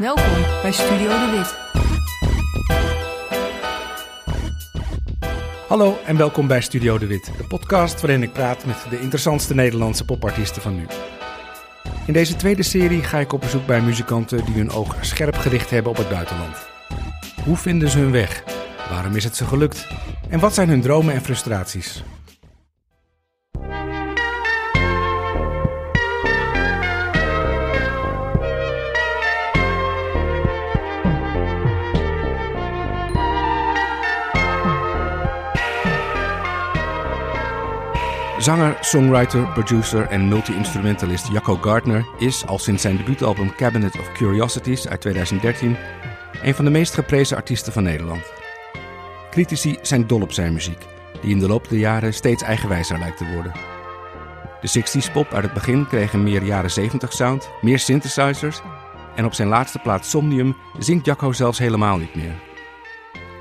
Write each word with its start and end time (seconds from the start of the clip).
Welkom 0.00 0.42
bij 0.62 0.72
Studio 0.72 1.08
de 1.08 1.30
Wit. 1.36 1.54
Hallo 5.68 5.98
en 6.04 6.16
welkom 6.16 6.46
bij 6.46 6.60
Studio 6.60 6.98
de 6.98 7.06
Wit, 7.06 7.30
de 7.36 7.44
podcast 7.44 8.00
waarin 8.00 8.22
ik 8.22 8.32
praat 8.32 8.64
met 8.66 8.86
de 8.90 9.00
interessantste 9.00 9.54
Nederlandse 9.54 10.04
popartiesten 10.04 10.62
van 10.62 10.74
nu. 10.74 10.86
In 12.06 12.12
deze 12.12 12.36
tweede 12.36 12.62
serie 12.62 13.02
ga 13.02 13.18
ik 13.18 13.32
op 13.32 13.40
bezoek 13.40 13.66
bij 13.66 13.80
muzikanten 13.80 14.44
die 14.44 14.54
hun 14.54 14.70
oog 14.70 14.96
scherp 15.00 15.36
gericht 15.36 15.70
hebben 15.70 15.92
op 15.92 15.98
het 15.98 16.08
buitenland. 16.08 16.56
Hoe 17.44 17.56
vinden 17.56 17.88
ze 17.88 17.98
hun 17.98 18.12
weg? 18.12 18.44
Waarom 18.90 19.16
is 19.16 19.24
het 19.24 19.36
ze 19.36 19.44
gelukt? 19.44 19.86
En 20.28 20.38
wat 20.38 20.54
zijn 20.54 20.68
hun 20.68 20.80
dromen 20.80 21.14
en 21.14 21.22
frustraties? 21.22 22.02
Zanger, 38.40 38.76
songwriter, 38.80 39.46
producer 39.52 40.06
en 40.06 40.28
multi-instrumentalist 40.28 41.28
Jacco 41.28 41.56
Gardner 41.56 42.06
is, 42.18 42.46
al 42.46 42.58
sinds 42.58 42.82
zijn 42.82 42.96
debuutalbum 42.96 43.54
Cabinet 43.54 43.98
of 43.98 44.12
Curiosities 44.12 44.88
uit 44.88 45.00
2013, 45.00 45.76
een 46.42 46.54
van 46.54 46.64
de 46.64 46.70
meest 46.70 46.94
geprezen 46.94 47.36
artiesten 47.36 47.72
van 47.72 47.82
Nederland. 47.82 48.32
Critici 49.30 49.78
zijn 49.82 50.06
dol 50.06 50.20
op 50.20 50.32
zijn 50.32 50.52
muziek, 50.52 50.86
die 51.20 51.30
in 51.30 51.38
de 51.38 51.46
loop 51.46 51.68
der 51.68 51.78
jaren 51.78 52.14
steeds 52.14 52.42
eigenwijzer 52.42 52.98
lijkt 52.98 53.18
te 53.18 53.32
worden. 53.34 53.52
De 54.60 54.80
60s 54.80 55.12
pop 55.12 55.32
uit 55.32 55.44
het 55.44 55.54
begin 55.54 55.86
kreeg 55.86 56.12
een 56.12 56.22
meer 56.22 56.42
jaren 56.42 56.70
70 56.70 57.12
sound, 57.12 57.50
meer 57.60 57.78
synthesizers 57.78 58.60
en 59.14 59.24
op 59.24 59.34
zijn 59.34 59.48
laatste 59.48 59.78
plaat 59.78 60.06
Somnium 60.06 60.56
zingt 60.78 61.06
Jacco 61.06 61.32
zelfs 61.32 61.58
helemaal 61.58 61.96
niet 61.96 62.14
meer. 62.14 62.34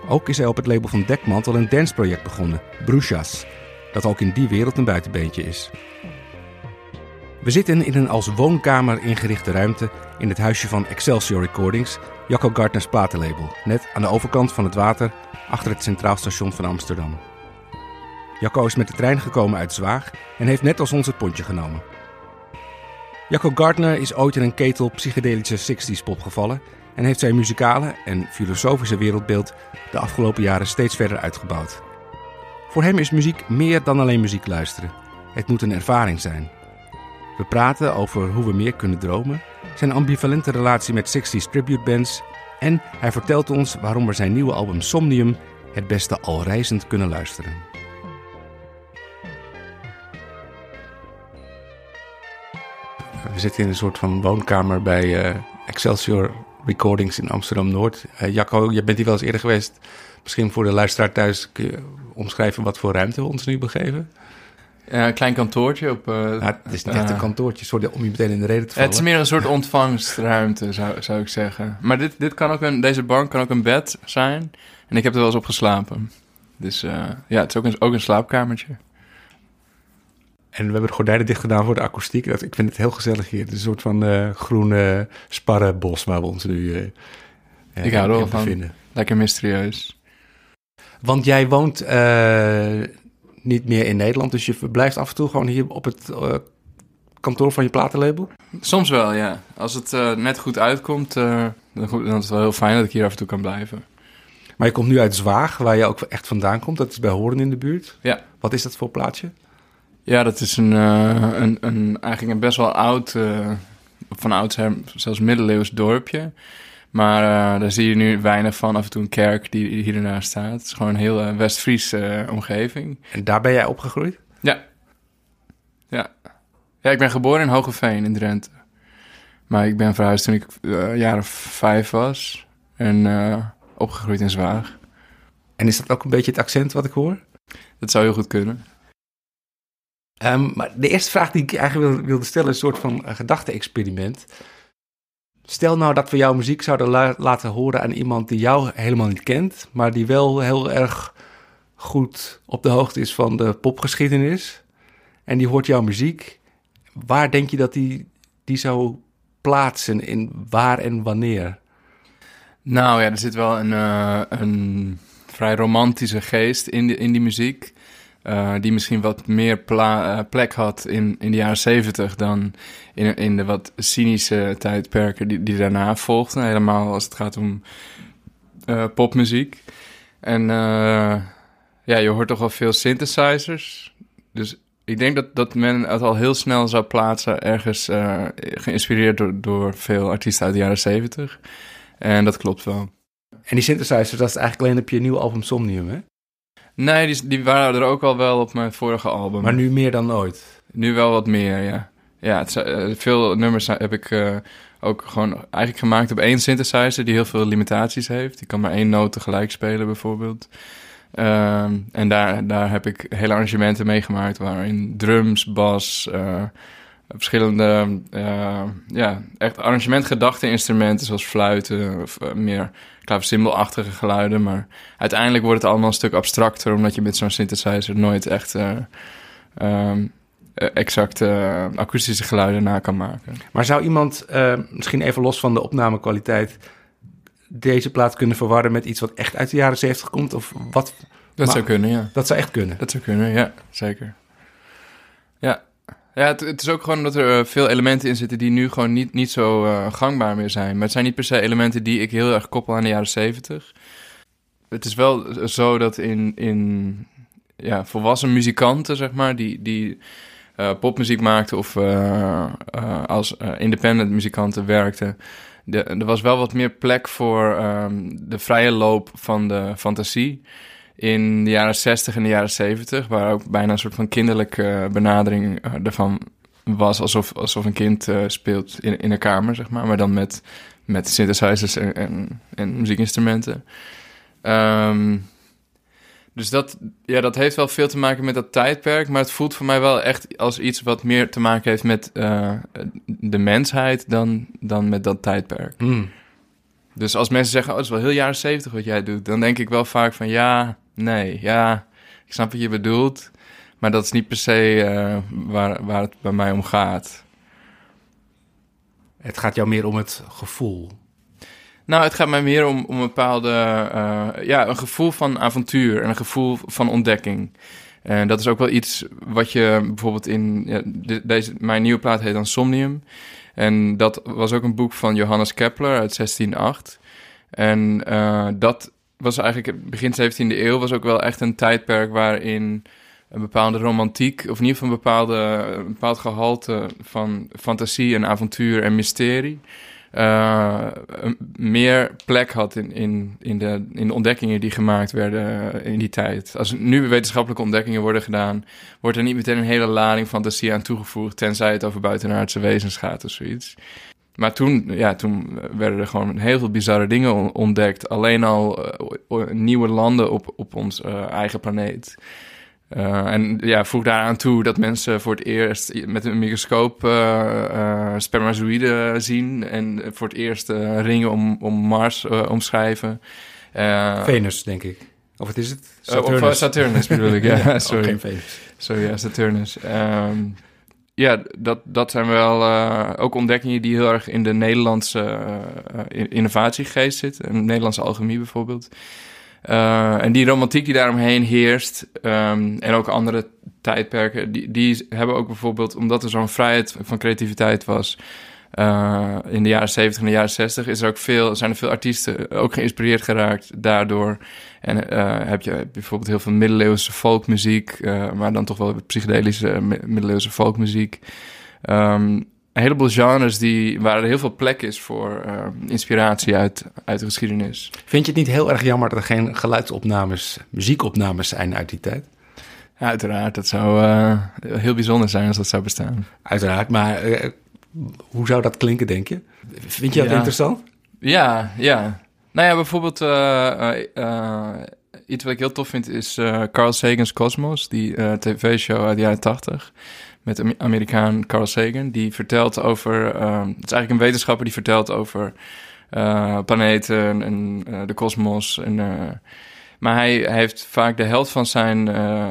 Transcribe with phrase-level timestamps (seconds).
[0.07, 3.45] Ook is hij op het label van Dekmantel een danceproject begonnen, Bruchas,
[3.91, 5.69] dat ook in die wereld een buitenbeentje is.
[7.41, 12.49] We zitten in een als woonkamer ingerichte ruimte in het huisje van Excelsior Recordings, Jacco
[12.53, 15.11] Gardners platenlabel, net aan de overkant van het water
[15.49, 17.17] achter het Centraal Station van Amsterdam.
[18.39, 21.43] Jacco is met de trein gekomen uit Zwaag en heeft net als ons het pontje
[21.43, 21.81] genomen.
[23.29, 26.61] Jacco Gardner is ooit in een ketel psychedelische 60s pop gevallen
[26.95, 29.53] en heeft zijn muzikale en filosofische wereldbeeld
[29.91, 31.81] de afgelopen jaren steeds verder uitgebouwd.
[32.69, 34.91] Voor hem is muziek meer dan alleen muziek luisteren.
[35.33, 36.49] Het moet een ervaring zijn.
[37.37, 39.41] We praten over hoe we meer kunnen dromen,
[39.75, 42.21] zijn ambivalente relatie met 60s tribute bands
[42.59, 45.35] en hij vertelt ons waarom we zijn nieuwe album Somnium
[45.73, 47.53] het beste al reizend kunnen luisteren.
[53.33, 55.35] We zitten in een soort van woonkamer bij uh,
[55.67, 56.31] Excelsior
[56.65, 58.05] Recordings in Amsterdam-Noord.
[58.21, 59.79] Uh, Jacco, je bent hier wel eens eerder geweest.
[60.23, 61.51] Misschien voor de luisteraar thuis
[62.19, 64.09] omschrijven wat voor ruimte we ons nu begeven?
[64.91, 66.07] Ja, een klein kantoortje op...
[66.07, 68.73] Uh, het is niet echt een kantoortje, sorry om je meteen in de reden te
[68.73, 68.89] vallen.
[68.89, 71.77] Het is meer een soort ontvangstruimte, zou, zou ik zeggen.
[71.81, 74.51] Maar dit, dit kan ook een, deze bank kan ook een bed zijn.
[74.87, 76.11] En ik heb er wel eens op geslapen.
[76.57, 78.75] Dus uh, ja, het is ook een, ook een slaapkamertje.
[80.49, 82.25] En we hebben de gordijnen dicht gedaan voor de akoestiek.
[82.25, 83.39] Ik vind het heel gezellig hier.
[83.39, 86.91] Het is een soort van groene sparrenbos waar we ons nu
[87.83, 88.71] ik hou er wel van.
[88.91, 89.98] Lekker mysterieus.
[90.99, 92.83] Want jij woont uh,
[93.41, 96.33] niet meer in Nederland, dus je verblijft af en toe gewoon hier op het uh,
[97.19, 98.29] kantoor van je platenlabel?
[98.61, 99.41] Soms wel, ja.
[99.57, 102.91] Als het uh, net goed uitkomt, dan, dan, is het wel heel fijn dat ik
[102.91, 103.83] hier af en toe kan blijven.
[104.57, 106.77] Maar je komt nu uit Zwaag, waar je ook echt vandaan komt.
[106.77, 107.97] Dat is bij Hoorn in de buurt.
[108.01, 108.21] Ja.
[108.39, 109.31] Wat is dat voor plaatsje?
[110.03, 113.15] Ja, dat is een, een, een eigenlijk een best wel oud,
[114.09, 116.31] van oudsher zelfs middeleeuws dorpje.
[116.89, 118.75] Maar uh, daar zie je nu weinig van.
[118.75, 120.51] Af en toe een kerk die hier en staat.
[120.51, 122.99] Het is gewoon een heel uh, West-Friese uh, omgeving.
[123.11, 124.19] En daar ben jij opgegroeid?
[124.41, 124.65] Ja.
[125.87, 126.11] Ja.
[126.81, 128.49] Ja, ik ben geboren in Hogeveen in Drenthe.
[129.47, 132.47] Maar ik ben verhuisd toen ik een jaar of vijf was.
[132.75, 134.77] En opgegroeid in Zwaag.
[135.55, 137.19] En is dat ook een beetje het accent wat ik hoor?
[137.79, 138.65] Dat zou heel goed kunnen.
[140.23, 144.25] Um, maar de eerste vraag die ik eigenlijk wilde stellen is een soort van gedachte-experiment.
[145.49, 149.23] Stel nou dat we jouw muziek zouden laten horen aan iemand die jou helemaal niet
[149.23, 151.13] kent, maar die wel heel erg
[151.75, 154.63] goed op de hoogte is van de popgeschiedenis.
[155.23, 156.39] En die hoort jouw muziek.
[156.93, 158.07] Waar denk je dat die,
[158.43, 158.95] die zou
[159.41, 161.59] plaatsen in waar en wanneer?
[162.61, 167.21] Nou ja, er zit wel een, uh, een vrij romantische geest in, die in die
[167.21, 167.73] muziek.
[168.23, 172.53] Uh, die misschien wat meer uh, plek had in, in de jaren zeventig dan
[172.93, 176.45] in, in de wat cynische tijdperken die, die daarna volgden.
[176.45, 177.61] Helemaal als het gaat om
[178.65, 179.63] uh, popmuziek.
[180.19, 180.47] En
[181.85, 183.95] ja, je hoort toch wel veel synthesizers.
[184.33, 187.89] Dus ik denk dat, dat men het al heel snel zou plaatsen ergens
[188.35, 191.39] geïnspireerd door, door veel artiesten uit de jaren zeventig.
[191.97, 192.89] En dat klopt wel.
[193.29, 195.99] En die synthesizers, dat is eigenlijk alleen op je nieuwe album Somnium, hè?
[196.81, 199.41] Nee, die, die waren er ook al wel op mijn vorige album.
[199.41, 200.61] Maar nu meer dan ooit?
[200.71, 201.89] Nu wel wat meer, ja.
[202.19, 204.35] Ja, het, uh, veel nummers heb ik uh,
[204.79, 207.05] ook gewoon eigenlijk gemaakt op één synthesizer...
[207.05, 208.37] die heel veel limitaties heeft.
[208.37, 210.49] Die kan maar één noot tegelijk spelen, bijvoorbeeld.
[211.13, 214.37] Uh, en daar, daar heb ik hele arrangementen meegemaakt...
[214.37, 216.43] waarin drums, bas, uh,
[217.07, 218.01] verschillende...
[218.87, 221.05] ja, echt arrangementgedachte instrumenten...
[221.05, 222.71] zoals fluiten of meer
[223.09, 224.43] klavecymbalachtige geluiden.
[224.43, 224.67] Maar
[224.97, 228.71] uiteindelijk wordt het allemaal een stuk abstracter, omdat je met zo'n synthesizer nooit echt uh,
[229.61, 230.11] um,
[230.53, 233.35] eh, exacte eh, akoestische geluiden na kan maken.
[233.51, 236.57] Maar zou iemand, eh, misschien even los van de opnamekwaliteit,
[237.47, 240.33] deze plaat kunnen verwarren met iets wat echt uit de jaren 70 komt?
[240.33, 240.93] Of wat?
[241.35, 242.09] Dat Maar- zou kunnen, ja.
[242.13, 242.77] Dat zou echt kunnen.
[242.77, 244.13] Dat zou kunnen, ja, zeker.
[245.39, 245.63] Ja,
[246.19, 248.93] ja het, is ook gewoon dat er eh, veel elementen in zitten die nu gewoon
[248.93, 250.73] niet, niet zo eh, gangbaar meer zijn.
[250.73, 253.07] Maar het zijn niet per se elementen die ik heel erg koppel aan de jaren
[253.07, 253.73] zeventig.
[254.69, 257.07] Het is wel zo dat in, in
[257.55, 259.97] ja, volwassen muzikanten, zeg maar, die, die
[260.55, 261.77] eh, popmuziek maakten of
[263.05, 265.17] als independent muzikanten werkten.
[265.63, 270.41] De, er was wel wat meer plek voor ehm, de vrije loop van de fantasie
[270.99, 274.63] in de jaren 60 en de jaren 70, waar ook bijna een soort van kinderlijke
[274.63, 276.21] eh, benadering eh, ervan
[276.63, 280.13] was, alsof, alsof een kind eh, speelt in, in een kamer, zeg maar, maar dan
[280.13, 280.41] met,
[280.85, 283.63] met synthesizers en, en, en muziekinstrumenten.
[284.41, 285.17] Ehm,
[286.33, 289.53] dus dat, ja, dat heeft wel veel te maken met dat tijdperk, maar het voelt
[289.53, 292.09] voor mij wel echt als iets wat meer te maken heeft met
[293.05, 295.73] de mensheid dan, dan met dat tijdperk.
[295.77, 296.09] Hmm.
[296.93, 299.39] Dus als mensen zeggen, oh, het is wel heel jaren zeventig wat jij doet, dan
[299.39, 301.87] denk ik wel vaak van ja, nee, ja,
[302.25, 303.31] ik snap wat je bedoelt,
[303.77, 307.23] maar dat is niet per se eh, waar, waar het bij mij om gaat.
[309.21, 310.89] Het gaat jou meer om het gevoel.
[311.85, 313.49] Nou, het gaat mij meer om, om een bepaalde,
[313.93, 317.51] eh, ja, een gevoel van avontuur en een gevoel van ontdekking.
[318.01, 321.99] En dat is ook wel iets wat je bijvoorbeeld in, ja, de- deze, mijn nieuwe
[321.99, 323.03] plaat heet dan Somnium.
[323.53, 326.99] En dat was ook een boek van Johannes Kepler uit 1608.
[327.49, 332.83] En eh, dat was eigenlijk begin 17e eeuw, was ook wel echt een tijdperk waarin
[333.29, 338.83] een bepaalde romantiek, of in ieder geval een, bepaalde, bepaald gehalte van fantasie en avontuur
[338.83, 339.59] en mysterie,
[340.11, 340.87] eh,
[341.55, 345.99] meer plek had in, in, in, de, in de ontdekkingen die gemaakt werden eh, in
[345.99, 346.57] die tijd.
[346.57, 348.65] Als nu wetenschappelijke ontdekkingen worden gedaan,
[348.99, 352.97] wordt er niet meteen een hele lading fantasie aan toegevoegd, tenzij het over buitenaardse wezens
[352.97, 353.75] gaat of zoiets.
[354.39, 358.09] Maar toen, ja, toen werden er gewoon heel veel bizarre dingen on- ontdekt.
[358.09, 358.85] Alleen al
[359.29, 362.15] eh, nieuwe landen op, op ons eh, eigen planeet.
[362.87, 366.99] Eh, en ja, voeg daaraan toe dat mensen voor het eerst met een microscoop
[368.17, 369.63] spermazoïden zien.
[369.63, 370.69] En voor het eerst
[370.99, 373.21] ringen om, om Mars omschrijven.
[374.23, 374.97] Venus, denk ik.
[375.37, 375.87] Of wat is het?
[376.19, 378.17] of eh, Saturnus bedoel ik, ja, sorry.
[378.77, 379.79] Sorry, ja, Saturnus.
[379.79, 380.37] Ehm,
[381.19, 386.25] ja, dat, dat zijn wel eh, ook ontdekkingen die heel erg in de Nederlandse eh,
[386.29, 387.45] innovatiegeest zitten.
[387.45, 388.89] En de Nederlandse alchemie bijvoorbeeld.
[389.61, 393.47] Eh, en die romantiek die daaromheen heerst, ehm, en ook andere
[393.81, 398.17] tijdperken, die, die hebben ook bijvoorbeeld, omdat er zo'n vrijheid van creativiteit was,
[398.71, 401.75] eh, in de jaren 70 en de jaren 60 is er ook veel, zijn er
[401.75, 404.37] veel artiesten ook geïnspireerd geraakt daardoor.
[404.81, 409.81] En eh, heb je bijvoorbeeld heel veel middeleeuwse folkmuziek, eh, maar dan toch wel psychedelische
[409.81, 411.19] mi- middeleeuwse folkmuziek.
[411.81, 412.41] Ehm,
[412.73, 415.43] een heleboel genres die, waar er heel veel plek is voor
[415.87, 417.91] inspiratie uit, uit de geschiedenis.
[418.05, 421.99] Vind je het niet heel erg jammer dat er geen geluidsopnames, muziekopnames zijn uit die
[421.99, 422.25] tijd?
[422.97, 424.05] Uiteraard, dat zou
[424.67, 426.25] heel bijzonder zijn als dat zou bestaan.
[426.41, 427.21] Uiteraard, maar
[428.29, 429.39] hoe zou dat klinken, denk je?
[429.87, 430.35] Vind je dat Ja.
[430.35, 430.83] interessant?
[431.19, 432.19] Ja, ja.
[432.51, 434.75] Nou ja, bijvoorbeeld eh, eh, eh,
[435.25, 436.39] iets wat ik heel tof vind is
[436.71, 439.93] Carl Sagan's Cosmos, die tv-show uit de jaren 80
[440.41, 442.09] met de Amerikaan Carl Sagan.
[442.09, 445.53] Die vertelt over, het is eigenlijk een wetenschapper die vertelt over
[446.65, 448.79] planeten en de kosmos.
[448.79, 448.95] En,
[449.99, 452.09] maar hij, hij heeft vaak de helft van zijn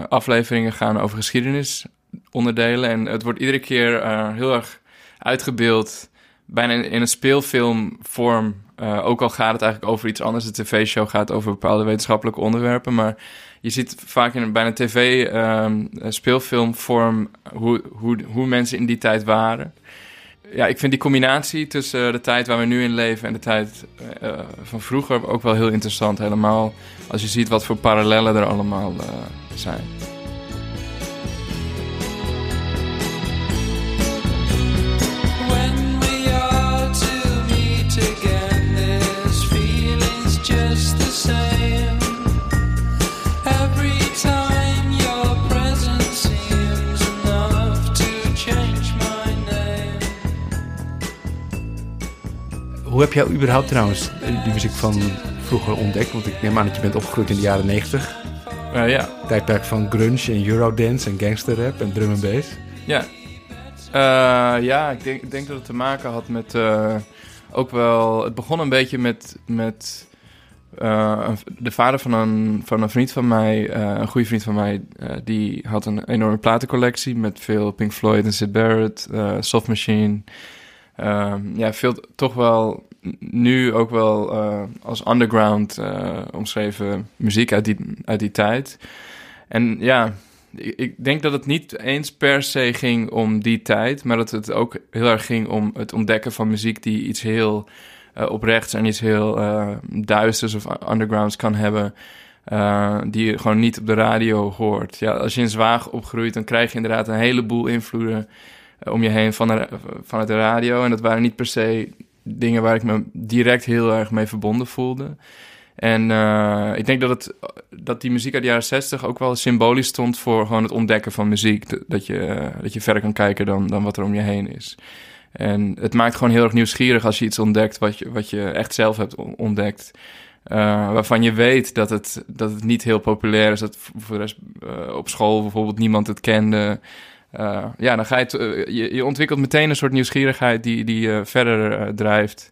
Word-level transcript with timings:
afleveringen 0.09 0.73
gaan 0.73 1.01
over 1.01 1.17
geschiedenisonderdelen. 1.17 2.91
En 2.91 3.07
het 3.07 3.23
wordt 3.23 3.39
iedere 3.39 3.59
keer 3.59 4.07
heel 4.35 4.55
erg 4.55 4.81
uitgebeeld 5.19 6.09
bijna 6.51 6.73
in, 6.73 7.01
een 7.01 7.09
speelfilmvorm. 7.09 8.55
Eh, 8.77 9.07
ook 9.07 9.23
al 9.23 9.29
gaat 9.29 9.53
het 9.53 9.63
eigenlijk 9.63 9.93
over 9.93 10.09
iets 10.09 10.21
anders. 10.21 10.45
De 10.45 10.63
tv-show 10.63 11.09
gaat 11.09 11.33
over 11.33 11.51
bepaalde 11.51 11.85
wetenschappelijke 11.85 12.41
onderwerpen. 12.41 12.95
Maar 12.95 13.17
je 13.61 13.71
ziet 13.71 13.97
vaak 14.07 14.35
in 14.35 14.43
een 14.43 14.53
bijna 14.53 14.73
tv-speelfilmvorm 14.73 17.31
hoe, 17.55 17.83
hoe, 17.93 18.19
hoe 18.33 18.47
mensen 18.47 18.79
in 18.79 18.87
die 18.87 18.99
tijd 18.99 19.25
waren. 19.25 19.75
Ja, 20.55 20.67
ik 20.67 20.79
vind 20.79 20.93
die 20.93 21.01
combinatie 21.01 21.67
tussen 21.67 22.07
eh, 22.07 22.13
de 22.13 22.21
tijd 22.21 22.47
waar 22.47 22.59
we 22.59 22.65
nu 22.65 22.83
in 22.83 22.95
leven 22.95 23.27
en 23.27 23.33
de 23.33 23.39
tijd 23.39 23.85
eh, 24.21 24.39
van 24.63 24.81
vroeger 24.81 25.29
ook 25.29 25.43
wel 25.43 25.55
heel 25.55 25.69
interessant. 25.69 26.19
Helemaal 26.19 26.75
als 27.07 27.23
je 27.23 27.29
ziet 27.29 27.49
wat 27.49 27.65
voor 27.65 27.77
parallellen 27.77 28.37
er 28.37 28.45
allemaal 28.45 28.95
zijn. 29.55 30.08
Hoe 52.85 53.01
heb 53.01 53.13
jij 53.13 53.27
überhaupt 53.27 53.69
trouwens 53.69 54.11
die 54.45 54.53
muziek 54.53 54.71
van 54.71 55.03
vroeger 55.43 55.77
ontdekt? 55.77 56.13
Want 56.13 56.27
ik 56.27 56.43
neem 56.43 56.59
aan 56.59 56.67
dat 56.67 56.75
je 56.75 56.81
bent 56.83 56.95
opgegroeid 56.95 57.31
in 57.31 57.37
de 57.37 57.43
jaren 57.43 57.67
90. 57.67 58.17
Eh, 58.73 58.89
ja, 58.89 59.09
Tijdperk 59.27 59.65
van 59.65 59.91
grunge 59.91 60.33
en 60.33 60.47
eurodance 60.47 61.11
en 61.11 61.19
gangsterrap 61.19 61.81
en 61.81 61.93
drum 61.93 62.13
en 62.13 62.21
bass. 62.21 62.49
Ja, 62.87 63.05
Eh, 63.93 64.65
ja 64.65 64.91
ik, 64.91 65.05
denk, 65.05 65.23
ik 65.23 65.31
denk 65.31 65.47
dat 65.47 65.57
het 65.57 65.65
te 65.65 65.75
maken 65.75 66.11
had 66.11 66.29
met 66.29 66.55
eh, 66.55 66.95
ook 67.51 67.71
wel. 67.71 68.25
Het 68.25 68.35
begon 68.35 68.59
een 68.59 68.69
beetje 68.69 68.99
met, 68.99 69.37
met 69.47 70.08
eh, 70.79 71.31
de 71.59 71.71
vader 71.71 72.01
van 72.01 72.13
een, 72.13 72.63
van 72.65 72.83
een 72.83 72.91
vriend 72.91 73.13
van 73.13 73.29
mij, 73.29 73.69
eh, 73.69 73.83
een 73.83 74.09
goede 74.09 74.27
vriend 74.27 74.43
van 74.43 74.55
mij, 74.55 74.83
eh, 74.97 75.17
die 75.25 75.65
had 75.69 75.87
een 75.87 76.05
enorme 76.05 76.37
platencollectie 76.37 77.17
met 77.17 77.41
veel 77.41 77.71
Pink 77.71 77.93
Floyd 77.93 78.25
en 78.25 78.33
Sid 78.33 78.53
Barrett, 78.53 79.09
Soft 79.41 79.69
Machine. 79.69 80.21
Ehm, 80.97 81.59
ja, 81.59 81.73
veel 81.73 82.05
toch 82.15 82.35
wel 82.35 82.87
nu 83.19 83.73
ook 83.73 83.91
wel 83.91 84.33
als 84.83 85.07
underground 85.07 85.79
omschreven 86.33 87.09
muziek 87.17 87.53
uit 87.53 87.65
die, 87.65 87.77
uit 88.05 88.19
die 88.19 88.31
tijd. 88.31 88.79
En 89.49 89.77
ja, 89.81 90.15
ik 90.57 91.05
denk 91.05 91.23
dat 91.23 91.33
het 91.33 91.47
niet 91.47 91.79
eens 91.79 92.13
per 92.13 92.43
se 92.43 92.75
ging 92.75 93.11
om 93.11 93.43
die 93.43 93.63
tijd, 93.63 94.05
maar 94.05 94.17
dat 94.17 94.31
het 94.31 94.53
ook 94.53 94.77
heel 94.91 95.07
erg 95.07 95.27
ging 95.27 95.49
om 95.49 95.71
het 95.75 95.93
ontdekken 95.93 96.33
van 96.33 96.49
muziek 96.49 96.83
die 96.83 97.03
iets 97.03 97.23
heel 97.23 97.69
eh, 98.19 98.31
oprechts 98.31 98.75
en 98.75 98.85
iets 98.85 99.01
heel 99.01 99.39
eh, 99.41 99.69
duisters 99.91 100.55
of 100.55 100.65
undergrounds 100.91 101.37
kan 101.37 101.55
hebben. 101.55 101.95
eh, 102.45 103.01
die 103.07 103.25
je 103.27 103.39
gewoon 103.39 103.59
niet 103.59 103.79
op 103.79 103.87
de 103.87 103.95
radio 103.95 104.51
hoort. 104.57 104.99
Ja, 104.99 105.13
als 105.13 105.35
je 105.35 105.41
in 105.41 105.49
Zwaag 105.49 105.89
opgroeit, 105.91 106.35
dan 106.35 106.45
krijg 106.45 106.71
je 106.71 106.77
inderdaad 106.77 107.09
een 107.09 107.15
heleboel 107.15 107.67
invloeden 107.67 108.29
om 108.83 109.03
je 109.03 109.09
heen 109.09 109.33
van 109.33 109.67
vanuit 110.03 110.29
de 110.29 110.37
radio. 110.37 110.85
En 110.85 110.91
dat 110.91 111.01
waren 111.01 111.23
niet 111.23 111.37
per 111.37 111.47
se 111.47 111.89
dingen 112.23 112.63
waar 112.63 112.75
ik 112.75 112.83
me 112.83 113.03
direct 113.13 113.65
heel 113.65 113.93
erg 113.93 114.11
mee 114.11 114.27
verbonden 114.27 114.67
voelde. 114.67 115.17
En 115.75 116.03
ik 116.77 116.87
denk 116.87 117.01
dat, 117.01 117.11
het, 117.11 117.35
dat 117.71 118.01
die 118.01 118.11
muziek 118.11 118.33
uit 118.35 118.43
de 118.43 118.49
jaren 118.49 118.65
60 118.65 119.05
ook 119.07 119.19
wel 119.19 119.37
symbolisch 119.37 119.87
stond 119.87 120.19
voor 120.19 120.47
gewoon 120.47 120.63
het 120.63 120.73
ontdekken 120.73 121.13
van 121.13 121.29
muziek. 121.29 121.65
Dat- 121.89 122.07
je, 122.07 122.51
dat 122.63 122.73
je 122.73 122.81
verder 122.81 123.03
kan 123.03 123.13
kijken 123.13 123.47
dan, 123.47 123.67
dan 123.67 123.83
wat 123.83 123.97
er 123.97 124.05
om 124.05 124.15
je 124.15 124.21
heen 124.21 124.55
is. 124.55 124.79
En 125.33 125.77
het 125.81 125.95
maakt 125.95 126.17
gewoon 126.17 126.33
heel 126.33 126.43
erg 126.45 126.53
nieuwsgierig 126.53 127.05
als 127.05 127.19
je 127.19 127.25
iets 127.25 127.39
ontdekt 127.39 127.79
wat 127.79 127.99
je, 127.99 128.11
wat 128.11 128.31
je 128.31 128.45
echt 128.51 128.75
zelf 128.75 128.97
hebt 128.97 129.15
on- 129.15 129.35
ontdekt. 129.37 129.91
Eh, 130.43 130.93
waarvan 130.93 131.23
je 131.23 131.33
weet 131.33 131.75
dat 131.75 131.91
het, 131.91 132.25
dat 132.27 132.51
het 132.51 132.65
niet 132.65 132.83
heel 132.83 132.99
populair 132.99 133.53
is. 133.53 133.61
Dat 133.61 133.77
voor 133.97 134.15
de 134.17 134.23
rest 134.23 134.37
eh, 134.61 134.95
op 134.95 135.09
school 135.09 135.43
bijvoorbeeld 135.43 135.79
niemand 135.79 136.07
het 136.07 136.21
kende. 136.21 136.81
Eh, 137.31 137.65
ja, 137.79 137.97
dan 137.97 138.07
ga 138.07 138.19
je, 138.19 138.89
je, 138.93 139.05
ontwikkelt 139.05 139.39
meteen 139.39 139.71
een 139.71 139.77
soort 139.77 139.93
nieuwsgierigheid 139.93 140.63
die, 140.63 140.85
die 140.85 141.01
je 141.01 141.21
verder 141.25 141.95
drijft 141.95 142.51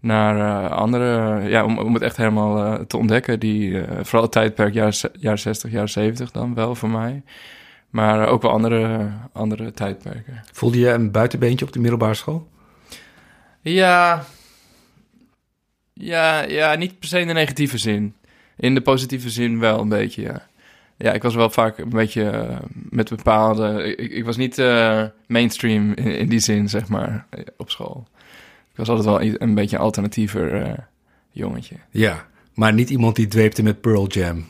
naar 0.00 0.68
andere, 0.68 1.40
ja, 1.48 1.64
om, 1.64 1.78
om 1.78 1.94
het 1.94 2.02
echt 2.02 2.16
helemaal 2.16 2.86
te 2.86 2.96
ontdekken. 2.96 3.40
Die, 3.40 3.82
vooral 4.02 4.22
het 4.22 4.32
tijdperk 4.32 4.92
ze- 4.94 5.10
jaren 5.18 5.38
60, 5.38 5.70
jaren 5.70 5.88
70 5.88 6.30
dan 6.30 6.54
wel 6.54 6.74
voor 6.74 6.90
mij. 6.90 7.22
Maar 7.90 8.22
eh, 8.22 8.32
ook 8.32 8.42
wel 8.42 8.50
andere, 8.50 9.10
andere 9.32 9.72
tijdperken. 9.72 10.42
Voelde 10.52 10.78
je 10.78 10.88
een 10.88 11.10
buitenbeentje 11.10 11.66
op 11.66 11.72
de 11.72 11.80
middelbare 11.80 12.14
school? 12.14 12.48
Ja, 13.60 14.24
ja, 15.92 16.42
ja, 16.42 16.74
niet 16.74 16.98
per 16.98 17.08
se 17.08 17.20
in 17.20 17.26
de 17.26 17.32
negatieve 17.32 17.78
zin. 17.78 18.14
In 18.56 18.74
de 18.74 18.80
positieve 18.80 19.30
zin 19.30 19.58
wel 19.58 19.80
een 19.80 19.88
beetje, 19.88 20.22
ja. 20.22 20.46
Ja, 20.98 21.12
ik 21.12 21.22
was 21.22 21.34
wel 21.34 21.50
vaak 21.50 21.78
een 21.78 21.88
beetje 21.88 22.30
eh, 22.30 22.58
met 22.72 23.08
bepaalde... 23.08 23.96
Ik, 23.96 24.10
ik 24.10 24.24
was 24.24 24.36
niet 24.36 24.58
eh, 24.58 25.04
mainstream 25.26 25.92
in, 25.92 26.04
in 26.04 26.28
die 26.28 26.38
zin, 26.38 26.68
zeg 26.68 26.88
maar, 26.88 27.26
op 27.56 27.70
school. 27.70 28.08
Ik 28.70 28.76
was 28.76 28.88
altijd 28.88 29.06
wel 29.06 29.40
een 29.40 29.54
beetje 29.54 29.76
een 29.76 29.82
alternatiever 29.82 30.62
eh, 30.62 30.72
jongetje. 31.30 31.76
Ja, 31.90 32.26
maar 32.54 32.72
niet 32.72 32.90
iemand 32.90 33.16
die 33.16 33.26
dweepte 33.26 33.62
met 33.62 33.80
Pearl 33.80 34.06
Jam. 34.06 34.44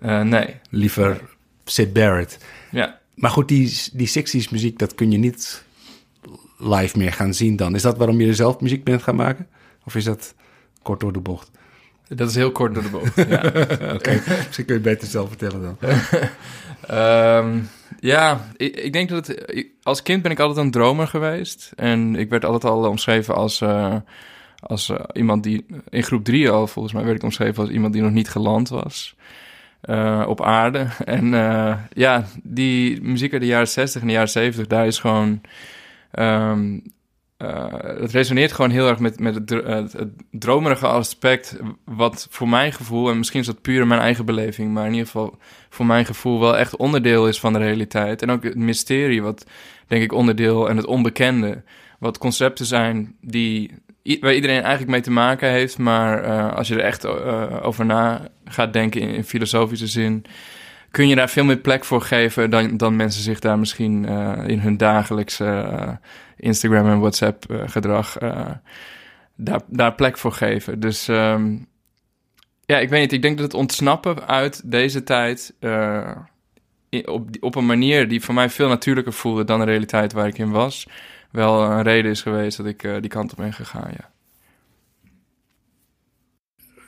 Nee, 0.00 0.54
Liever 0.70 1.20
Sid 1.70 1.92
Barrett. 1.92 2.38
ja. 2.70 2.98
Maar 3.14 3.30
goed, 3.30 3.48
die, 3.48 3.76
die 3.92 4.08
60s 4.08 4.50
muziek, 4.50 4.78
dat 4.78 4.94
kun 4.94 5.10
je 5.10 5.18
niet 5.18 5.64
live 6.58 6.98
meer 6.98 7.12
gaan 7.12 7.34
zien 7.34 7.56
dan. 7.56 7.74
Is 7.74 7.82
dat 7.82 7.96
waarom 7.96 8.20
je 8.20 8.26
er 8.26 8.34
zelf 8.34 8.60
muziek 8.60 8.84
bent 8.84 9.02
gaan 9.02 9.16
maken? 9.16 9.46
Of 9.84 9.94
is 9.94 10.04
dat 10.04 10.34
kort 10.82 11.00
door 11.00 11.12
de 11.12 11.20
bocht? 11.20 11.50
Dat 12.08 12.28
is 12.28 12.34
heel 12.34 12.52
kort 12.52 12.74
door 12.74 12.82
de 12.82 12.88
bocht, 12.88 13.14
ja. 13.16 13.42
Oké, 13.96 14.22
misschien 14.46 14.64
kun 14.64 14.64
je 14.66 14.72
het 14.72 14.82
beter 14.82 15.08
zelf 15.08 15.28
vertellen 15.28 15.62
dan. 15.62 15.76
Ehm, 16.86 17.58
ja, 18.00 18.48
ik, 18.56 18.76
ik 18.76 18.92
denk 18.92 19.08
dat 19.08 19.26
het... 19.26 19.42
ik- 19.46 19.70
als 19.82 20.02
kind 20.02 20.22
ben 20.22 20.30
ik 20.30 20.38
altijd 20.40 20.64
een 20.64 20.70
dromer 20.72 21.06
geweest. 21.06 21.72
En 21.76 22.16
ik 22.16 22.30
werd 22.30 22.44
altijd 22.44 22.72
al 22.72 22.88
omschreven 22.88 23.34
als... 23.34 23.60
eh, 23.60 23.94
als 24.60 24.88
eh, 24.88 25.00
iemand 25.12 25.42
die... 25.42 25.66
In 25.88 26.02
groep 26.02 26.24
drie 26.24 26.50
al, 26.50 26.66
volgens 26.66 26.94
mij, 26.94 27.04
werd 27.04 27.16
ik 27.16 27.22
omschreven 27.22 27.62
als 27.62 27.70
iemand 27.72 27.92
die 27.92 28.02
nog 28.02 28.12
niet 28.12 28.28
geland 28.30 28.68
was. 28.68 29.14
Eh, 29.88 30.24
op 30.26 30.42
aarde. 30.42 30.86
En 31.04 31.34
eh, 31.34 31.76
ja, 31.92 32.24
die 32.42 33.02
muziek 33.02 33.32
uit 33.32 33.40
de 33.40 33.46
jaren 33.46 33.68
60 33.68 34.00
en 34.00 34.06
de 34.06 34.12
jaren 34.12 34.28
70, 34.28 34.66
daar 34.66 34.86
is 34.86 34.98
gewoon... 34.98 35.40
ehm, 36.10 36.78
eh, 37.36 37.72
het 38.00 38.10
resoneert 38.10 38.52
gewoon 38.52 38.70
heel 38.70 38.88
erg 38.88 38.98
met, 38.98 39.20
met 39.20 39.34
het, 39.34 39.50
het, 39.92 39.96
dromerige 40.30 40.86
aspect... 40.86 41.56
wat 41.84 42.26
voor 42.30 42.48
mijn 42.48 42.72
gevoel, 42.72 43.10
en 43.10 43.18
misschien 43.18 43.40
is 43.40 43.46
dat 43.46 43.62
puur 43.62 43.86
mijn 43.86 44.00
eigen 44.00 44.24
beleving... 44.24 44.72
maar 44.72 44.86
in 44.86 44.92
ieder 44.92 45.06
geval 45.06 45.38
voor 45.68 45.86
mijn 45.86 46.04
gevoel 46.04 46.40
wel 46.40 46.56
echt 46.56 46.76
onderdeel 46.76 47.28
is 47.28 47.40
van 47.40 47.52
de 47.52 47.58
realiteit. 47.58 48.22
En 48.22 48.30
ook 48.30 48.42
het 48.42 48.54
mysterie, 48.54 49.22
wat 49.22 49.46
denk 49.86 50.02
ik 50.02 50.12
onderdeel 50.12 50.68
en 50.68 50.76
het 50.76 50.86
onbekende. 50.86 51.62
Wat 51.98 52.18
concepten 52.18 52.66
zijn 52.66 53.16
die, 53.20 53.70
waar 54.02 54.34
iedereen 54.34 54.60
eigenlijk 54.60 54.90
mee 54.90 55.00
te 55.00 55.10
maken 55.10 55.50
heeft. 55.50 55.78
Maar 55.78 56.24
eh, 56.24 56.54
als 56.54 56.68
je 56.68 56.74
er 56.74 56.80
echt 56.80 57.04
eh, 57.04 57.60
over 57.62 57.86
na 57.86 58.28
gaat 58.44 58.72
denken 58.72 59.00
in, 59.00 59.24
filosofische 59.24 59.86
zin. 59.86 60.24
Kun 60.90 61.08
je 61.08 61.14
daar 61.14 61.28
veel 61.28 61.44
meer 61.44 61.56
plek 61.56 61.84
voor 61.84 62.02
geven 62.02 62.50
dan, 62.50 62.76
dan 62.76 62.96
mensen 62.96 63.22
zich 63.22 63.38
daar 63.38 63.58
misschien 63.58 64.06
eh, 64.06 64.38
in 64.46 64.58
hun 64.58 64.76
dagelijkse 64.76 65.98
Instagram 66.36 66.86
en 66.86 67.00
WhatsApp 67.00 67.44
gedrag 67.66 68.16
daar, 69.36 69.60
daar 69.66 69.94
plek 69.94 70.18
voor 70.18 70.32
geven. 70.32 70.80
Dus 70.80 71.08
ehm, 71.08 71.56
ja, 72.64 72.78
ik 72.78 72.88
weet 72.88 73.00
niet. 73.00 73.12
Ik 73.12 73.22
denk 73.22 73.36
dat 73.36 73.46
het 73.46 73.60
ontsnappen 73.60 74.26
uit 74.26 74.70
deze 74.70 75.02
tijd 75.02 75.54
op, 77.04 77.28
op 77.40 77.54
een 77.54 77.66
manier 77.66 78.08
die 78.08 78.22
voor 78.22 78.34
mij 78.34 78.50
veel 78.50 78.68
natuurlijker 78.68 79.12
voelde 79.12 79.44
dan 79.44 79.58
de 79.58 79.64
realiteit 79.64 80.12
waar 80.12 80.26
ik 80.26 80.38
in 80.38 80.50
was, 80.50 80.86
wel 81.30 81.62
een 81.62 81.82
reden 81.82 82.10
is 82.10 82.22
geweest 82.22 82.56
dat 82.56 82.66
ik 82.66 82.82
eh, 82.82 83.00
die 83.00 83.10
kant 83.10 83.30
op 83.30 83.36
ben 83.36 83.52
gegaan. 83.52 83.90
Ja. 83.90 84.10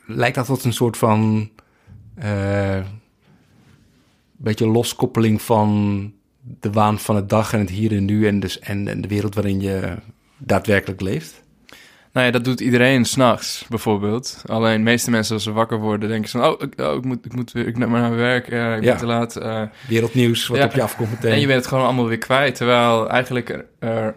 Lijkt 0.06 0.34
dat 0.34 0.46
tot 0.46 0.64
een 0.64 0.72
soort 0.72 0.96
van... 0.96 1.50
eh, 2.14 2.86
beetje 4.36 4.66
loskoppeling 4.66 5.42
van 5.42 6.12
de 6.40 6.70
waan 6.70 6.98
van 6.98 7.16
het 7.16 7.28
dag 7.28 7.52
en 7.52 7.58
het 7.58 7.70
hier 7.70 7.92
en 7.92 8.04
nu... 8.04 8.26
en, 8.26 8.40
dus, 8.40 8.58
en, 8.58 8.88
en 8.88 9.00
de 9.00 9.08
wereld 9.08 9.34
waarin 9.34 9.60
je 9.60 9.96
daadwerkelijk 10.38 11.00
leeft? 11.00 11.42
Nou 12.12 12.26
ja, 12.26 12.32
dat 12.32 12.44
doet 12.44 12.60
iedereen 12.60 13.04
s'nachts 13.04 13.64
bijvoorbeeld. 13.68 14.42
Alleen 14.46 14.76
de 14.76 14.82
meeste 14.82 15.10
mensen 15.10 15.34
als 15.34 15.42
ze 15.42 15.52
wakker 15.52 15.78
worden 15.78 16.08
denken 16.08 16.28
ze 16.30 16.38
van... 16.38 16.48
oh, 16.52 16.60
ik, 16.62 16.80
oh, 16.80 16.94
ik, 16.96 17.04
moet, 17.04 17.24
ik 17.26 17.34
moet 17.34 17.52
weer 17.52 17.66
ik 17.66 17.76
moet 17.76 17.88
naar 17.88 18.00
mijn 18.00 18.16
werk, 18.16 18.48
eh, 18.48 18.76
ik 18.76 18.82
Ja. 18.82 18.90
ben 18.90 18.96
te 18.96 19.06
laat. 19.06 19.36
eh, 19.36 19.62
Wereldnieuws, 19.88 20.46
wat 20.46 20.58
Ja. 20.58 20.64
op 20.64 20.72
je 20.72 20.82
afkomt 20.82 21.10
meteen. 21.10 21.32
En 21.32 21.40
je 21.40 21.46
bent 21.46 21.58
het 21.58 21.66
gewoon 21.68 21.84
allemaal 21.84 22.06
weer 22.08 22.18
kwijt. 22.18 22.54
Terwijl 22.54 23.08
eigenlijk 23.08 23.64
er, 23.78 24.14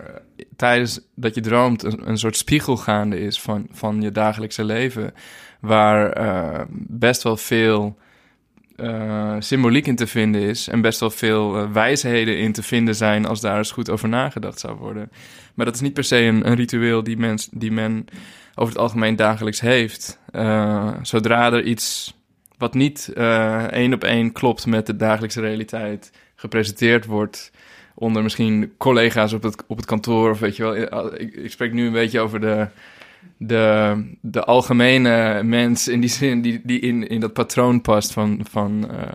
tijdens 0.56 1.00
dat 1.16 1.36
je 1.36 1.42
droomt 1.42 1.84
een, 1.84 2.10
een 2.10 2.18
soort 2.18 2.38
spiegel 2.38 2.78
gaande 2.78 3.20
is 3.20 3.42
van, 3.42 3.68
van 3.72 4.02
je 4.02 4.12
dagelijkse 4.12 4.64
leven. 4.64 5.14
Waar 5.60 6.10
eh, 6.12 6.62
best 6.78 7.24
wel 7.24 7.38
veel 7.38 7.98
symboliek 9.40 9.88
in 9.88 9.96
te 9.96 10.08
vinden 10.08 10.42
is. 10.42 10.68
En 10.68 10.82
best 10.82 11.00
wel 11.00 11.10
veel 11.10 11.72
wijsheden 11.72 12.38
in 12.38 12.52
te 12.52 12.64
vinden 12.64 12.96
zijn 12.96 13.26
als 13.26 13.42
daar 13.42 13.58
eens 13.58 13.72
goed 13.72 13.90
over 13.90 14.10
nagedacht 14.10 14.60
zou 14.60 14.76
worden. 14.78 15.12
Maar 15.54 15.66
dat 15.66 15.76
is 15.76 15.82
niet 15.82 15.94
per 15.94 16.04
se 16.04 16.18
een, 16.18 16.48
een 16.48 16.56
ritueel 16.56 17.04
die, 17.04 17.18
mens, 17.18 17.50
die 17.52 17.72
men 17.72 18.06
over 18.56 18.74
het 18.74 18.84
algemeen 18.84 19.16
dagelijks 19.16 19.60
heeft. 19.60 20.20
Eh, 20.32 20.94
zodra 21.02 21.52
er 21.52 21.64
iets 21.64 22.16
wat 22.58 22.74
niet 22.74 23.12
eh, 23.16 23.64
één 23.64 23.94
op 23.94 24.04
één 24.04 24.32
klopt 24.32 24.66
met 24.66 24.86
de 24.86 24.96
dagelijkse 24.96 25.42
realiteit 25.42 26.12
gepresenteerd 26.36 27.06
wordt 27.06 27.52
onder 27.94 28.24
misschien 28.24 28.74
collega's 28.78 29.34
op 29.34 29.44
het, 29.44 29.64
op 29.68 29.78
het 29.78 29.86
kantoor 29.86 30.30
of 30.30 30.40
weet 30.40 30.56
je 30.56 30.64
wel. 30.64 31.20
Ik, 31.20 31.34
ik 31.36 31.52
spreek 31.52 31.74
nu 31.74 31.86
een 31.86 31.92
beetje 31.92 32.20
over 32.20 32.40
de, 32.40 32.68
de, 33.38 33.96
de 34.22 34.44
algemene 34.44 35.44
mens 35.44 35.88
in 35.88 36.00
die 36.00 36.10
zin 36.10 36.42
die, 36.42 36.62
die 36.64 36.80
in, 36.80 37.08
in 37.08 37.20
dat 37.20 37.34
patroon 37.34 37.82
past 37.82 38.14
van... 38.14 38.40
van 38.50 38.90
eh, 38.92 39.08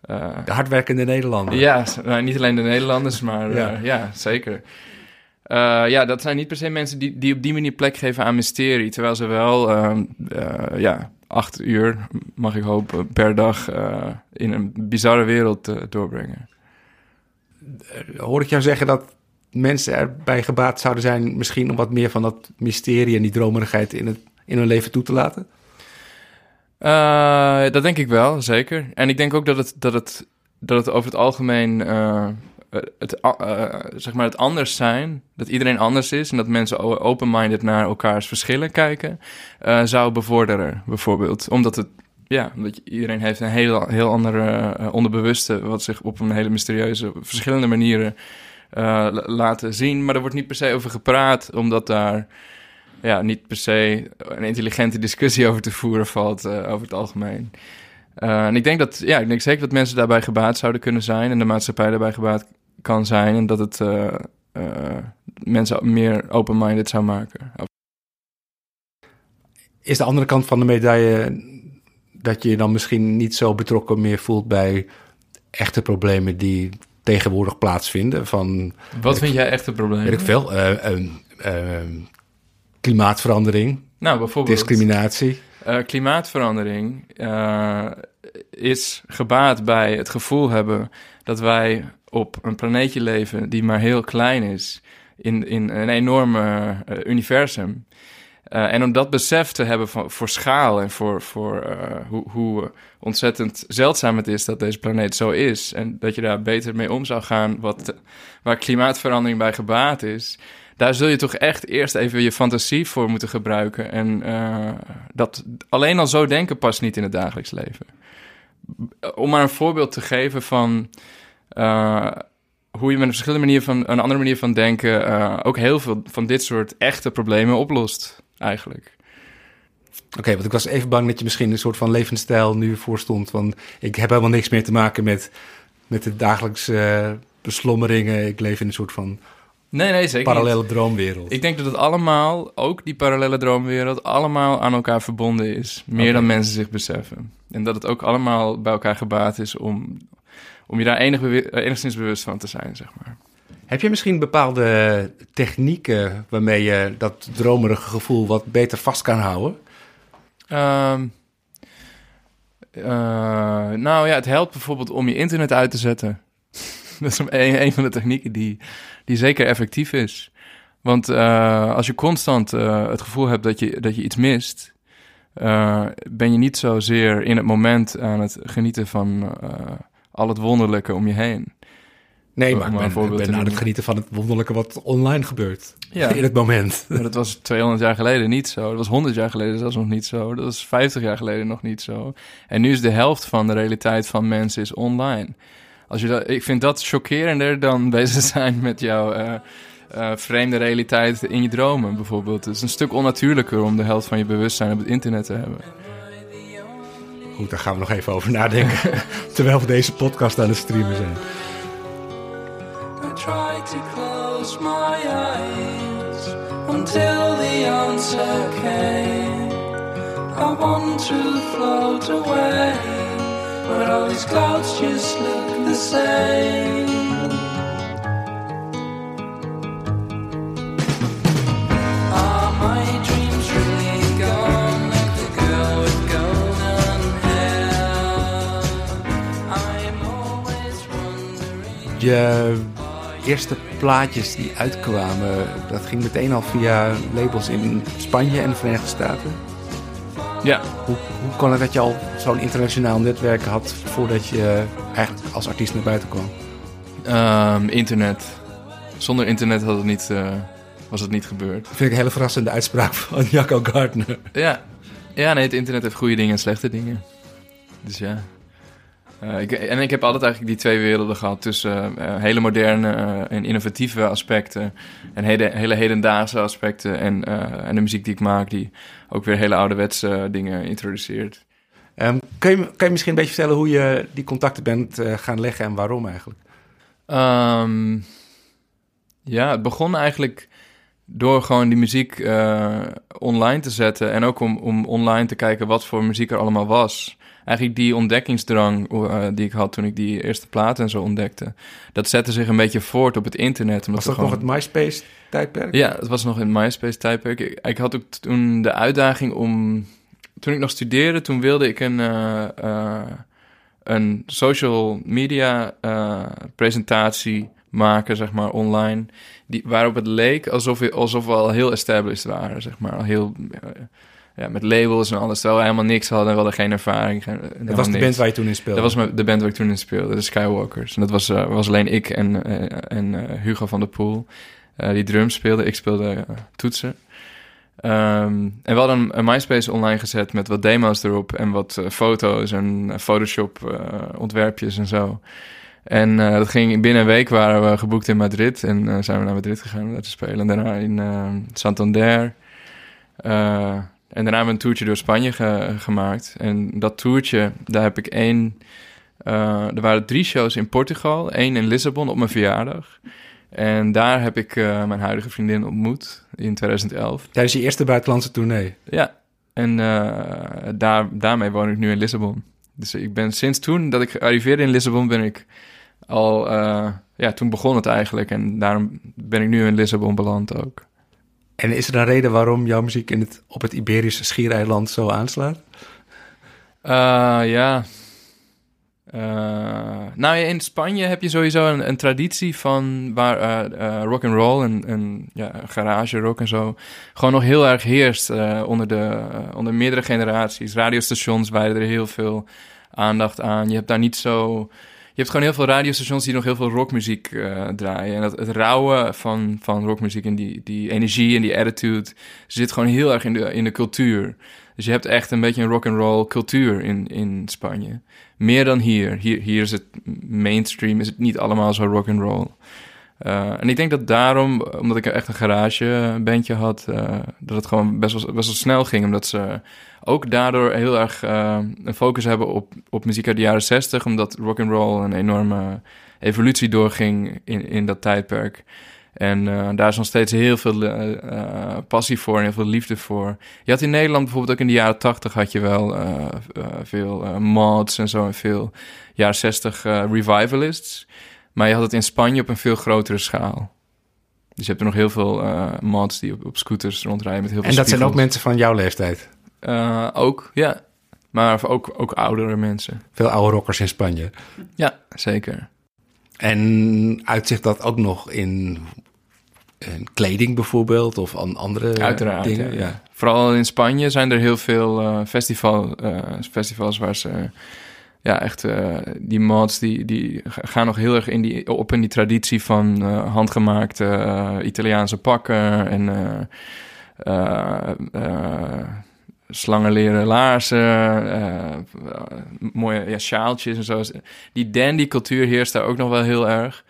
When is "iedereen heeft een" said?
42.84-43.48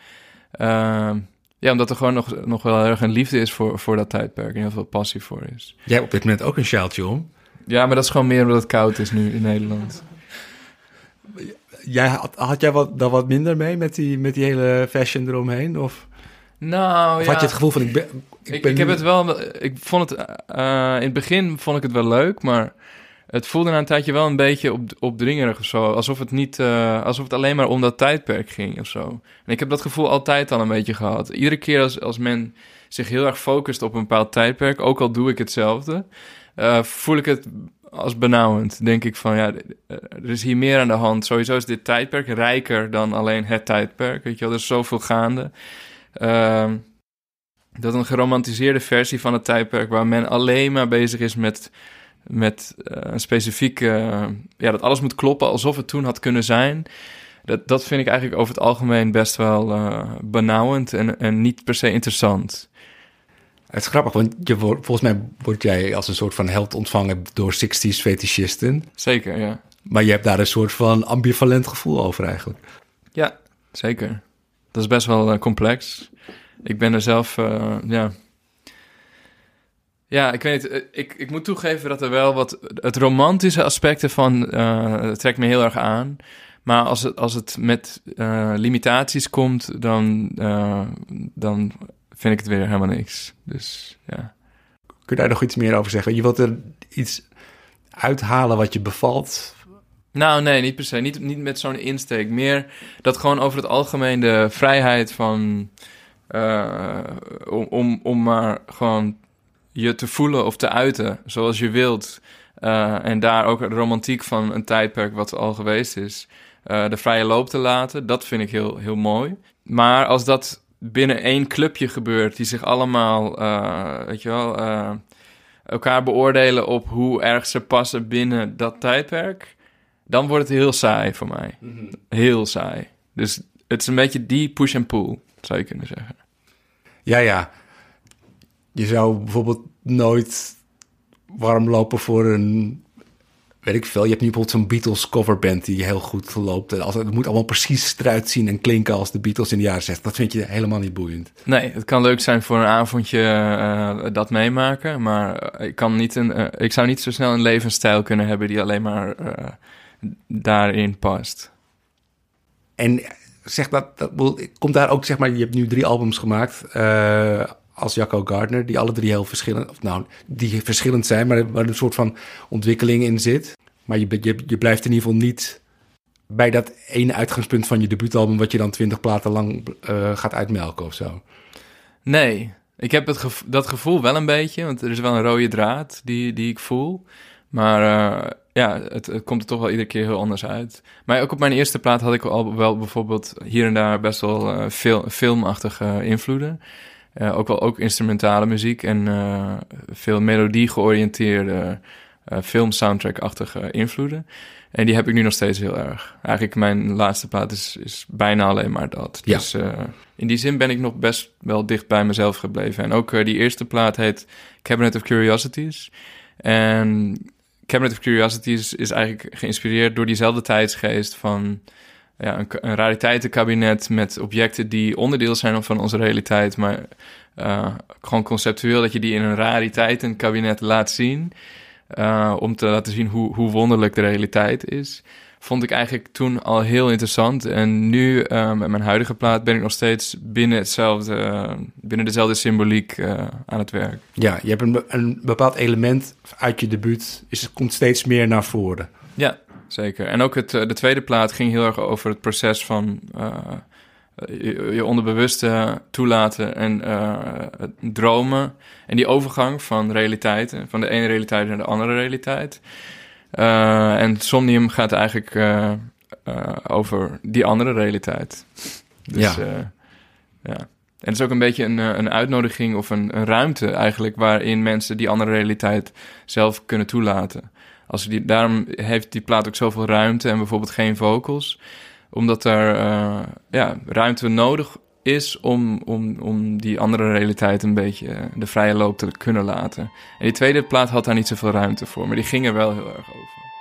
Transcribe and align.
Ehm, 0.50 1.18
ja, 1.58 1.70
omdat 1.70 1.90
er 1.90 1.96
gewoon 1.96 2.14
nog, 2.14 2.44
nog 2.44 2.62
wel 2.62 2.84
erg 2.84 3.00
een 3.00 3.10
liefde 3.10 3.40
is 3.40 3.52
voor, 3.52 3.78
voor 3.78 3.96
dat 3.96 4.10
tijdperk 4.10 4.54
en 4.54 4.60
heel 4.60 4.70
veel 4.70 4.84
passie 4.84 5.22
voor 5.22 5.42
is. 5.54 5.76
Jij 5.84 5.94
hebt 5.94 6.04
op 6.04 6.10
dit 6.10 6.24
moment 6.24 6.42
ook 6.42 6.56
een 6.56 6.64
sjaaltje 6.64 7.06
om. 7.06 7.30
Ja, 7.66 7.86
maar 7.86 7.94
dat 7.94 8.04
is 8.04 8.10
gewoon 8.10 8.26
meer 8.26 8.42
omdat 8.42 8.56
het 8.56 8.66
koud 8.66 8.98
is 8.98 9.10
nu 9.10 9.30
in 9.30 9.42
Nederland. 9.42 10.02
Jij, 11.84 12.08
had, 12.08 12.34
had 12.36 12.60
jij 12.60 12.72
wat, 12.72 12.98
dan 12.98 13.10
wat 13.10 13.28
minder 13.28 13.56
mee 13.56 13.76
met 13.76 13.94
die, 13.94 14.18
met 14.18 14.34
die 14.34 14.44
hele 14.44 14.86
fashion 14.90 15.28
eromheen? 15.28 15.78
Of, 15.78 16.06
Nou, 16.58 17.20
of 17.20 17.26
ja. 17.26 17.30
had 17.32 17.40
je 17.40 17.46
het 17.46 17.54
gevoel 17.54 17.70
van 17.70 17.82
ik 17.82 17.92
ben... 17.92 18.02
Ik, 18.42 18.54
Ik, 18.54 18.62
ben 18.62 18.70
ik 18.72 18.78
heb 18.78 18.88
het 18.88 19.00
wel. 19.00 19.40
Ik 19.62 19.72
vond 19.80 20.10
het. 20.10 20.24
eh, 20.46 20.94
in 20.96 21.02
het 21.02 21.12
begin 21.12 21.58
vond 21.58 21.76
ik 21.76 21.82
het 21.82 21.92
wel 21.92 22.08
leuk, 22.08 22.42
maar 22.42 22.72
het 23.26 23.46
voelde 23.46 23.70
na 23.70 23.78
een 23.78 23.84
tijdje 23.84 24.12
wel 24.12 24.26
een 24.26 24.36
beetje 24.36 24.72
op, 24.72 24.80
opdringerig 24.98 25.58
of 25.58 25.64
zo. 25.64 25.92
Alsof 25.92 26.18
het 26.18 26.30
niet. 26.30 26.58
eh, 26.58 27.02
alsof 27.04 27.24
het 27.24 27.32
alleen 27.32 27.56
maar 27.56 27.68
om 27.68 27.80
dat 27.80 27.98
tijdperk 27.98 28.50
ging 28.50 28.80
of 28.80 28.86
zo. 28.86 29.20
En 29.46 29.52
ik 29.52 29.58
heb 29.60 29.68
dat 29.70 29.80
gevoel 29.80 30.10
altijd 30.10 30.52
al 30.52 30.60
een 30.60 30.68
beetje 30.68 30.94
gehad. 30.94 31.28
Iedere 31.28 31.56
keer 31.56 31.82
als, 31.82 32.00
als 32.00 32.18
men 32.18 32.54
zich 32.88 33.08
heel 33.08 33.26
erg 33.26 33.38
focust 33.40 33.82
op 33.82 33.94
een 33.94 34.00
bepaald 34.00 34.32
tijdperk, 34.32 34.80
ook 34.80 35.00
al 35.00 35.10
doe 35.12 35.30
ik 35.30 35.38
hetzelfde, 35.38 36.04
eh, 36.54 36.82
voel 36.82 37.16
ik 37.16 37.24
het 37.24 37.46
als 37.92 38.18
benauwend. 38.18 38.84
Denk 38.84 39.04
ik 39.04 39.16
van 39.16 39.36
ja, 39.36 39.52
eh, 39.86 39.96
er 39.96 40.30
is 40.30 40.42
hier 40.42 40.56
meer 40.56 40.80
aan 40.80 40.88
de 40.88 40.94
hand. 40.94 41.26
Sowieso 41.26 41.56
is 41.56 41.64
dit 41.64 41.84
tijdperk 41.84 42.26
rijker 42.26 42.90
dan 42.90 43.12
alleen 43.12 43.44
het 43.44 43.64
tijdperk. 43.64 44.24
Weet 44.24 44.38
je 44.38 44.44
wel, 44.44 44.54
er 44.54 44.60
is 44.60 44.66
zoveel 44.66 44.98
gaande. 44.98 45.50
Ehm, 46.12 46.76
dat 47.78 47.94
een 47.94 48.04
geromantiseerde 48.04 48.80
versie 48.80 49.20
van 49.20 49.32
het 49.32 49.44
tijdperk 49.44 49.90
waar 49.90 50.06
men 50.06 50.28
alleen 50.28 50.72
maar 50.72 50.88
bezig 50.88 51.20
is 51.20 51.34
met, 51.34 51.70
met 52.22 52.74
eh, 52.76 53.12
een 53.12 53.20
specifieke. 53.20 53.86
ja, 54.56 54.70
dat 54.70 54.82
alles 54.82 55.00
moet 55.00 55.14
kloppen 55.14 55.48
alsof 55.48 55.76
het 55.76 55.88
toen 55.88 56.04
had 56.04 56.18
kunnen 56.18 56.44
zijn. 56.44 56.84
Dat, 57.44 57.68
dat 57.68 57.84
vind 57.84 58.00
ik 58.00 58.06
eigenlijk 58.06 58.40
over 58.40 58.54
het 58.54 58.62
algemeen 58.62 59.10
best 59.10 59.36
wel 59.36 59.72
eh, 59.72 60.10
benauwend 60.20 60.92
en, 60.92 61.18
en 61.18 61.40
niet 61.40 61.64
per 61.64 61.74
se 61.74 61.90
interessant. 61.90 62.70
Het 63.72 63.82
is 63.82 63.86
grappig, 63.86 64.12
want 64.12 64.34
je 64.44 64.56
volgens 64.56 65.00
mij 65.00 65.20
word 65.42 65.62
jij 65.62 65.94
als 65.94 66.08
een 66.08 66.14
soort 66.14 66.34
van 66.34 66.48
held 66.48 66.74
ontvangen 66.74 67.22
door 67.32 67.54
60s 67.54 68.00
fetischisten. 68.00 68.84
Zeker, 68.94 69.38
ja. 69.38 69.60
Maar 69.82 70.02
je 70.02 70.10
hebt 70.10 70.24
daar 70.24 70.38
een 70.38 70.46
soort 70.46 70.72
van 70.72 71.04
ambivalent 71.04 71.66
gevoel 71.66 72.04
over 72.04 72.24
eigenlijk. 72.24 72.58
Ja, 73.12 73.38
zeker. 73.72 74.20
Dat 74.70 74.82
is 74.82 74.88
best 74.88 75.06
wel 75.06 75.32
eh, 75.32 75.38
complex. 75.38 76.10
Ik 76.62 76.78
ben 76.78 76.92
er 76.92 77.00
zelf, 77.00 77.38
eh, 77.38 77.76
ja. 77.86 78.12
Ja, 80.08 80.32
ik 80.32 80.42
weet 80.42 80.68
eh, 80.68 80.80
Ik, 80.90 81.14
ik 81.14 81.30
moet 81.30 81.44
toegeven 81.44 81.88
dat 81.88 82.02
er 82.02 82.10
wel 82.10 82.34
wat. 82.34 82.58
Het 82.74 82.96
romantische 82.96 83.62
aspect 83.62 84.02
ervan 84.02 84.50
eh, 84.50 85.10
trekt 85.10 85.38
me 85.38 85.46
heel 85.46 85.62
erg 85.62 85.76
aan. 85.76 86.16
Maar 86.62 86.82
als 86.82 87.02
het, 87.02 87.16
als 87.16 87.34
het 87.34 87.56
met 87.58 88.00
limitaties 88.56 89.30
komt, 89.30 89.82
dan, 89.82 90.30
dan 91.34 91.72
vind 92.22 92.32
ik 92.32 92.38
het 92.46 92.48
weer 92.48 92.66
helemaal 92.66 92.86
niks. 92.96 93.32
Dus 93.44 93.98
ja. 94.06 94.34
Kun 94.86 95.16
je 95.16 95.22
daar 95.22 95.28
nog 95.28 95.42
iets 95.42 95.56
meer 95.56 95.74
over 95.74 95.90
zeggen? 95.90 96.14
Je 96.14 96.22
wilt 96.22 96.38
er 96.38 96.58
iets 96.88 97.22
uithalen 97.90 98.56
wat 98.56 98.72
je 98.72 98.80
bevalt. 98.80 99.54
Nou, 100.12 100.42
nee, 100.42 100.62
niet 100.62 100.74
per 100.74 100.84
se. 100.84 100.96
Niet, 101.00 101.20
niet 101.20 101.38
met 101.38 101.58
zo'n 101.58 101.78
insteek. 101.78 102.28
Meer 102.28 102.72
dat 103.00 103.16
gewoon 103.16 103.40
over 103.40 103.58
het 103.58 103.68
algemeen 103.68 104.20
de 104.20 104.46
vrijheid 104.50 105.12
van. 105.12 105.70
eh, 106.28 107.00
om, 107.50 107.66
om, 107.70 108.00
om 108.02 108.22
maar 108.22 108.58
gewoon 108.66 109.16
je 109.72 109.94
te 109.94 110.06
voelen 110.06 110.44
of 110.44 110.56
te 110.56 110.68
uiten 110.68 111.20
zoals 111.26 111.58
je 111.58 111.70
wilt. 111.70 112.20
Eh, 112.54 113.04
en 113.04 113.20
daar 113.20 113.44
ook 113.44 113.58
de 113.58 113.66
romantiek 113.66 114.22
van 114.24 114.54
een 114.54 114.64
tijdperk 114.64 115.14
wat 115.14 115.34
al 115.36 115.54
geweest 115.54 115.96
is. 115.96 116.28
eh, 116.64 116.88
de 116.88 116.96
vrije 116.96 117.24
loop 117.24 117.48
te 117.48 117.58
laten. 117.58 118.06
Dat 118.06 118.24
vind 118.26 118.42
ik 118.42 118.50
heel, 118.50 118.76
heel 118.76 118.96
mooi. 118.96 119.36
Maar 119.62 120.06
als 120.06 120.24
dat 120.24 120.61
binnen 120.84 121.22
één 121.22 121.46
clubje 121.46 121.88
gebeurt, 121.88 122.36
die 122.36 122.46
zich 122.46 122.64
allemaal, 122.64 123.38
eh, 123.38 124.06
weet 124.06 124.22
je 124.22 124.28
wel. 124.28 124.58
eh, 124.58 124.90
elkaar 125.64 126.02
beoordelen 126.02 126.66
op 126.66 126.88
hoe 126.88 127.22
erg 127.22 127.46
ze 127.46 127.60
passen 127.60 128.08
binnen 128.08 128.56
dat 128.56 128.80
tijdperk, 128.80 129.56
dan 130.04 130.26
wordt 130.26 130.48
het 130.48 130.58
heel 130.58 130.72
saai 130.72 131.14
voor 131.14 131.28
mij. 131.28 131.58
Heel 132.08 132.46
saai. 132.46 132.88
Dus 133.12 133.42
het 133.66 133.80
is 133.80 133.86
een 133.86 133.94
beetje 133.94 134.26
die 134.26 134.48
push 134.48 134.74
en 134.74 134.86
pull, 134.86 135.18
zou 135.40 135.58
je 135.58 135.64
kunnen 135.64 135.86
zeggen. 135.86 136.16
Ja, 137.02 137.18
ja. 137.18 137.50
Je 138.72 138.86
zou 138.86 139.16
bijvoorbeeld 139.16 139.66
nooit 139.82 140.56
warm 141.26 141.70
lopen 141.70 141.98
voor 141.98 142.26
een... 142.26 142.81
Weet 143.62 143.74
ik 143.74 143.86
veel. 143.86 144.04
Je 144.04 144.10
hebt 144.10 144.20
nu 144.20 144.30
bijvoorbeeld 144.30 144.60
zo'n 144.60 144.66
Beatles 144.66 145.08
coverband 145.08 145.64
die 145.64 145.84
heel 145.84 146.00
goed 146.00 146.34
loopt. 146.34 146.72
En 146.72 146.80
als, 146.80 146.94
het 146.94 147.10
moet 147.14 147.24
allemaal 147.24 147.42
precies 147.44 147.94
eruit 147.98 148.28
zien 148.28 148.48
en 148.48 148.60
klinken 148.60 148.94
als 148.94 149.10
de 149.10 149.20
Beatles 149.20 149.52
in 149.52 149.58
de 149.58 149.64
jaren 149.64 149.82
60. 149.82 150.04
Dat 150.04 150.14
vind 150.14 150.32
je 150.32 150.44
helemaal 150.44 150.78
niet 150.78 150.94
boeiend. 150.94 151.32
Nee, 151.44 151.72
het 151.72 151.84
kan 151.84 152.02
leuk 152.02 152.20
zijn 152.20 152.42
voor 152.42 152.58
een 152.58 152.66
avondje 152.66 153.22
eh, 153.22 154.12
dat 154.12 154.30
meemaken, 154.30 155.02
maar 155.02 155.60
ik, 155.60 155.74
kan 155.74 155.96
niet 155.96 156.14
een, 156.14 156.32
eh, 156.32 156.46
ik 156.64 156.72
zou 156.72 156.86
niet 156.86 157.00
zo 157.00 157.10
snel 157.10 157.32
een 157.32 157.42
levensstijl 157.42 158.02
kunnen 158.02 158.26
hebben 158.26 158.48
die 158.48 158.60
alleen 158.60 158.82
maar 158.82 159.14
eh, 159.16 159.48
daarin 160.26 160.98
past. 160.98 161.50
En 162.74 163.02
zeg 163.44 163.68
dat, 163.68 163.98
dat 163.98 164.10
komt 164.58 164.74
daar 164.74 164.90
ook, 164.90 165.04
zeg 165.04 165.18
maar, 165.18 165.30
je 165.30 165.38
hebt 165.38 165.54
nu 165.54 165.66
drie 165.66 165.86
albums 165.86 166.18
gemaakt 166.18 166.64
als 167.74 167.94
Jacco 167.94 168.24
Gardner, 168.24 168.66
die 168.66 168.78
alle 168.78 168.92
drie 168.92 169.08
heel 169.08 169.24
verschillend, 169.24 169.70
of 169.70 169.82
nou, 169.82 170.04
die 170.26 170.62
verschillend 170.62 171.06
zijn, 171.06 171.26
maar 171.26 171.52
waar 171.52 171.66
een 171.68 171.74
soort 171.74 171.94
van 171.94 172.16
ontwikkeling 172.48 173.02
in 173.02 173.20
zit. 173.20 173.56
Maar 173.84 173.98
je, 173.98 174.06
je, 174.20 174.38
je 174.46 174.58
blijft 174.58 174.84
in 174.84 174.92
ieder 174.92 175.08
geval 175.08 175.26
niet 175.26 175.60
bij 176.26 176.50
dat 176.50 176.72
ene 176.88 177.14
uitgangspunt 177.14 177.66
van 177.66 177.80
je 177.80 177.86
debuutalbum, 177.86 178.38
wat 178.38 178.52
je 178.52 178.58
dan 178.58 178.70
twintig 178.70 179.00
platen 179.00 179.30
lang 179.30 179.76
eh, 179.80 180.16
gaat 180.16 180.34
uitmelken 180.34 180.86
of 180.86 180.94
zo. 180.94 181.22
Nee, 182.02 182.54
ik 182.76 182.90
heb 182.90 183.06
het 183.06 183.42
dat 183.46 183.66
gevoel 183.66 184.02
wel 184.02 184.16
een 184.16 184.26
beetje, 184.26 184.64
want 184.64 184.82
er 184.82 184.90
is 184.90 185.00
wel 185.00 185.14
een 185.14 185.22
rode 185.22 185.48
draad 185.48 186.00
die, 186.04 186.32
die 186.32 186.50
ik 186.50 186.58
voel. 186.58 187.04
Maar 187.48 187.82
eh, 187.82 188.30
ja, 188.52 188.80
het, 188.88 189.22
komt 189.24 189.40
er 189.40 189.46
toch 189.46 189.60
wel 189.60 189.70
iedere 189.70 189.88
keer 189.88 190.04
heel 190.04 190.18
anders 190.18 190.44
uit. 190.44 190.82
Maar 191.04 191.20
ook 191.20 191.32
op 191.32 191.38
mijn 191.38 191.52
eerste 191.52 191.78
plaat 191.78 192.00
had 192.00 192.14
ik 192.14 192.24
al 192.24 192.56
wel 192.56 192.78
bijvoorbeeld 192.78 193.34
hier 193.44 193.66
en 193.66 193.74
daar 193.74 194.00
best 194.00 194.20
wel 194.20 194.70
veel 194.70 195.04
filmachtige 195.08 196.04
invloeden. 196.04 196.60
Eh, 197.12 197.38
ook 197.38 197.48
wel 197.48 197.60
ook 197.60 197.78
instrumentale 197.78 198.46
muziek 198.46 198.82
en 198.82 199.08
eh, 199.08 199.56
veel 199.90 200.20
melodie 200.20 200.68
georiënteerde 200.68 201.78
eh 202.24 202.38
film-soundtrack-achtige 202.42 203.70
invloeden. 203.70 204.26
En 204.70 204.86
die 204.86 204.94
heb 204.94 205.08
ik 205.08 205.14
nu 205.14 205.22
nog 205.22 205.32
steeds 205.32 205.58
heel 205.58 205.78
erg. 205.78 206.16
Eigenlijk 206.22 206.56
mijn 206.56 206.92
laatste 206.92 207.28
plaat 207.28 207.52
is, 207.52 207.76
is 207.84 208.06
bijna 208.08 208.46
alleen 208.46 208.72
maar 208.72 208.88
dat. 208.88 209.22
Ja. 209.24 209.36
Dus 209.36 209.56
in 210.16 210.26
die 210.26 210.36
zin 210.36 210.58
ben 210.58 210.70
ik 210.70 210.78
nog 210.78 210.94
best 210.94 211.30
wel 211.40 211.66
dicht 211.66 211.88
bij 211.88 212.04
mezelf 212.04 212.36
gebleven. 212.36 212.84
En 212.84 212.92
ook 212.92 213.24
die 213.24 213.36
eerste 213.36 213.64
plaat 213.64 213.96
heet 213.96 214.26
Cabinet 214.62 214.94
of 214.94 215.02
Curiosities. 215.02 215.90
En 216.36 217.16
Cabinet 217.66 217.92
of 217.92 217.98
Curiosities 217.98 218.74
is 218.74 218.90
eigenlijk 218.90 219.36
geïnspireerd 219.36 219.96
door 219.96 220.06
diezelfde 220.06 220.42
tijdsgeest 220.42 221.14
van 221.14 221.60
ja, 222.18 222.38
een, 222.38 222.46
een 222.50 222.74
rariteitenkabinet 222.74 223.88
met 223.88 224.18
objecten 224.18 224.68
die 224.68 224.96
onderdeel 224.96 225.34
zijn 225.34 225.62
van 225.62 225.80
onze 225.80 225.96
realiteit, 225.96 226.56
maar 226.56 226.80
eh, 227.34 227.74
gewoon 228.00 228.22
conceptueel 228.22 228.80
dat 228.80 228.92
je 228.92 229.00
die 229.00 229.14
in 229.14 229.22
een 229.22 229.34
rariteitenkabinet 229.34 230.60
laat 230.60 230.90
zien, 230.90 231.32
eh, 231.86 232.36
om 232.38 232.56
te 232.56 232.66
laten 232.66 232.92
zien 232.92 233.06
hoe, 233.06 233.34
hoe 233.34 233.50
wonderlijk 233.50 233.94
de 233.94 234.00
realiteit 234.00 234.70
is. 234.70 235.02
Vond 235.38 235.62
ik 235.62 235.70
eigenlijk 235.70 236.08
toen 236.12 236.42
al 236.42 236.60
heel 236.60 236.90
interessant. 236.90 237.44
En 237.44 237.88
nu, 237.90 238.22
eh, 238.22 238.52
met 238.52 238.68
mijn 238.68 238.82
huidige 238.82 239.14
plaat, 239.14 239.44
ben 239.44 239.54
ik 239.54 239.62
nog 239.62 239.72
steeds 239.72 240.16
binnen, 240.20 240.58
hetzelfde, 240.58 241.46
binnen 241.74 242.06
dezelfde 242.06 242.34
symboliek 242.34 243.00
aan 243.46 243.58
het 243.58 243.70
werk. 243.70 243.98
Ja, 244.12 244.38
je 244.42 244.48
hebt 244.48 244.62
een, 244.62 244.82
een 244.88 245.20
bepaald 245.22 245.54
element 245.54 246.14
uit 246.38 246.60
je 246.60 246.68
debuut, 246.68 247.24
is, 247.28 247.42
het 247.42 247.52
komt 247.52 247.72
steeds 247.72 248.04
meer 248.04 248.28
naar 248.28 248.44
voren. 248.44 248.88
Ja, 249.14 249.38
zeker. 249.72 250.06
En 250.06 250.20
ook 250.20 250.34
het, 250.34 250.54
eh, 250.54 250.66
de 250.66 250.74
tweede 250.74 251.02
plaat 251.02 251.32
ging 251.32 251.50
heel 251.50 251.64
erg 251.64 251.78
over 251.78 252.10
het 252.10 252.20
proces 252.20 252.64
van 252.66 253.00
eh, 253.16 253.36
je, 254.26 254.70
je 254.72 254.84
onderbewuste 254.84 255.80
toelaten 255.90 256.54
en 256.56 256.84
eh, 256.84 257.18
dromen. 257.80 258.54
En 258.86 258.96
die 258.96 259.06
overgang 259.06 259.62
van 259.62 259.92
realiteiten, 259.92 260.68
van 260.68 260.80
de 260.80 260.88
ene 260.88 261.06
realiteit 261.06 261.48
naar 261.48 261.56
de 261.56 261.64
andere 261.64 261.94
realiteit. 261.94 262.60
Eh, 263.30 264.00
en 264.00 264.16
Somnium 264.20 264.68
gaat 264.68 264.92
eigenlijk 264.92 265.34
eh, 265.34 265.72
eh, 266.24 266.56
over 266.68 267.18
die 267.22 267.44
andere 267.44 267.72
realiteit. 267.72 268.44
Dus, 269.02 269.34
Ja. 269.34 269.72
ja. 270.42 270.56
En 271.02 271.08
het 271.08 271.18
is 271.18 271.24
ook 271.24 271.30
een 271.30 271.38
beetje 271.38 271.64
een, 271.64 271.78
eh, 271.78 271.96
een 271.96 272.10
uitnodiging 272.10 272.76
of 272.76 272.90
een, 272.90 273.16
een 273.16 273.24
ruimte 273.24 273.70
eigenlijk 273.70 274.16
waarin 274.16 274.62
mensen 274.62 274.96
die 274.96 275.08
andere 275.08 275.30
realiteit 275.30 275.92
zelf 276.24 276.66
kunnen 276.66 276.86
toelaten. 276.86 277.50
Als 277.92 278.06
die, 278.06 278.24
daarom 278.24 278.66
heeft 278.68 279.12
die 279.12 279.20
plaat 279.20 279.46
ook 279.48 279.54
zoveel 279.54 279.84
ruimte 279.84 280.28
en 280.28 280.36
bijvoorbeeld 280.36 280.70
geen 280.70 280.96
vocals. 280.96 281.60
Omdat 282.10 282.44
er 282.44 282.74
eh, 282.74 283.20
ja, 283.50 283.76
ruimte 283.86 284.28
nodig 284.28 284.76
is 285.02 285.40
om, 285.40 285.82
om, 285.84 286.16
om 286.20 286.60
die 286.60 286.80
andere 286.80 287.12
realiteit 287.12 287.62
een 287.62 287.74
beetje 287.74 288.08
eh, 288.08 288.24
de 288.34 288.46
vrije 288.46 288.74
loop 288.74 288.98
te 288.98 289.10
kunnen 289.18 289.44
laten. 289.44 289.82
En 290.18 290.24
die 290.24 290.32
tweede 290.32 290.62
plaat 290.62 290.90
had 290.90 291.04
daar 291.04 291.14
niet 291.14 291.28
zoveel 291.28 291.50
ruimte 291.50 291.86
voor, 291.86 292.06
maar 292.06 292.16
die 292.16 292.24
ging 292.24 292.46
er 292.46 292.54
wel 292.54 292.72
heel 292.72 292.88
erg 292.88 293.08
over. 293.08 293.51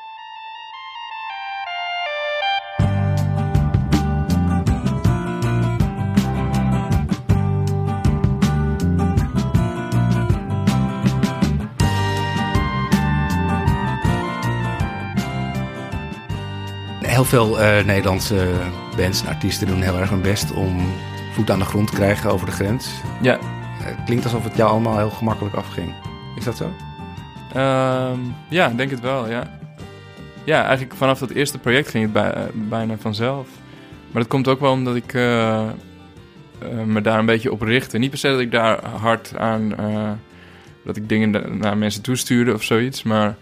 Heel 17.22 17.30
veel 17.30 17.60
eh, 17.60 17.86
Nederlandse 17.86 18.50
bands 18.98 19.22
en 19.22 19.28
artiesten 19.28 19.68
doen 19.68 19.82
heel 19.82 19.98
erg 20.00 20.10
hun 20.10 20.22
best 20.22 20.54
om 20.54 20.94
voet 21.34 21.50
aan 21.50 21.60
de 21.60 21.66
grond 21.66 21.88
te 21.88 21.94
krijgen 21.94 22.32
over 22.32 22.46
de 22.46 22.52
grens. 22.52 22.90
Ja, 23.22 23.38
Het 23.84 24.04
klinkt 24.06 24.24
alsof 24.24 24.44
het 24.44 24.56
jou 24.56 24.70
allemaal 24.70 24.98
heel 24.98 25.10
gemakkelijk 25.10 25.56
afging. 25.56 25.94
Is 26.38 26.44
dat 26.44 26.58
zo? 26.58 26.72
Ehm, 27.54 28.20
ja, 28.50 28.68
ik 28.70 28.78
denk 28.78 28.92
het 28.92 29.00
wel, 29.00 29.30
ja. 29.30 29.60
Ja, 30.44 30.64
eigenlijk 30.64 30.96
vanaf 30.96 31.20
dat 31.20 31.30
eerste 31.30 31.58
project 31.58 31.90
ging 31.90 32.04
het 32.04 32.14
bij, 32.14 32.34
eh, 32.34 32.44
bijna 32.54 32.98
vanzelf. 32.98 33.48
Maar 34.12 34.22
dat 34.22 34.32
komt 34.32 34.48
ook 34.48 34.60
wel 34.60 34.72
omdat 34.72 34.96
ik 34.96 35.14
eh, 35.14 35.60
eh, 35.62 35.70
me 36.86 37.02
daar 37.02 37.20
een 37.20 37.26
beetje 37.26 37.52
op 37.52 37.62
richtte. 37.62 37.98
Niet 37.98 38.10
per 38.10 38.20
se 38.20 38.28
dat 38.30 38.40
ik 38.40 38.52
daar 38.52 38.86
hard 38.86 39.38
aan... 39.38 39.78
eh, 39.78 40.12
dat 40.86 40.96
ik 40.98 41.10
dingen 41.10 41.58
naar 41.58 41.78
mensen 41.78 42.02
toestuurde 42.02 42.54
of 42.54 42.64
zoiets, 42.64 43.04
maar... 43.04 43.36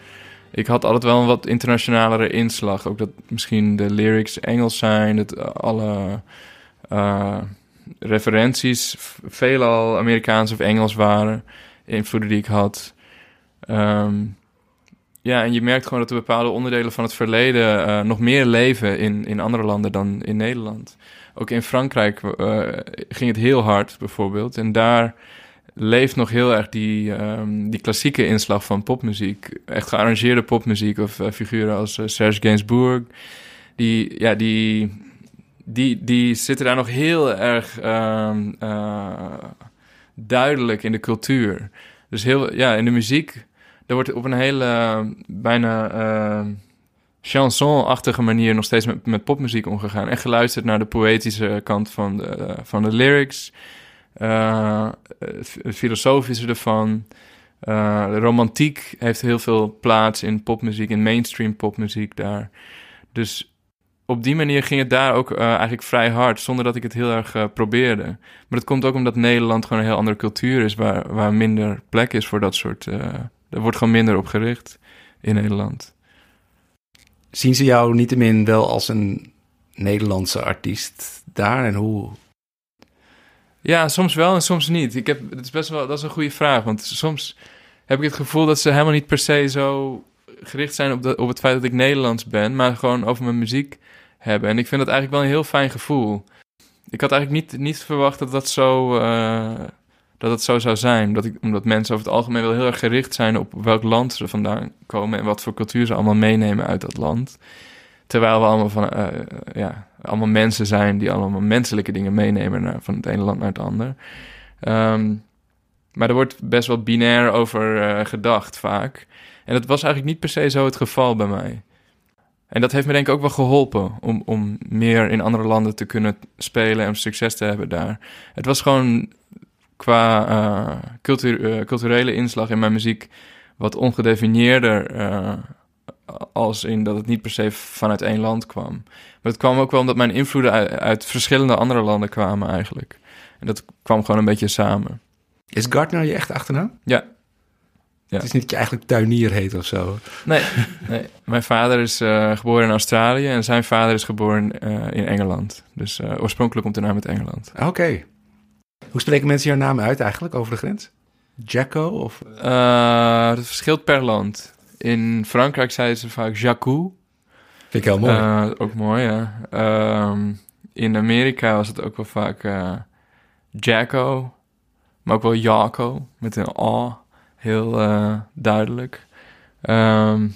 Ik 0.52 0.68
had 0.68 0.86
altijd 0.86 1.04
wel 1.04 1.22
een 1.22 1.28
wat 1.28 1.48
internationalere 1.48 2.30
inslag. 2.30 2.88
Ook 2.88 2.98
dat 2.98 3.10
misschien 3.28 3.76
de 3.76 3.92
lyrics 3.92 4.40
Engels 4.40 4.78
zijn, 4.78 5.16
dat 5.16 5.54
alle 5.54 6.22
eh, 6.90 7.38
referenties 8.00 8.96
veelal 9.28 9.98
Amerikaans 9.98 10.52
of 10.52 10.60
Engels 10.60 10.94
waren. 10.94 11.44
Invloeden 11.86 12.30
die 12.30 12.38
ik 12.38 12.46
had. 12.46 12.94
Ehm, 13.60 14.16
ja, 15.22 15.44
en 15.44 15.54
je 15.54 15.62
merkt 15.62 15.84
gewoon 15.84 16.00
dat 16.00 16.10
er 16.10 16.16
bepaalde 16.16 16.50
onderdelen 16.50 16.92
van 16.92 17.04
het 17.04 17.14
verleden 17.14 17.88
eh, 17.88 18.02
nog 18.02 18.20
meer 18.20 18.46
leven 18.46 19.00
in, 19.00 19.26
in 19.26 19.40
andere 19.40 19.64
landen 19.64 19.92
dan 19.92 20.22
in 20.24 20.36
Nederland. 20.36 20.98
Ook 21.34 21.50
in 21.50 21.62
Frankrijk 21.62 22.24
eh, 22.24 22.68
ging 23.10 23.30
het 23.30 23.40
heel 23.40 23.62
hard, 23.62 23.96
bijvoorbeeld. 24.00 24.58
En 24.58 24.72
daar 24.72 25.16
leeft 25.80 26.16
nog 26.16 26.30
heel 26.30 26.56
erg 26.56 26.70
die, 26.70 27.14
ehm, 27.14 27.70
die 27.70 27.82
klassieke 27.82 28.26
inslag 28.26 28.66
van 28.66 28.84
popmuziek. 28.84 29.50
Echt 29.66 29.88
gearrangeerde 29.88 30.44
popmuziek 30.44 30.98
of 30.98 31.20
eh, 31.20 31.32
figuren 31.32 31.76
als 31.76 31.98
eh, 31.98 32.08
Serge 32.08 32.42
Gainsbourg. 32.42 33.04
Die, 33.76 34.20
ja, 34.20 34.36
die, 34.36 34.92
die, 35.64 36.04
die 36.04 36.36
zitten 36.36 36.66
daar 36.66 36.76
nog 36.76 36.88
heel 36.88 37.36
erg 37.36 37.80
ehm, 37.80 38.52
eh, 38.60 39.34
duidelijk 40.14 40.84
in 40.84 40.92
de 40.92 41.00
cultuur. 41.00 41.70
Dus 42.10 42.24
heel, 42.24 42.54
ja, 42.54 42.76
in 42.76 42.86
de 42.86 42.92
muziek, 42.92 43.46
daar 43.86 43.96
wordt 43.96 44.14
op 44.14 44.26
een 44.26 44.34
hele 44.34 45.06
bijna 45.28 45.92
eh, 45.92 46.46
chanson-achtige 47.22 48.22
manier 48.22 48.56
nog 48.56 48.66
steeds 48.66 48.86
met, 48.86 49.06
met 49.06 49.24
popmuziek 49.24 49.68
omgegaan. 49.68 50.10
En 50.10 50.18
geluisterd 50.18 50.66
naar 50.66 50.80
de 50.80 50.86
poëtische 50.86 51.62
kant 51.64 51.92
van 51.92 52.18
de, 52.18 52.56
van 52.64 52.84
de 52.84 52.92
lyrics, 52.92 53.52
eh, 54.14 54.90
het 55.20 55.58
het 55.62 55.76
filosofische 55.76 56.48
ervan. 56.48 57.06
Eh, 57.60 58.08
romantiek 58.12 58.96
heeft 59.00 59.22
heel 59.22 59.40
veel 59.40 59.78
plaats 59.82 60.24
in 60.24 60.44
popmuziek, 60.44 60.90
in 60.90 61.04
mainstream 61.04 61.56
popmuziek 61.56 62.16
daar. 62.16 62.50
Dus 63.12 63.54
op 64.10 64.24
die 64.24 64.36
manier 64.36 64.64
ging 64.64 64.80
het 64.80 64.90
daar 64.90 65.14
ook 65.14 65.32
eh, 65.32 65.48
eigenlijk 65.48 65.84
vrij 65.84 66.10
hard, 66.10 66.40
zonder 66.40 66.64
dat 66.64 66.76
ik 66.76 66.84
het 66.84 66.94
heel 66.94 67.12
erg 67.12 67.36
eh, 67.36 67.46
probeerde. 67.54 68.04
Maar 68.04 68.60
dat 68.60 68.64
komt 68.64 68.86
ook 68.86 68.96
omdat 68.96 69.16
Nederland 69.16 69.66
gewoon 69.66 69.84
een 69.84 69.90
heel 69.90 69.98
andere 69.98 70.18
cultuur 70.18 70.64
is, 70.64 70.76
waar, 70.76 71.14
waar 71.14 71.34
minder 71.34 71.82
plek 71.90 72.14
is 72.14 72.28
voor 72.28 72.40
dat 72.40 72.56
soort. 72.56 72.88
eh 72.88 73.14
er 73.50 73.60
wordt 73.62 73.78
gewoon 73.78 73.94
minder 73.94 74.18
op 74.18 74.26
gericht 74.26 74.80
in 75.22 75.36
Nederland. 75.36 75.96
Zien 77.32 77.56
ze 77.56 77.64
jou 77.64 77.94
niettemin 77.96 78.46
wel 78.46 78.70
als 78.70 78.88
een 78.88 79.34
Nederlandse 79.74 80.44
artiest 80.44 81.24
daar? 81.34 81.66
En 81.66 81.74
hoe? 81.74 82.12
Ja, 83.62 83.88
soms 83.88 84.14
wel 84.14 84.36
en 84.36 84.42
soms 84.42 84.68
niet. 84.68 84.96
Ik 84.96 85.08
heb, 85.08 85.30
het 85.30 85.46
is 85.46 85.50
best 85.50 85.70
wel, 85.70 85.88
dat 85.88 85.98
is 85.98 86.04
een 86.04 86.10
goede 86.10 86.32
vraag, 86.32 86.64
want 86.64 86.82
soms 86.82 87.38
heb 87.86 87.98
ik 87.98 88.04
het 88.04 88.14
gevoel 88.14 88.46
dat 88.46 88.60
ze 88.60 88.72
helemaal 88.72 88.94
niet 88.94 89.08
per 89.08 89.18
se 89.18 89.48
zo 89.48 90.04
gericht 90.44 90.76
zijn 90.76 90.92
op, 90.92 91.04
de, 91.04 91.16
op 91.16 91.28
het 91.28 91.40
feit 91.40 91.56
dat 91.56 91.64
ik 91.64 91.74
Nederlands 91.74 92.26
ben, 92.26 92.56
maar 92.56 92.76
gewoon 92.76 93.06
over 93.06 93.24
mijn 93.24 93.40
muziek 93.40 93.78
hebben. 94.18 94.50
En 94.50 94.58
ik 94.58 94.68
vind 94.68 94.82
dat 94.82 94.90
eigenlijk 94.90 95.12
wel 95.12 95.22
een 95.22 95.36
heel 95.36 95.44
fijn 95.44 95.70
gevoel. 95.70 96.24
Ik 96.90 97.02
had 97.02 97.12
eigenlijk 97.12 97.52
niet, 97.52 97.62
niet 97.62 97.78
verwacht 97.78 98.20
dat 98.20 98.32
dat 98.32 98.50
zo, 98.50 98.98
eh, 99.00 99.52
dat 100.18 100.32
het 100.32 100.42
zo 100.42 100.60
zou 100.60 100.76
zijn. 100.76 101.14
Dat 101.14 101.26
ik, 101.26 101.38
omdat 101.42 101.66
mensen 101.66 101.96
over 101.96 102.06
het 102.06 102.16
algemeen 102.16 102.42
wel 102.42 102.54
heel 102.54 102.66
erg 102.66 102.80
gericht 102.80 103.14
zijn 103.14 103.38
op 103.38 103.54
welk 103.64 103.84
land 103.84 104.14
ze 104.14 104.28
vandaan 104.28 104.72
komen 104.86 105.20
en 105.20 105.26
wat 105.26 105.42
voor 105.42 105.54
cultuur 105.54 105.86
ze 105.86 105.94
allemaal 105.94 106.14
meenemen 106.14 106.68
uit 106.68 106.82
dat 106.82 106.98
land. 106.98 107.38
Terwijl 108.10 108.40
we 108.40 108.46
allemaal, 108.46 108.70
van, 108.70 108.90
eh, 108.90 109.08
ja, 109.54 109.88
allemaal 110.02 110.28
mensen 110.28 110.66
zijn 110.66 110.98
die 110.98 111.12
allemaal 111.12 111.42
menselijke 111.42 111.92
dingen 111.92 112.14
meenemen 112.14 112.82
van 112.82 112.96
het 112.96 113.06
ene 113.06 113.22
land 113.22 113.40
naar 113.40 113.48
het 113.48 113.60
ander. 113.60 113.96
Ehm, 114.60 115.16
maar 115.94 116.08
er 116.08 116.14
wordt 116.14 116.44
best 116.44 116.68
wel 116.68 116.84
binair 116.84 117.32
over 117.32 117.82
eh, 117.82 118.06
gedacht 118.06 118.60
vaak. 118.60 119.08
En 119.46 119.54
dat 119.54 119.66
was 119.66 119.84
eigenlijk 119.84 120.14
niet 120.14 120.20
per 120.20 120.30
se 120.30 120.50
zo 120.50 120.66
het 120.66 120.76
geval 120.76 121.16
bij 121.16 121.28
mij. 121.28 121.62
En 122.48 122.62
dat 122.62 122.72
heeft 122.72 122.88
me 122.88 122.94
denk 122.94 123.08
ik 123.08 123.14
ook 123.14 123.22
wel 123.22 123.30
geholpen 123.30 123.92
om, 124.00 124.22
om 124.26 124.58
meer 124.70 125.10
in 125.10 125.22
andere 125.22 125.44
landen 125.44 125.76
te 125.76 125.86
kunnen 125.86 126.18
spelen 126.38 126.86
en 126.86 126.96
succes 126.96 127.36
te 127.36 127.46
hebben 127.46 127.70
daar. 127.70 128.00
Het 128.34 128.46
was 128.46 128.62
gewoon 128.62 129.12
qua 129.76 130.28
eh, 130.28 130.78
culturele 131.66 132.14
inslag 132.14 132.50
in 132.50 132.60
mijn 132.60 132.74
muziek 132.74 133.10
wat 133.56 133.76
ongedefinieerder. 133.76 134.92
Als 136.40 136.64
in 136.64 136.84
dat 136.84 136.96
het 136.96 137.06
niet 137.06 137.22
per 137.22 137.32
se 137.32 137.52
vanuit 137.52 138.02
één 138.02 138.20
land 138.20 138.46
kwam. 138.46 138.84
Maar 138.94 139.32
het 139.32 139.38
kwam 139.38 139.60
ook 139.60 139.72
wel 139.72 139.80
omdat 139.80 139.96
mijn 139.96 140.12
invloeden 140.12 140.52
uit, 140.52 140.80
uit 140.80 141.06
verschillende 141.06 141.56
andere 141.56 141.82
landen 141.82 142.10
kwamen 142.10 142.50
eigenlijk. 142.50 143.00
En 143.40 143.48
dat 143.48 143.64
kwam 143.82 144.04
gewoon 144.04 144.20
een 144.20 144.26
beetje 144.26 144.48
samen. 144.48 145.02
Is 145.48 145.66
Gardner 145.70 146.04
je 146.04 146.14
echte 146.14 146.34
achternaam? 146.34 146.80
Ja. 146.84 147.04
Ja. 148.10 148.16
Het 148.16 148.26
is 148.26 148.32
niet 148.32 148.42
dat 148.42 148.52
je 148.52 148.56
eigenlijk 148.56 148.88
tuinier 148.88 149.32
heet 149.32 149.54
of 149.54 149.66
zo. 149.66 150.00
Nee, 150.26 150.44
nee. 150.88 151.06
mijn 151.24 151.44
vader 151.44 151.80
is 151.80 152.02
eh, 152.02 152.38
geboren 152.38 152.64
in 152.64 152.70
Australië 152.70 153.28
en 153.28 153.44
zijn 153.44 153.64
vader 153.64 153.94
is 153.94 154.04
geboren 154.04 154.60
eh, 154.60 154.98
in 154.98 155.08
Engeland. 155.08 155.64
Dus 155.74 156.00
eh, 156.00 156.22
oorspronkelijk 156.22 156.64
komt 156.64 156.76
de 156.76 156.82
naam 156.82 156.94
uit 156.94 157.06
Engeland. 157.06 157.52
Oké. 157.60 158.04
Hoe 158.92 159.02
spreken 159.02 159.28
mensen 159.28 159.50
jouw 159.50 159.60
naam 159.60 159.80
uit 159.80 160.00
eigenlijk 160.00 160.36
over 160.36 160.52
de 160.52 160.58
grens? 160.58 160.90
Jacko 161.46 161.88
of... 161.88 162.22
Dat 163.36 163.46
verschilt 163.46 163.84
per 163.84 164.04
land. 164.04 164.54
In 164.80 165.26
Frankrijk 165.26 165.72
zeiden 165.72 165.98
ze 165.98 166.10
vaak 166.10 166.36
Jacou. 166.36 166.92
Vind 167.70 167.86
ik 167.86 167.90
heel 167.92 168.00
mooi. 168.00 168.16
Eh, 168.16 168.50
ook 168.58 168.74
mooi, 168.74 169.04
ja. 169.04 169.40
Ehm, 169.50 170.34
in 170.74 170.98
Amerika 170.98 171.56
was 171.56 171.68
het 171.68 171.82
ook 171.82 171.98
wel 171.98 172.06
vaak 172.06 172.44
eh 172.44 172.74
Jacko, 173.50 174.34
maar 175.04 175.16
ook 175.16 175.22
wel 175.22 175.34
Jaco 175.34 176.08
met 176.18 176.36
een 176.36 176.56
A, 176.60 176.98
heel 177.36 177.80
eh, 177.80 178.14
duidelijk. 178.34 179.06
Ehm, 179.62 180.28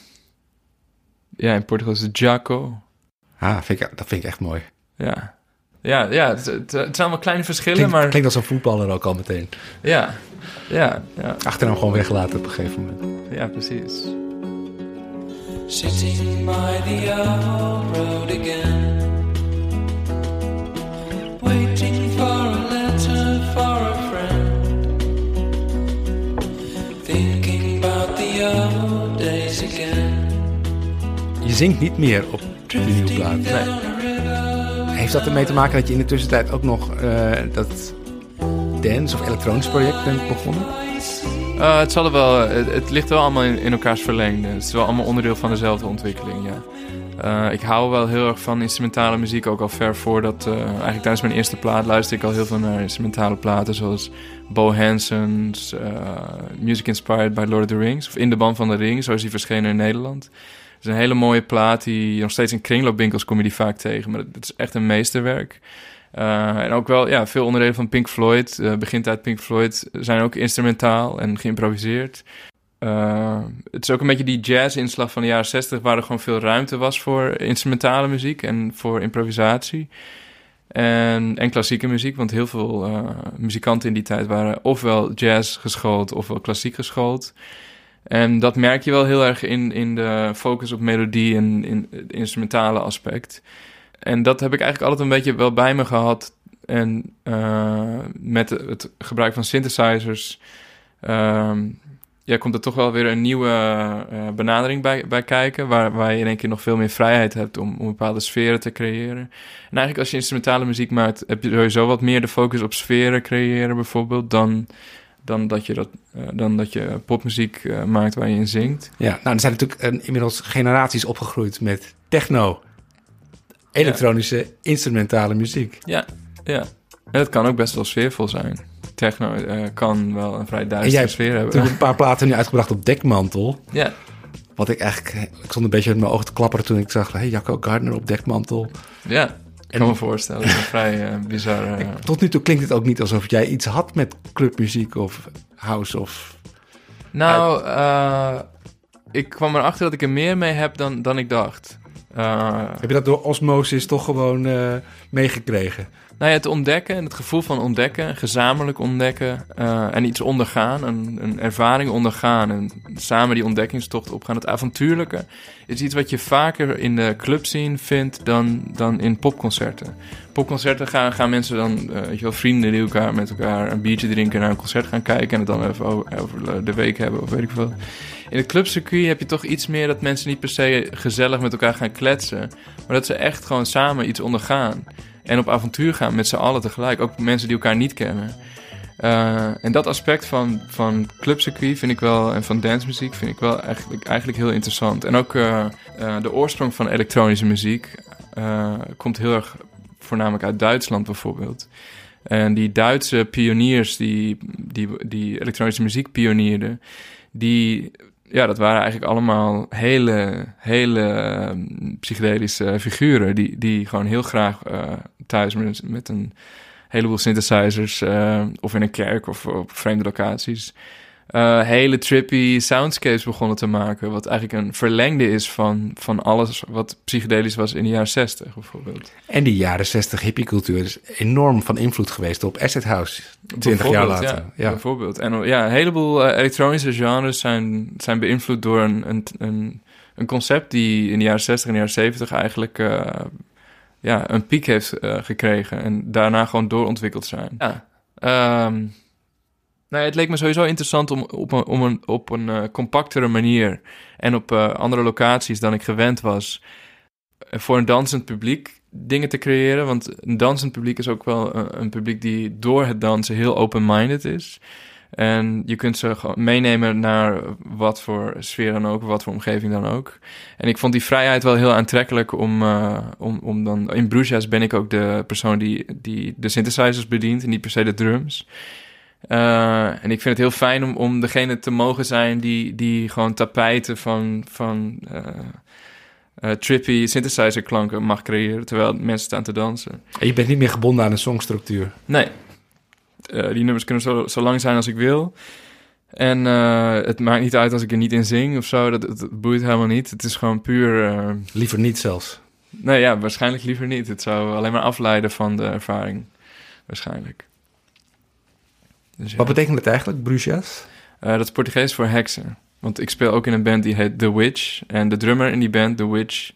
ja, 1.30 1.54
in 1.54 1.66
Portugal 1.66 1.94
is 1.94 2.02
het 2.02 2.18
Jaco. 2.18 2.82
ah, 3.40 3.62
vind 3.62 3.82
ik, 3.82 3.98
dat 3.98 4.08
vind 4.08 4.24
ik 4.24 4.30
echt 4.30 4.40
mooi. 4.40 4.62
Ja, 4.96 5.36
ja, 5.82 6.04
ja 6.12 6.28
het, 6.28 6.46
het, 6.46 6.72
het 6.72 6.72
zijn 6.72 6.94
allemaal 6.98 7.18
kleine 7.20 7.44
verschillen, 7.44 7.78
Klinkt, 7.78 7.94
maar 7.96 8.08
klinkt 8.08 8.28
als 8.28 8.36
een 8.36 8.44
voetballer 8.44 8.90
ook 8.90 9.06
al 9.06 9.14
meteen. 9.14 9.50
ja, 9.82 10.14
ja, 10.70 11.04
ja, 11.22 11.36
Achternaam 11.44 11.78
gewoon 11.78 11.94
weglaten 11.94 12.38
op 12.40 12.46
een 12.46 12.52
gegeven 12.52 12.86
moment. 12.86 13.34
ja, 13.34 13.48
precies. 13.48 14.04
Sitting 15.74 16.46
by 16.46 16.82
the 16.86 17.12
old 17.18 17.98
road 17.98 18.30
again. 18.30 19.02
Waiting 21.42 22.12
for 22.12 22.24
a 22.24 22.68
letter 22.70 23.42
for 23.54 23.78
a 23.82 23.96
friend. 24.10 25.02
Thinking 27.04 27.84
about 27.84 28.16
the 28.16 28.44
old 28.44 29.18
days 29.18 29.64
again. 29.64 30.32
Je 31.44 31.54
zingt 31.54 31.80
niet 31.80 31.98
meer 31.98 32.24
op 32.32 32.42
de 32.68 32.78
nieuwe 32.78 33.14
plaat. 33.14 33.36
River. 33.36 33.82
Heeft 34.88 35.14
dat 35.14 35.26
ermee 35.26 35.46
te 35.46 35.54
maken 35.54 35.80
dat 35.80 35.88
je 35.88 35.94
in 35.94 36.00
de 36.00 36.06
tussentijd 36.06 36.52
ook 36.52 36.64
nog 36.64 36.96
eh, 36.96 37.32
dat 37.54 37.94
dance 38.82 39.16
of 39.16 39.28
elektronisch 39.28 39.70
project 39.70 40.04
bent 40.04 40.28
begonnen? 40.28 40.64
Eh, 41.60 41.80
het, 41.80 41.92
zal 41.92 42.12
wel, 42.12 42.50
het, 42.50 42.74
het 42.74 42.90
ligt 42.90 43.10
wel 43.10 43.20
allemaal 43.20 43.44
in, 43.44 43.60
in 43.60 43.72
elkaars 43.72 44.02
verlengde. 44.02 44.48
Het 44.48 44.64
is 44.64 44.74
wel 44.74 44.84
allemaal 44.84 45.06
onderdeel 45.06 45.36
van 45.36 45.50
dezelfde 45.50 45.86
ontwikkeling, 45.86 46.46
ja. 46.46 46.62
Eh, 47.18 47.54
ik 47.54 47.62
hou 47.62 47.92
wel 47.92 48.08
heel 48.08 48.28
erg 48.28 48.40
van 48.40 48.62
instrumentale 48.62 49.18
muziek, 49.18 49.48
ook 49.48 49.62
al 49.62 49.70
ver 49.70 49.96
voordat... 49.96 50.48
eh, 50.48 50.54
eigenlijk 50.66 51.02
tijdens 51.02 51.22
mijn 51.22 51.34
eerste 51.34 51.56
plaat 51.56 51.86
luisterde 51.86 52.24
ik 52.24 52.30
al 52.30 52.36
heel 52.36 52.46
veel 52.46 52.60
naar 52.60 52.82
instrumentale 52.82 53.36
platen... 53.36 53.76
zoals 53.76 54.12
Bo 54.50 54.74
Hanson's 54.74 55.74
eh, 55.74 55.80
Music 56.60 56.88
Inspired 56.88 57.34
by 57.34 57.46
Lord 57.48 57.62
of 57.62 57.68
the 57.68 57.78
Rings... 57.78 58.08
of 58.08 58.16
In 58.16 58.30
de 58.30 58.36
Band 58.36 58.58
van 58.58 58.70
de 58.70 58.76
Ring, 58.76 59.04
zo 59.04 59.14
is 59.14 59.22
die 59.22 59.30
verschenen 59.30 59.70
in 59.70 59.76
Nederland. 59.76 60.24
Het 60.24 60.86
is 60.86 60.86
een 60.86 60.98
hele 60.98 61.14
mooie 61.14 61.42
plaat, 61.42 61.84
die 61.84 62.22
nog 62.22 62.32
steeds 62.32 62.52
in 62.52 62.62
kringloopwinkels 62.62 63.26
kom 63.26 63.38
je 63.38 63.44
die 63.44 63.54
vaak 63.54 63.78
tegen... 63.78 64.12
maar 64.12 64.20
het 64.20 64.44
is 64.44 64.56
echt 64.56 64.74
een 64.74 64.86
meesterwerk. 64.86 65.60
Eh, 66.14 66.64
en 66.64 66.72
ook 66.72 66.88
wel, 66.88 67.10
ja, 67.10 67.28
veel 67.28 67.46
onderdelen 67.46 67.76
van 67.76 67.90
Pink 67.90 68.10
Floyd, 68.10 68.58
uh, 68.62 68.76
begintijd 68.76 69.22
Pink 69.22 69.40
Floyd, 69.40 69.90
zijn 69.92 70.22
ook 70.22 70.36
instrumentaal 70.36 71.20
en 71.20 71.40
geïmproviseerd. 71.40 72.24
Eh, 72.84 73.40
het 73.72 73.84
is 73.84 73.92
ook 73.92 74.02
een 74.02 74.08
beetje 74.08 74.24
die 74.24 74.40
jazz-inslag 74.40 75.12
van 75.12 75.22
de 75.22 75.28
jaren 75.28 75.46
60, 75.46 75.82
waar 75.82 75.98
er 75.98 76.04
gewoon 76.04 76.20
veel 76.20 76.40
ruimte 76.40 76.78
was 76.78 77.02
voor 77.02 77.42
instrumentale 77.42 78.08
muziek 78.08 78.42
en 78.42 78.72
voor 78.76 79.02
improvisatie. 79.02 79.90
En, 80.68 81.38
en 81.38 81.50
klassieke 81.50 81.88
muziek, 81.88 82.16
want 82.16 82.32
heel 82.32 82.48
veel 82.48 82.86
eh, 82.86 83.10
muzikanten 83.38 83.88
in 83.88 83.94
die 83.94 84.04
tijd 84.04 84.28
waren 84.28 84.60
ofwel 84.64 85.14
jazz 85.14 85.58
geschoold 85.60 86.14
ofwel 86.14 86.40
klassiek 86.40 86.76
geschoold. 86.76 87.34
En 88.04 88.40
dat 88.40 88.56
merk 88.56 88.84
je 88.84 88.92
wel 88.92 89.06
heel 89.06 89.26
erg 89.26 89.44
in, 89.44 89.72
in 89.72 89.96
de 89.96 90.32
focus 90.36 90.72
op 90.72 90.80
melodie 90.80 91.36
en 91.36 91.66
in 91.66 91.88
het 91.92 92.14
instrumentale 92.14 92.80
aspect. 92.80 93.42
En 94.04 94.24
dat 94.24 94.40
heb 94.40 94.54
ik 94.54 94.60
eigenlijk 94.60 94.92
altijd 94.92 95.10
een 95.10 95.16
beetje 95.16 95.36
wel 95.36 95.54
bij 95.54 95.76
me 95.76 95.86
gehad. 95.86 96.34
En 96.66 97.16
uh, 97.24 98.00
met 98.14 98.50
het 98.50 98.90
gebruik 98.98 99.34
van 99.34 99.44
synthesizers 99.44 100.40
ehm, 101.00 101.66
ja, 102.24 102.38
komt 102.38 102.54
er 102.54 102.62
toch 102.62 102.76
wel 102.76 102.92
weer 102.92 103.06
een 103.06 103.22
nieuwe 103.22 103.48
uh, 104.14 104.30
benadering 104.30 104.82
bij, 104.82 105.08
bij 105.08 105.24
kijken. 105.24 105.68
Waar, 105.68 105.92
waar 105.92 106.14
je 106.14 106.20
in 106.20 106.28
één 106.28 106.38
keer 106.38 106.50
nog 106.50 106.62
veel 106.62 106.78
meer 106.78 106.90
vrijheid 106.90 107.34
hebt 107.34 107.58
om, 107.58 107.76
om 107.80 107.86
bepaalde 107.86 108.20
sferen 108.20 108.60
te 108.60 108.72
creëren. 108.72 109.18
En 109.18 109.78
eigenlijk 109.78 109.98
als 109.98 110.10
je 110.10 110.18
instrumentale 110.18 110.66
muziek 110.66 110.92
maakt, 110.92 111.24
heb 111.28 111.44
je 111.44 111.50
sowieso 111.50 111.88
wat 111.88 112.02
meer 112.02 112.22
de 112.22 112.28
focus 112.28 112.62
op 112.62 112.74
sferen 112.74 113.22
creëren 113.22 113.76
bijvoorbeeld. 113.76 114.30
Dan, 114.30 114.68
dan, 115.22 115.48
dat, 115.48 115.66
je 115.66 115.74
dat, 115.74 115.90
uh, 116.16 116.24
dan 116.34 116.58
dat 116.58 116.74
je 116.74 117.00
popmuziek 117.06 117.62
maakt 117.86 118.16
waar 118.16 118.30
je 118.30 118.36
in 118.36 118.48
zingt. 118.48 118.92
Ja, 118.98 119.20
nou 119.24 119.36
er 119.36 119.40
zijn 119.40 119.52
natuurlijk 119.60 120.06
inmiddels 120.06 120.40
generaties 120.40 121.06
opgegroeid 121.06 121.62
met 121.62 121.96
techno 122.08 122.62
elektronische 123.74 124.48
instrumentale 124.62 125.34
muziek. 125.34 125.78
Ja, 125.84 126.06
ja. 126.44 126.66
En 127.12 127.20
het 127.20 127.30
kan 127.30 127.46
ook 127.46 127.56
best 127.56 127.76
wel 127.76 127.84
sfeervol 127.84 128.28
zijn. 128.28 128.60
Techno 128.96 129.34
uh, 129.34 129.68
kan 129.74 130.14
wel 130.14 130.40
een 130.40 130.48
vrij 130.48 130.68
duistere 130.68 131.08
sfeer 131.08 131.34
hebben. 131.34 131.52
Toen 131.52 131.62
een 131.62 131.78
paar 131.78 131.96
platen 131.96 132.28
nu 132.28 132.34
uitgebracht 132.34 132.72
op 132.72 132.86
dekmantel. 132.86 133.60
Ja. 133.72 133.94
Wat 134.56 134.70
ik 134.70 134.80
eigenlijk... 134.80 135.30
Ik 135.44 135.50
stond 135.50 135.66
een 135.66 135.72
beetje 135.72 135.90
met 135.90 136.00
mijn 136.00 136.12
ogen 136.12 136.26
te 136.26 136.34
klapperen 136.34 136.66
toen 136.66 136.78
ik 136.78 136.92
zag... 136.92 137.12
Hey, 137.12 137.30
Jacco 137.30 137.58
Gardner 137.62 137.94
op 137.94 138.08
dekmantel. 138.08 138.72
Ja, 139.08 139.38
ik 139.70 139.80
kan 139.80 139.88
me 139.88 139.96
voorstellen. 139.96 140.42
Dat 140.42 140.52
is 140.52 140.58
een 140.58 140.64
vrij 140.64 141.12
uh, 141.12 141.20
bizar... 141.28 141.82
Uh... 141.82 141.88
Tot 142.06 142.22
nu 142.22 142.30
toe 142.30 142.42
klinkt 142.42 142.64
het 142.64 142.72
ook 142.72 142.86
niet 142.86 143.02
alsof 143.02 143.30
jij 143.30 143.46
iets 143.46 143.66
had 143.66 143.96
met 143.96 144.16
clubmuziek 144.34 144.96
of 144.96 145.30
house 145.56 146.00
of... 146.00 146.38
Nou, 147.12 147.66
uh, 147.66 148.40
ik 149.12 149.30
kwam 149.30 149.56
erachter 149.56 149.84
dat 149.84 149.94
ik 149.94 150.02
er 150.02 150.10
meer 150.10 150.38
mee 150.38 150.54
heb 150.54 150.78
dan, 150.78 151.02
dan 151.02 151.18
ik 151.18 151.30
dacht. 151.30 151.78
Uh, 152.18 152.62
Heb 152.80 152.90
je 152.90 152.96
dat 152.96 153.06
door 153.06 153.22
osmosis 153.22 153.86
toch 153.86 154.06
gewoon 154.06 154.48
uh, 154.48 154.74
meegekregen? 155.10 155.88
Nou 156.18 156.32
ja, 156.32 156.38
het 156.38 156.46
ontdekken 156.46 156.96
en 156.96 157.04
het 157.04 157.14
gevoel 157.14 157.42
van 157.42 157.60
ontdekken, 157.60 158.16
gezamenlijk 158.16 158.80
ontdekken 158.80 159.46
uh, 159.60 159.96
en 159.96 160.06
iets 160.06 160.22
ondergaan, 160.22 160.84
een, 160.84 161.18
een, 161.22 161.40
ervaring 161.40 161.90
ondergaan 161.90 162.52
en 162.52 162.72
samen 162.96 163.36
die 163.36 163.46
ontdekkingstocht 163.46 164.12
opgaan. 164.12 164.36
Het 164.36 164.48
avontuurlijke 164.48 165.26
is 165.68 165.82
iets 165.82 165.94
wat 165.94 166.10
je 166.10 166.18
vaker 166.18 166.80
in 166.80 166.96
de 166.96 167.14
clubscene 167.18 167.78
vindt 167.78 168.26
dan, 168.26 168.64
dan 168.76 169.00
in 169.00 169.18
popconcerten. 169.18 169.96
Popconcerten 170.32 170.88
gaan, 170.88 171.14
gaan 171.14 171.30
mensen 171.30 171.58
dan, 171.58 171.92
weet 171.94 172.18
je 172.18 172.24
wel, 172.24 172.32
vrienden 172.32 172.72
die 172.72 172.82
elkaar 172.82 173.14
met 173.14 173.30
elkaar 173.30 173.72
een 173.72 173.82
biertje 173.82 174.10
drinken 174.10 174.40
naar 174.40 174.50
een 174.50 174.56
concert 174.56 174.88
gaan 174.88 175.02
kijken 175.02 175.30
en 175.30 175.38
het 175.38 175.48
dan 175.48 175.70
even 175.70 175.86
over, 175.86 176.20
over 176.20 176.66
de 176.66 176.74
week 176.74 176.98
hebben 176.98 177.22
of 177.22 177.30
weet 177.30 177.44
ik 177.44 177.52
veel. 177.52 177.74
In 178.30 178.38
het 178.38 178.46
clubcircuit 178.46 179.06
heb 179.06 179.20
je 179.20 179.26
toch 179.26 179.44
iets 179.44 179.68
meer 179.68 179.88
dat 179.88 180.02
mensen 180.02 180.30
niet 180.30 180.40
per 180.40 180.50
se 180.50 180.88
gezellig 180.92 181.40
met 181.40 181.52
elkaar 181.52 181.74
gaan 181.74 181.92
kletsen. 181.92 182.50
Maar 182.88 182.96
dat 182.96 183.06
ze 183.06 183.14
echt 183.14 183.46
gewoon 183.46 183.66
samen 183.66 184.08
iets 184.08 184.20
ondergaan. 184.20 184.84
En 185.24 185.40
op 185.40 185.50
avontuur 185.50 185.94
gaan 185.94 186.16
met 186.16 186.28
z'n 186.28 186.36
allen 186.36 186.62
tegelijk. 186.62 187.02
Ook 187.02 187.20
mensen 187.20 187.48
die 187.48 187.58
elkaar 187.58 187.76
niet 187.76 187.94
kennen. 187.94 188.36
Uh, 189.00 189.66
en 189.66 189.72
dat 189.72 189.88
aspect 189.88 190.26
van, 190.26 190.62
van 190.68 191.10
clubcircuit 191.20 191.80
vind 191.80 191.92
ik 191.92 192.00
wel, 192.00 192.34
en 192.34 192.44
van 192.44 192.60
dancemuziek 192.60 193.14
vind 193.14 193.32
ik 193.32 193.40
wel 193.40 193.62
eigenlijk, 193.62 194.04
eigenlijk 194.04 194.38
heel 194.38 194.52
interessant. 194.52 195.04
En 195.04 195.16
ook 195.16 195.34
uh, 195.34 195.66
uh, 196.00 196.22
de 196.22 196.32
oorsprong 196.32 196.74
van 196.74 196.88
elektronische 196.88 197.46
muziek 197.46 197.96
komt 198.98 199.18
heel 199.18 199.34
erg 199.34 199.56
voornamelijk 200.00 200.44
uit 200.44 200.60
Duitsland 200.60 201.06
bijvoorbeeld. 201.06 201.68
En 202.24 202.54
die 202.54 202.72
Duitse 202.72 203.28
pioniers 203.32 203.98
die, 203.98 204.38
die, 204.58 204.88
die 205.08 205.42
elektronische 205.42 205.82
muziek 205.82 206.12
pionierden, 206.12 206.82
die, 207.32 207.92
ja, 208.34 208.48
dat 208.48 208.58
waren 208.58 208.82
eigenlijk 208.82 209.12
allemaal 209.12 209.66
hele, 209.70 210.46
hele 210.58 211.02
ehm, 211.02 211.96
psychedelische 212.00 212.80
figuren. 212.80 213.36
Die, 213.36 213.58
die 213.58 213.86
gewoon 213.86 214.06
heel 214.06 214.22
graag 214.22 214.64
eh, 214.64 214.94
thuis 215.28 215.56
met, 215.56 215.82
met 215.84 216.10
een 216.10 216.34
heleboel 216.88 217.18
synthesizers 217.18 218.02
eh, 218.02 218.46
of 218.60 218.74
in 218.74 218.82
een 218.82 218.92
kerk 218.92 219.28
of 219.28 219.46
op 219.46 219.72
vreemde 219.72 220.04
locaties. 220.04 220.74
Eh, 221.34 221.62
hele 221.62 221.98
trippy 221.98 222.60
soundscapes 222.60 223.24
begonnen 223.24 223.58
te 223.58 223.66
maken. 223.66 224.12
Wat 224.12 224.26
eigenlijk 224.26 224.66
een 224.66 224.74
verlengde 224.74 225.32
is 225.32 225.52
van, 225.52 225.92
van 225.94 226.24
alles 226.24 226.64
wat 226.68 226.98
psychedelisch 227.04 227.56
was 227.56 227.74
in 227.74 227.84
de 227.84 227.90
jaren 227.90 228.08
60 228.08 228.54
bijvoorbeeld. 228.54 229.12
En 229.26 229.44
die 229.44 229.56
jaren 229.56 229.86
60 229.86 230.22
hippiecultuur 230.22 230.84
is 230.84 231.00
enorm 231.18 231.62
van 231.62 231.78
invloed 231.78 232.12
geweest 232.12 232.44
op 232.44 232.58
Acid 232.58 232.84
House. 232.84 233.22
20 233.60 233.90
jaar 233.90 234.08
later. 234.08 234.28
Ja, 234.28 234.52
Ja. 234.56 234.70
Bijvoorbeeld. 234.70 235.20
En 235.20 235.46
ja, 235.46 235.66
een 235.66 235.72
heleboel 235.72 236.26
eh, 236.26 236.38
elektronische 236.38 236.94
genres 236.94 237.40
zijn, 237.40 237.90
zijn 237.98 238.20
beïnvloed 238.20 238.62
door 238.62 238.82
een, 238.82 239.10
een, 239.10 239.26
een, 239.38 239.82
een 240.16 240.26
concept 240.26 240.72
die 240.72 241.12
in 241.12 241.18
de 241.20 241.26
jaren 241.26 241.42
60 241.42 241.68
en 241.68 241.72
de 241.72 241.80
jaren 241.80 241.94
70 241.94 242.32
eigenlijk 242.32 242.80
eh, 242.80 243.06
ja, 244.00 244.30
een 244.30 244.46
piek 244.46 244.66
heeft 244.66 245.00
eh, 245.00 245.24
gekregen. 245.24 245.84
En 245.84 246.12
daarna 246.12 246.46
gewoon 246.46 246.68
doorontwikkeld 246.68 247.26
zijn. 247.26 247.56
Ja. 247.58 247.88
ehm, 248.16 248.86
nou, 249.94 250.06
het 250.06 250.16
leek 250.16 250.30
me 250.30 250.38
sowieso 250.38 250.64
interessant 250.64 251.12
om 251.12 251.22
op 251.22 251.52
een, 251.52 251.82
een, 251.82 252.02
op 252.06 252.30
een 252.30 252.50
eh, 252.50 252.64
compactere 252.72 253.28
manier 253.28 253.82
en 254.18 254.36
op 254.36 254.52
eh, 254.52 254.70
andere 254.70 255.04
locaties 255.04 255.60
dan 255.60 255.74
ik 255.74 255.84
gewend 255.84 256.22
was, 256.22 256.64
eh, 257.50 257.60
voor 257.60 257.78
een 257.78 257.86
dansend 257.86 258.26
publiek 258.26 258.82
dingen 258.90 259.30
te 259.30 259.38
creëren. 259.38 259.86
Want 259.86 260.26
een 260.28 260.38
dansend 260.38 260.72
publiek 260.72 261.00
is 261.00 261.08
ook 261.08 261.24
wel 261.24 261.56
een, 261.76 261.90
publiek 261.90 262.22
die 262.22 262.60
door 262.60 262.86
het 262.86 263.02
dansen 263.02 263.36
heel 263.36 263.58
open-minded 263.58 264.26
is. 264.26 264.60
En 265.10 265.64
je 265.66 265.76
kunt 265.76 265.98
ze 265.98 266.16
meenemen 266.36 267.00
naar 267.00 267.42
wat 267.58 268.02
voor 268.02 268.36
sfeer 268.40 268.72
dan 268.72 268.88
ook, 268.88 269.04
wat 269.04 269.24
voor 269.24 269.34
omgeving 269.34 269.72
dan 269.72 269.86
ook. 269.86 270.20
En 270.58 270.68
ik 270.68 270.78
vond 270.78 270.94
die 270.94 271.04
vrijheid 271.04 271.44
wel 271.44 271.56
heel 271.56 271.74
aantrekkelijk 271.74 272.32
om, 272.32 272.64
om, 273.18 273.40
om 273.44 273.64
dan... 273.64 273.94
In 273.94 274.08
Bruges 274.08 274.48
ben 274.48 274.62
ik 274.62 274.74
ook 274.74 274.90
de 274.90 275.24
persoon 275.28 275.60
die, 275.60 275.86
die 275.96 276.34
de 276.38 276.50
synthesizers 276.50 277.08
bedient 277.08 277.44
en 277.44 277.50
niet 277.50 277.62
per 277.62 277.72
se 277.72 277.84
de 277.84 277.94
drums. 277.94 278.48
Eh, 279.28 280.04
en 280.04 280.12
ik 280.12 280.22
vind 280.22 280.24
het 280.24 280.38
heel 280.38 280.52
fijn 280.52 280.84
om, 280.84 280.96
om 280.96 281.20
degene 281.20 281.60
te 281.60 281.72
mogen 281.72 282.06
zijn 282.06 282.40
die, 282.40 282.76
die 282.76 283.10
gewoon 283.10 283.34
tapijten 283.34 283.98
van, 283.98 284.46
van 284.50 285.00
eh, 285.12 285.24
eh, 286.36 286.52
trippy 286.52 287.06
synthesizer 287.06 287.62
klanken 287.62 288.04
mag 288.04 288.22
creëren, 288.22 288.66
terwijl 288.66 288.94
mensen 288.94 289.26
staan 289.26 289.44
te 289.44 289.54
dansen. 289.54 290.04
En 290.20 290.28
je 290.28 290.34
bent 290.34 290.48
niet 290.48 290.58
meer 290.58 290.70
gebonden 290.70 291.06
aan 291.06 291.12
een 291.12 291.18
songstructuur. 291.18 291.92
Nee. 292.06 292.28
Die 293.28 293.64
nummers 293.64 293.84
kunnen 293.84 294.04
zo, 294.04 294.28
zo 294.28 294.42
lang 294.42 294.62
zijn 294.62 294.76
als 294.76 294.88
ik 294.88 294.96
wil. 294.96 295.34
En 296.10 296.46
het 297.06 297.20
maakt 297.20 297.42
niet 297.42 297.56
uit 297.56 297.74
als 297.74 297.82
ik 297.82 297.92
er 297.92 297.98
niet 297.98 298.14
in 298.14 298.26
zing 298.26 298.58
of 298.58 298.66
zo. 298.66 298.90
Dat, 298.90 299.02
dat, 299.02 299.20
dat 299.20 299.42
boeit 299.42 299.62
helemaal 299.62 299.88
niet. 299.88 300.10
Het 300.10 300.24
is 300.24 300.36
gewoon 300.36 300.62
puur... 300.62 301.38
Liever 301.54 301.80
niet 301.80 302.00
zelfs. 302.00 302.40
nee, 302.70 303.00
ja, 303.00 303.18
waarschijnlijk 303.18 303.64
liever 303.64 303.88
niet. 303.88 304.08
Het 304.08 304.22
zou 304.22 304.56
alleen 304.56 304.72
maar 304.72 304.82
afleiden 304.82 305.32
van 305.32 305.56
de 305.56 305.64
ervaring. 305.64 306.26
Waarschijnlijk. 306.86 307.46
Dus 309.18 309.32
ja. 309.32 309.38
Wat 309.38 309.48
betekent 309.48 309.78
het 309.78 309.88
eigenlijk, 309.88 310.24
Bruges? 310.24 310.86
Eh, 311.20 311.32
dat 311.32 311.40
is 311.42 311.52
Portugees 311.52 311.94
voor 311.94 312.06
heksen. 312.08 312.58
Want 312.80 313.00
ik 313.00 313.10
speel 313.10 313.32
ook 313.32 313.48
in 313.48 313.54
een 313.54 313.64
band 313.64 313.84
die 313.84 313.96
heet 313.96 314.18
The 314.20 314.34
Witch. 314.34 314.82
En 314.88 315.10
de 315.10 315.18
drummer 315.18 315.52
in 315.52 315.60
die 315.60 315.70
band, 315.70 315.98
The 315.98 316.08
Witch, 316.12 316.52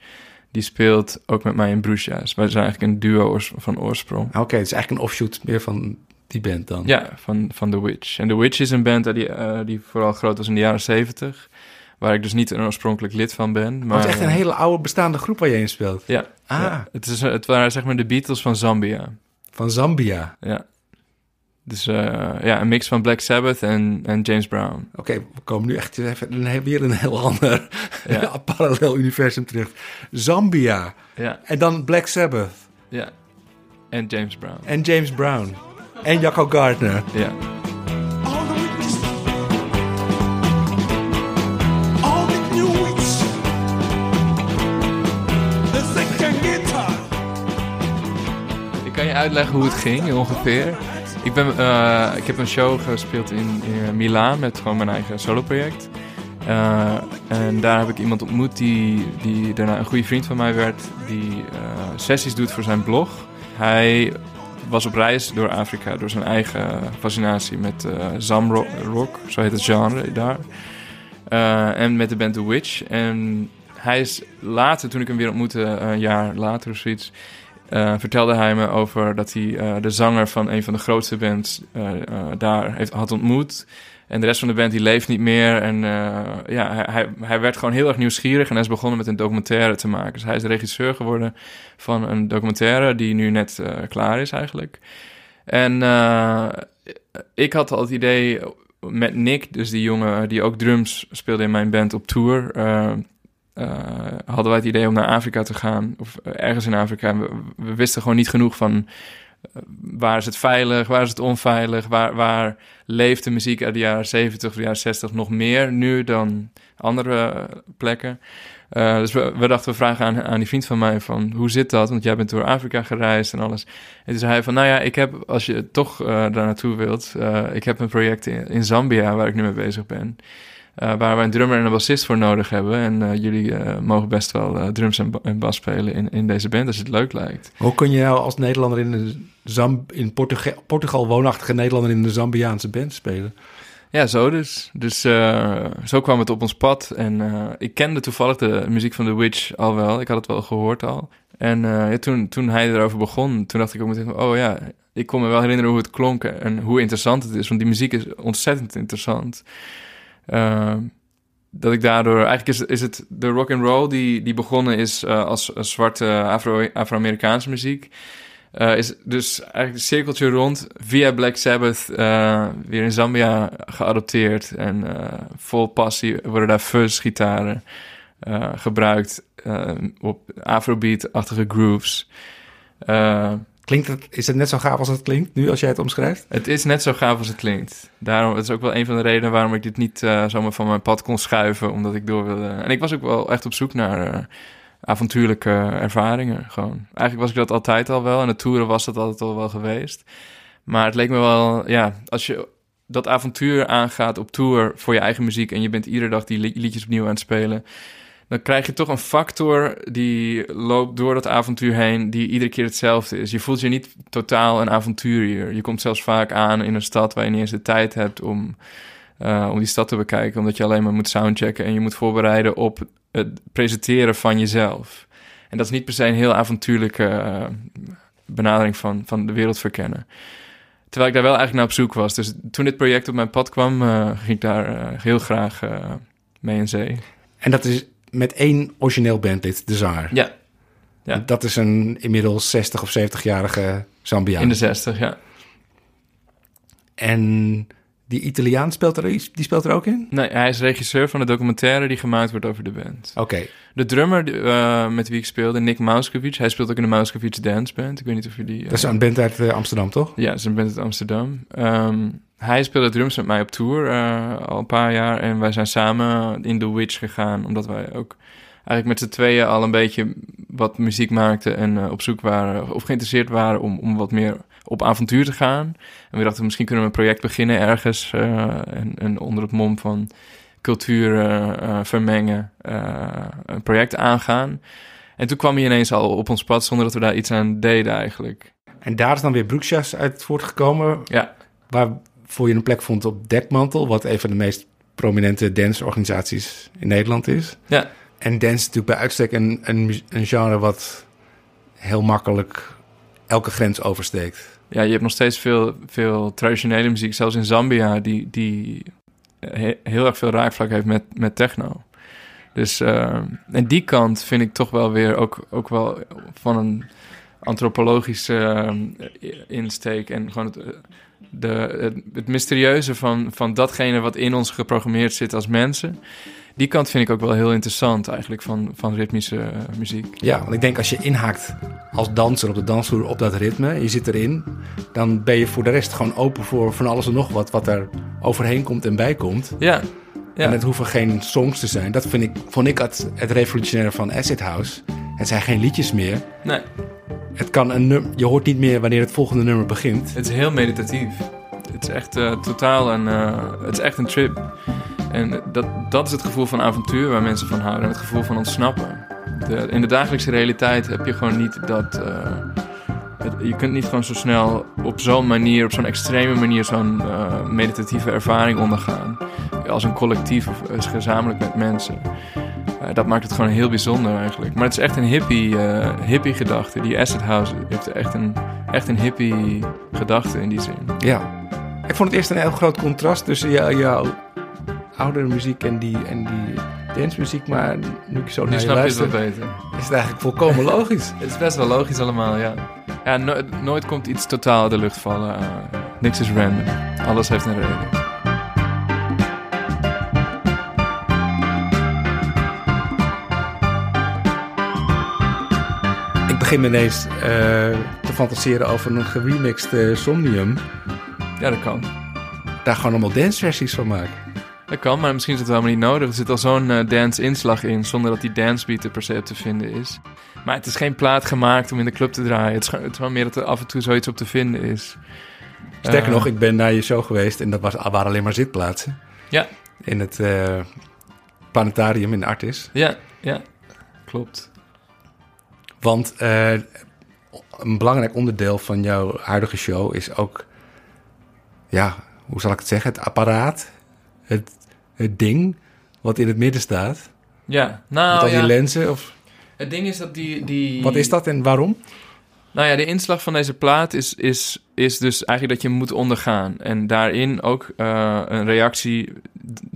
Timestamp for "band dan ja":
6.41-7.09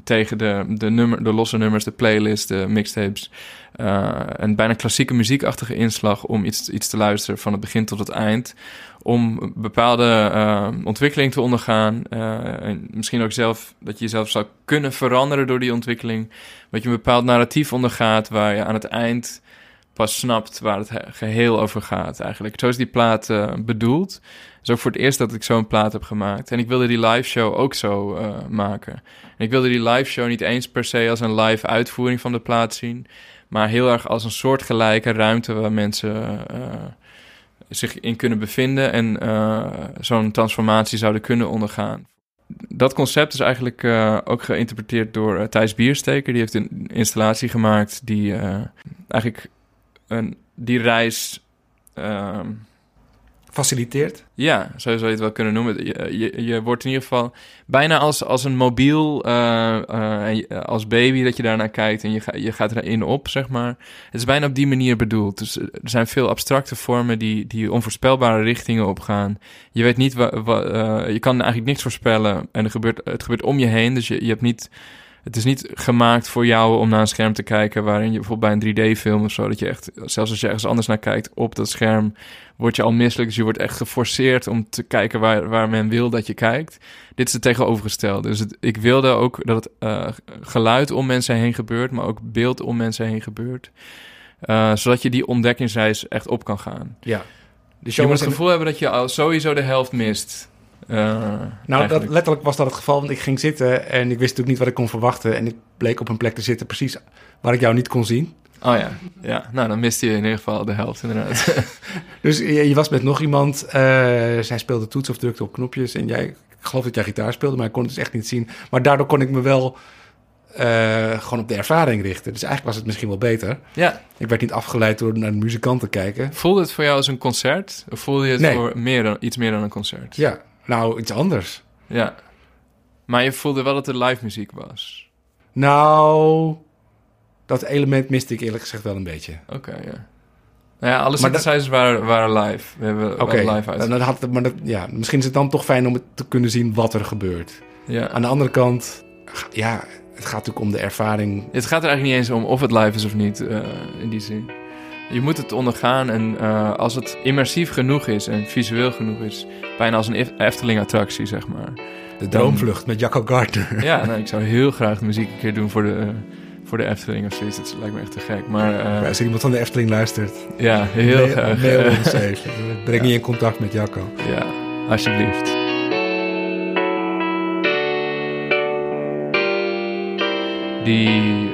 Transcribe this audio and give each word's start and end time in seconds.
tegen 0.04 0.38
de, 0.38 0.66
de, 0.68 0.90
nummer, 0.90 1.24
de 1.24 1.34
losse 1.34 1.58
nummers, 1.58 1.84
de 1.84 1.92
playlist, 1.92 2.48
de 2.48 2.66
mixtapes. 2.68 3.32
Eh, 3.76 4.20
een 4.26 4.56
bijna 4.56 4.74
klassieke 4.74 5.14
muziekachtige 5.14 5.76
inslag 5.76 6.24
om 6.24 6.46
iets, 6.46 6.70
iets 6.70 6.88
te 6.88 6.98
luisteren 6.98 7.40
van 7.40 7.52
het 7.52 7.62
begin 7.62 7.86
tot 7.86 8.00
het 8.00 8.10
eind. 8.10 8.56
Om 9.02 9.54
bepaalde 9.56 10.30
eh, 10.34 10.70
ontwikkeling 10.84 11.32
te 11.32 11.42
ondergaan. 11.42 12.04
en 12.10 12.88
misschien 12.92 13.22
ook 13.22 13.32
zelf, 13.32 13.74
dat 13.80 13.98
je 13.98 14.04
jezelf 14.04 14.30
zou 14.30 14.46
kunnen 14.66 14.94
veranderen 14.94 15.48
door 15.48 15.60
die 15.60 15.74
ontwikkeling. 15.74 16.30
Dat 16.72 16.84
je 16.84 16.90
een 16.90 16.96
bepaald 16.96 17.24
narratief 17.26 17.74
ondergaat 17.74 18.30
waar 18.30 18.56
je 18.56 18.66
aan 18.66 18.74
het 18.74 18.86
eind 18.86 19.41
pas 19.94 20.20
snapt 20.20 20.60
waar 20.60 20.78
het 20.78 20.90
he- 20.90 21.12
geheel 21.12 21.60
over 21.60 21.82
gaat 21.82 22.20
eigenlijk. 22.20 22.60
Zo 22.60 22.68
is 22.68 22.78
die 22.78 22.86
plaat 22.86 23.30
eh, 23.30 23.54
bedoeld. 23.60 24.14
Het 24.14 24.60
is 24.62 24.70
ook 24.70 24.78
voor 24.78 24.92
het 24.92 25.00
eerst 25.00 25.18
dat 25.18 25.34
ik 25.34 25.44
zo'n 25.44 25.68
plaat 25.68 25.94
heb 25.94 26.04
gemaakt. 26.04 26.52
En 26.52 26.60
ik 26.60 26.68
wilde 26.68 26.88
die 26.88 27.00
live 27.00 27.30
show 27.30 27.54
ook 27.58 27.74
zo 27.74 28.16
eh, 28.16 28.30
maken. 28.50 28.94
En 29.38 29.46
ik 29.46 29.50
wilde 29.50 29.70
die 29.70 29.90
live 29.90 30.12
show 30.12 30.28
niet 30.28 30.42
eens 30.42 30.70
per 30.70 30.84
se 30.84 31.08
als 31.10 31.20
een 31.20 31.36
live 31.36 31.68
uitvoering 31.68 32.22
van 32.22 32.32
de 32.32 32.40
plaat 32.40 32.74
zien, 32.74 33.06
maar 33.48 33.68
heel 33.68 33.90
erg 33.90 34.08
als 34.08 34.24
een 34.24 34.32
soortgelijke 34.32 35.12
ruimte 35.12 35.54
waar 35.54 35.72
mensen 35.72 36.48
eh, 36.48 36.58
zich 37.70 38.00
in 38.00 38.16
kunnen 38.16 38.40
bevinden 38.40 38.92
en 38.92 39.18
zo'n 40.00 40.32
transformatie 40.32 40.98
zouden 40.98 41.22
kunnen 41.22 41.50
ondergaan. 41.50 42.08
Dat 42.68 42.94
concept 42.94 43.34
is 43.34 43.40
eigenlijk 43.40 43.84
ook 44.24 44.44
geïnterpreteerd 44.44 45.14
door 45.14 45.50
Thijs 45.50 45.76
Biersteker. 45.76 46.34
Die 46.34 46.42
heeft 46.42 46.54
een 46.54 46.88
installatie 46.94 47.50
gemaakt 47.50 48.02
die 48.04 48.36
eigenlijk 49.08 49.50
een, 50.12 50.38
die 50.56 50.80
reis... 50.82 51.46
ehm, 51.94 52.48
Faciliteert? 53.52 54.26
ja, 54.34 54.72
zo 54.78 54.90
zou 54.92 55.04
je 55.06 55.10
het 55.12 55.20
wel 55.20 55.32
kunnen 55.32 55.54
noemen. 55.54 55.86
Je, 55.86 56.18
je, 56.18 56.44
je 56.46 56.62
wordt 56.62 56.84
in 56.84 56.90
ieder 56.90 57.04
geval 57.08 57.34
bijna 57.66 57.98
als, 57.98 58.24
als 58.24 58.44
een 58.44 58.56
mobiel, 58.56 59.24
eh, 59.26 59.90
eh, 59.90 60.36
je- 60.36 60.64
als 60.64 60.88
baby 60.88 61.24
dat 61.24 61.38
je 61.38 61.44
daarnaar 61.44 61.70
kijkt 61.70 62.04
en 62.04 62.12
je, 62.12 62.20
ga, 62.20 62.36
je 62.36 62.52
gaat 62.52 62.76
erin 62.76 63.04
op, 63.04 63.28
zeg 63.28 63.50
maar. 63.50 63.68
Het 64.06 64.14
is 64.20 64.26
bijna 64.26 64.46
op 64.46 64.56
die 64.56 64.68
manier 64.68 64.96
bedoeld. 64.96 65.38
Dus 65.38 65.58
eh, 65.58 65.64
er 65.84 65.90
zijn 65.90 66.08
veel 66.08 66.30
abstracte 66.30 66.76
vormen 66.76 67.20
die, 67.20 67.48
die 67.48 67.72
onvoorspelbare 67.72 68.44
richtingen 68.44 68.88
opgaan. 68.88 69.38
Je 69.72 69.84
weet 69.84 69.98
niet, 69.98 70.14
wa, 70.14 70.44
wa- 70.44 70.64
eh, 70.64 71.14
je 71.14 71.20
kan 71.20 71.36
eigenlijk 71.36 71.66
niks 71.66 71.82
voorspellen 71.82 72.48
en 72.52 72.64
er 72.66 72.72
gebeurt, 72.72 73.02
het 73.04 73.22
gebeurt 73.24 73.44
om 73.44 73.60
je 73.60 73.66
heen. 73.68 73.94
Dus 73.94 74.08
je, 74.08 74.22
je 74.24 74.30
hebt 74.30 74.42
niet, 74.42 74.70
het 75.24 75.36
is 75.36 75.44
niet 75.44 75.70
gemaakt 75.74 76.28
voor 76.28 76.46
jou 76.46 76.80
om 76.80 76.90
naar 76.90 77.00
een 77.00 77.08
scherm 77.08 77.34
te 77.34 77.44
kijken 77.44 77.84
waarin 77.84 78.12
je 78.12 78.20
bijvoorbeeld 78.20 78.60
bij 78.60 78.70
een 78.70 78.96
3D-film 78.96 79.24
of 79.24 79.32
zo, 79.32 79.48
dat 79.48 79.60
je 79.60 79.68
echt, 79.68 79.92
zelfs 79.96 80.32
als 80.32 80.40
je 80.40 80.46
ergens 80.46 80.66
anders 80.66 80.88
naar 80.88 80.98
kijkt 80.98 81.30
op 81.34 81.56
dat 81.56 81.70
scherm, 81.70 82.14
word 82.56 82.76
je 82.76 82.82
al 82.82 82.92
misselijk. 82.92 83.28
Dus 83.28 83.38
je 83.38 83.44
wordt 83.44 83.58
echt 83.58 83.78
geforceerd 83.78 84.48
om 84.48 84.70
te 84.70 84.84
kijken 84.84 85.20
waar, 85.20 85.50
waar 85.50 85.70
men 85.70 85.90
wil 85.90 86.10
dat 86.10 86.28
je 86.28 86.34
kijkt. 86.34 86.78
Dit 87.16 87.28
is 87.28 87.34
het 87.34 87.42
tegenovergestelde. 87.42 88.28
Dus 88.30 88.40
het, 88.40 88.58
ik 88.60 88.78
wilde 88.78 89.08
ook 89.08 89.46
dat 89.46 89.64
het 89.64 89.74
eh, 89.80 90.08
geluid 90.42 90.92
om 90.92 91.06
mensen 91.06 91.36
heen 91.36 91.54
gebeurt, 91.54 91.92
maar 91.92 92.06
ook 92.06 92.20
beeld 92.22 92.62
om 92.62 92.78
mensen 92.78 93.06
heen 93.06 93.22
gebeurt. 93.22 93.72
Eh, 94.40 94.76
zodat 94.76 95.02
je 95.02 95.10
die 95.10 95.28
ontdekkingsreis 95.28 96.08
echt 96.08 96.28
op 96.28 96.44
kan 96.44 96.60
gaan. 96.60 96.98
Ja. 97.00 97.18
De 97.18 97.24
Je 97.80 97.92
show 97.92 98.08
moet 98.08 98.20
het 98.20 98.30
gevoel 98.30 98.48
hebben 98.48 98.68
dat 98.68 98.80
je 98.80 98.90
al 98.90 99.10
sowieso 99.10 99.54
de 99.54 99.62
helft 99.62 99.92
mist. 99.92 100.50
Eh, 100.92 101.32
Nou, 101.66 101.88
dat, 101.88 102.08
letterlijk 102.08 102.44
was 102.44 102.56
dat 102.56 102.66
het 102.66 102.76
geval, 102.76 103.00
want 103.00 103.12
ik 103.12 103.20
ging 103.20 103.40
zitten 103.40 103.90
en 103.90 104.02
ik 104.02 104.08
wist 104.08 104.20
natuurlijk 104.20 104.48
niet 104.48 104.58
wat 104.58 104.68
ik 104.68 104.74
kon 104.74 104.90
verwachten. 104.90 105.36
En 105.36 105.48
ik 105.48 105.56
bleek 105.78 106.00
op 106.00 106.10
een 106.10 106.18
plek 106.18 106.36
te 106.36 106.42
zitten 106.42 106.66
precies 106.66 106.98
waar 107.42 107.54
ik 107.54 107.60
jou 107.60 107.74
niet 107.74 107.88
kon 107.88 108.06
zien. 108.06 108.34
Oh 108.64 108.78
ja. 108.78 108.92
ja, 109.22 109.50
nou 109.52 109.68
dan 109.68 109.80
miste 109.80 110.06
je 110.06 110.12
in 110.12 110.24
ieder 110.24 110.38
geval 110.38 110.66
de 110.66 110.72
helft 110.74 111.04
inderdaad. 111.04 111.56
Dus 112.22 112.38
je, 112.38 112.68
je 112.70 112.76
was 112.76 112.90
met 112.90 113.04
nog 113.04 113.22
iemand, 113.22 113.64
eh, 113.66 113.72
zij 114.40 114.58
speelde 114.58 114.88
toets 114.88 115.10
of 115.10 115.18
drukte 115.18 115.44
op 115.44 115.54
knopjes. 115.54 115.96
En 115.96 116.08
jij, 116.08 116.24
ik 116.26 116.36
geloof 116.60 116.84
dat 116.84 116.96
jij 116.96 117.04
gitaar 117.04 117.34
speelde, 117.34 117.56
maar 117.58 117.66
ik 117.66 117.72
kon 117.72 117.84
het 117.84 117.94
dus 117.94 118.04
echt 118.04 118.14
niet 118.14 118.28
zien. 118.28 118.50
Maar 118.72 118.82
daardoor 118.82 119.06
kon 119.06 119.22
ik 119.22 119.30
me 119.30 119.42
wel 119.42 119.78
eh, 120.56 121.20
gewoon 121.20 121.40
op 121.40 121.48
de 121.48 121.56
ervaring 121.56 122.02
richten. 122.04 122.32
Dus 122.34 122.44
eigenlijk 122.44 122.66
was 122.66 122.76
het 122.76 122.86
misschien 122.86 123.08
wel 123.08 123.18
beter. 123.18 123.60
ja, 123.74 124.02
Ik 124.18 124.28
werd 124.30 124.42
niet 124.42 124.52
afgeleid 124.52 125.00
door 125.00 125.18
naar 125.18 125.32
de 125.32 125.38
muzikant 125.38 125.80
te 125.80 125.88
kijken. 125.88 126.34
voelde 126.34 126.62
het 126.62 126.72
voor 126.72 126.84
jou 126.84 126.96
als 126.96 127.08
een 127.08 127.18
concert? 127.18 127.86
Of 127.90 128.00
voelde 128.00 128.26
je 128.26 128.32
het 128.32 128.42
Nee. 128.42 128.56
voor 128.56 128.72
meer 128.76 129.04
dan, 129.04 129.18
iets 129.20 129.38
meer 129.38 129.52
dan 129.52 129.64
een 129.64 129.70
concert? 129.70 130.16
Ja, 130.16 130.40
nou, 130.78 131.00
iets 131.00 131.12
anders. 131.12 131.64
Ja. 131.88 132.16
Maar 133.06 133.24
je 133.24 133.32
voelde 133.32 133.62
wel 133.64 133.74
dat 133.74 133.86
het 133.86 133.96
live 133.96 134.24
muziek 134.24 134.52
was. 134.52 135.10
Nou, 135.52 136.56
dat 137.46 137.64
element 137.64 138.10
miste 138.10 138.34
ik 138.34 138.42
eerlijk 138.42 138.64
gezegd 138.64 138.84
wel 138.84 138.96
een 138.96 139.04
beetje. 139.04 139.34
Oké, 139.50 139.72
ja. 139.72 140.08
Nou 140.80 140.94
ja, 140.94 141.00
alle 141.00 141.18
Maar 141.22 141.32
dat- 141.32 141.42
synthesizers 141.42 141.68
waren, 141.68 142.06
waren 142.06 142.34
live. 142.42 142.80
We 142.80 142.86
hebben 142.86 143.22
Oké, 143.22 143.36
live 143.36 143.72
uit. 143.72 143.90
dan- 143.90 144.00
had, 144.02 144.32
maar 144.32 144.44
dat, 144.44 144.54
ja, 144.64 144.88
misschien 144.92 145.20
is 145.20 145.26
het 145.26 145.34
dan 145.34 145.50
toch 145.50 145.66
fijn 145.66 145.88
om 145.88 145.94
het 145.94 146.04
te 146.14 146.28
kunnen 146.28 146.50
zien 146.50 146.74
wat 146.74 146.94
er 146.94 147.06
gebeurt. 147.06 147.62
Ja. 147.88 148.10
Aan 148.10 148.22
de 148.22 148.28
andere 148.28 148.50
kant, 148.52 149.04
ja, 149.52 149.84
het 150.14 150.26
gaat 150.26 150.34
natuurlijk 150.46 150.66
om 150.66 150.72
de 150.72 150.80
ervaring. 150.80 151.44
Het 151.52 151.66
gaat 151.66 151.84
er 151.84 151.90
eigenlijk 151.90 152.04
niet 152.20 152.28
eens 152.30 152.38
om 152.38 152.46
of 152.46 152.62
het 152.62 152.72
live 152.72 152.96
is 152.96 153.06
of 153.06 153.16
niet, 153.16 153.48
eh, 153.48 153.60
in 154.00 154.10
die 154.10 154.20
zin. 154.20 154.52
Je 155.12 155.22
moet 155.22 155.38
het 155.38 155.52
ondergaan 155.52 156.10
en 156.10 156.36
eh, 156.40 156.74
als 156.74 156.96
het 156.96 157.18
immersief 157.24 157.72
genoeg 157.72 158.08
is 158.08 158.28
en 158.28 158.46
visueel 158.46 158.92
genoeg 158.92 159.20
is, 159.22 159.46
bijna 159.78 159.98
als 159.98 160.08
een 160.08 160.16
Ef- 160.16 160.32
Efteling-attractie, 160.38 161.26
zeg 161.26 161.48
maar. 161.48 161.70
De 162.20 162.28
droomvlucht 162.28 162.86
met 162.86 163.00
Jacco 163.00 163.22
Gardner. 163.26 163.68
Ja, 163.84 164.06
nou, 164.06 164.20
ik 164.20 164.28
zou 164.28 164.44
heel 164.44 164.72
graag 164.72 165.00
de 165.00 165.06
muziek 165.06 165.28
een 165.32 165.40
keer 165.40 165.54
doen 165.54 165.70
voor 165.70 165.84
de, 165.84 165.94
eh, 166.00 166.08
voor 166.64 166.78
de 166.78 166.86
Efteling 166.88 167.26
of 167.26 167.34
zoiets. 167.34 167.58
Dat 167.58 167.76
lijkt 167.80 167.96
me 167.96 168.02
echt 168.02 168.12
te 168.12 168.20
gek. 168.20 168.48
Maar 168.48 168.80
eh, 169.02 169.08
Als 169.08 169.22
iemand 169.22 169.42
van 169.42 169.52
de 169.52 169.60
Efteling 169.60 169.90
luistert, 169.90 170.32
ja, 170.58 170.88
heel 170.92 171.16
mail- 171.18 171.28
graag. 171.28 171.62
mail 171.62 171.90
ons 171.98 172.14
even. 172.30 172.52
Breng 172.86 173.08
je 173.08 173.14
in 173.14 173.20
contact 173.22 173.60
met 173.60 173.74
Jacco. 173.74 174.02
ja, 174.30 174.46
alsjeblieft. 174.90 175.60
Die, 180.84 181.50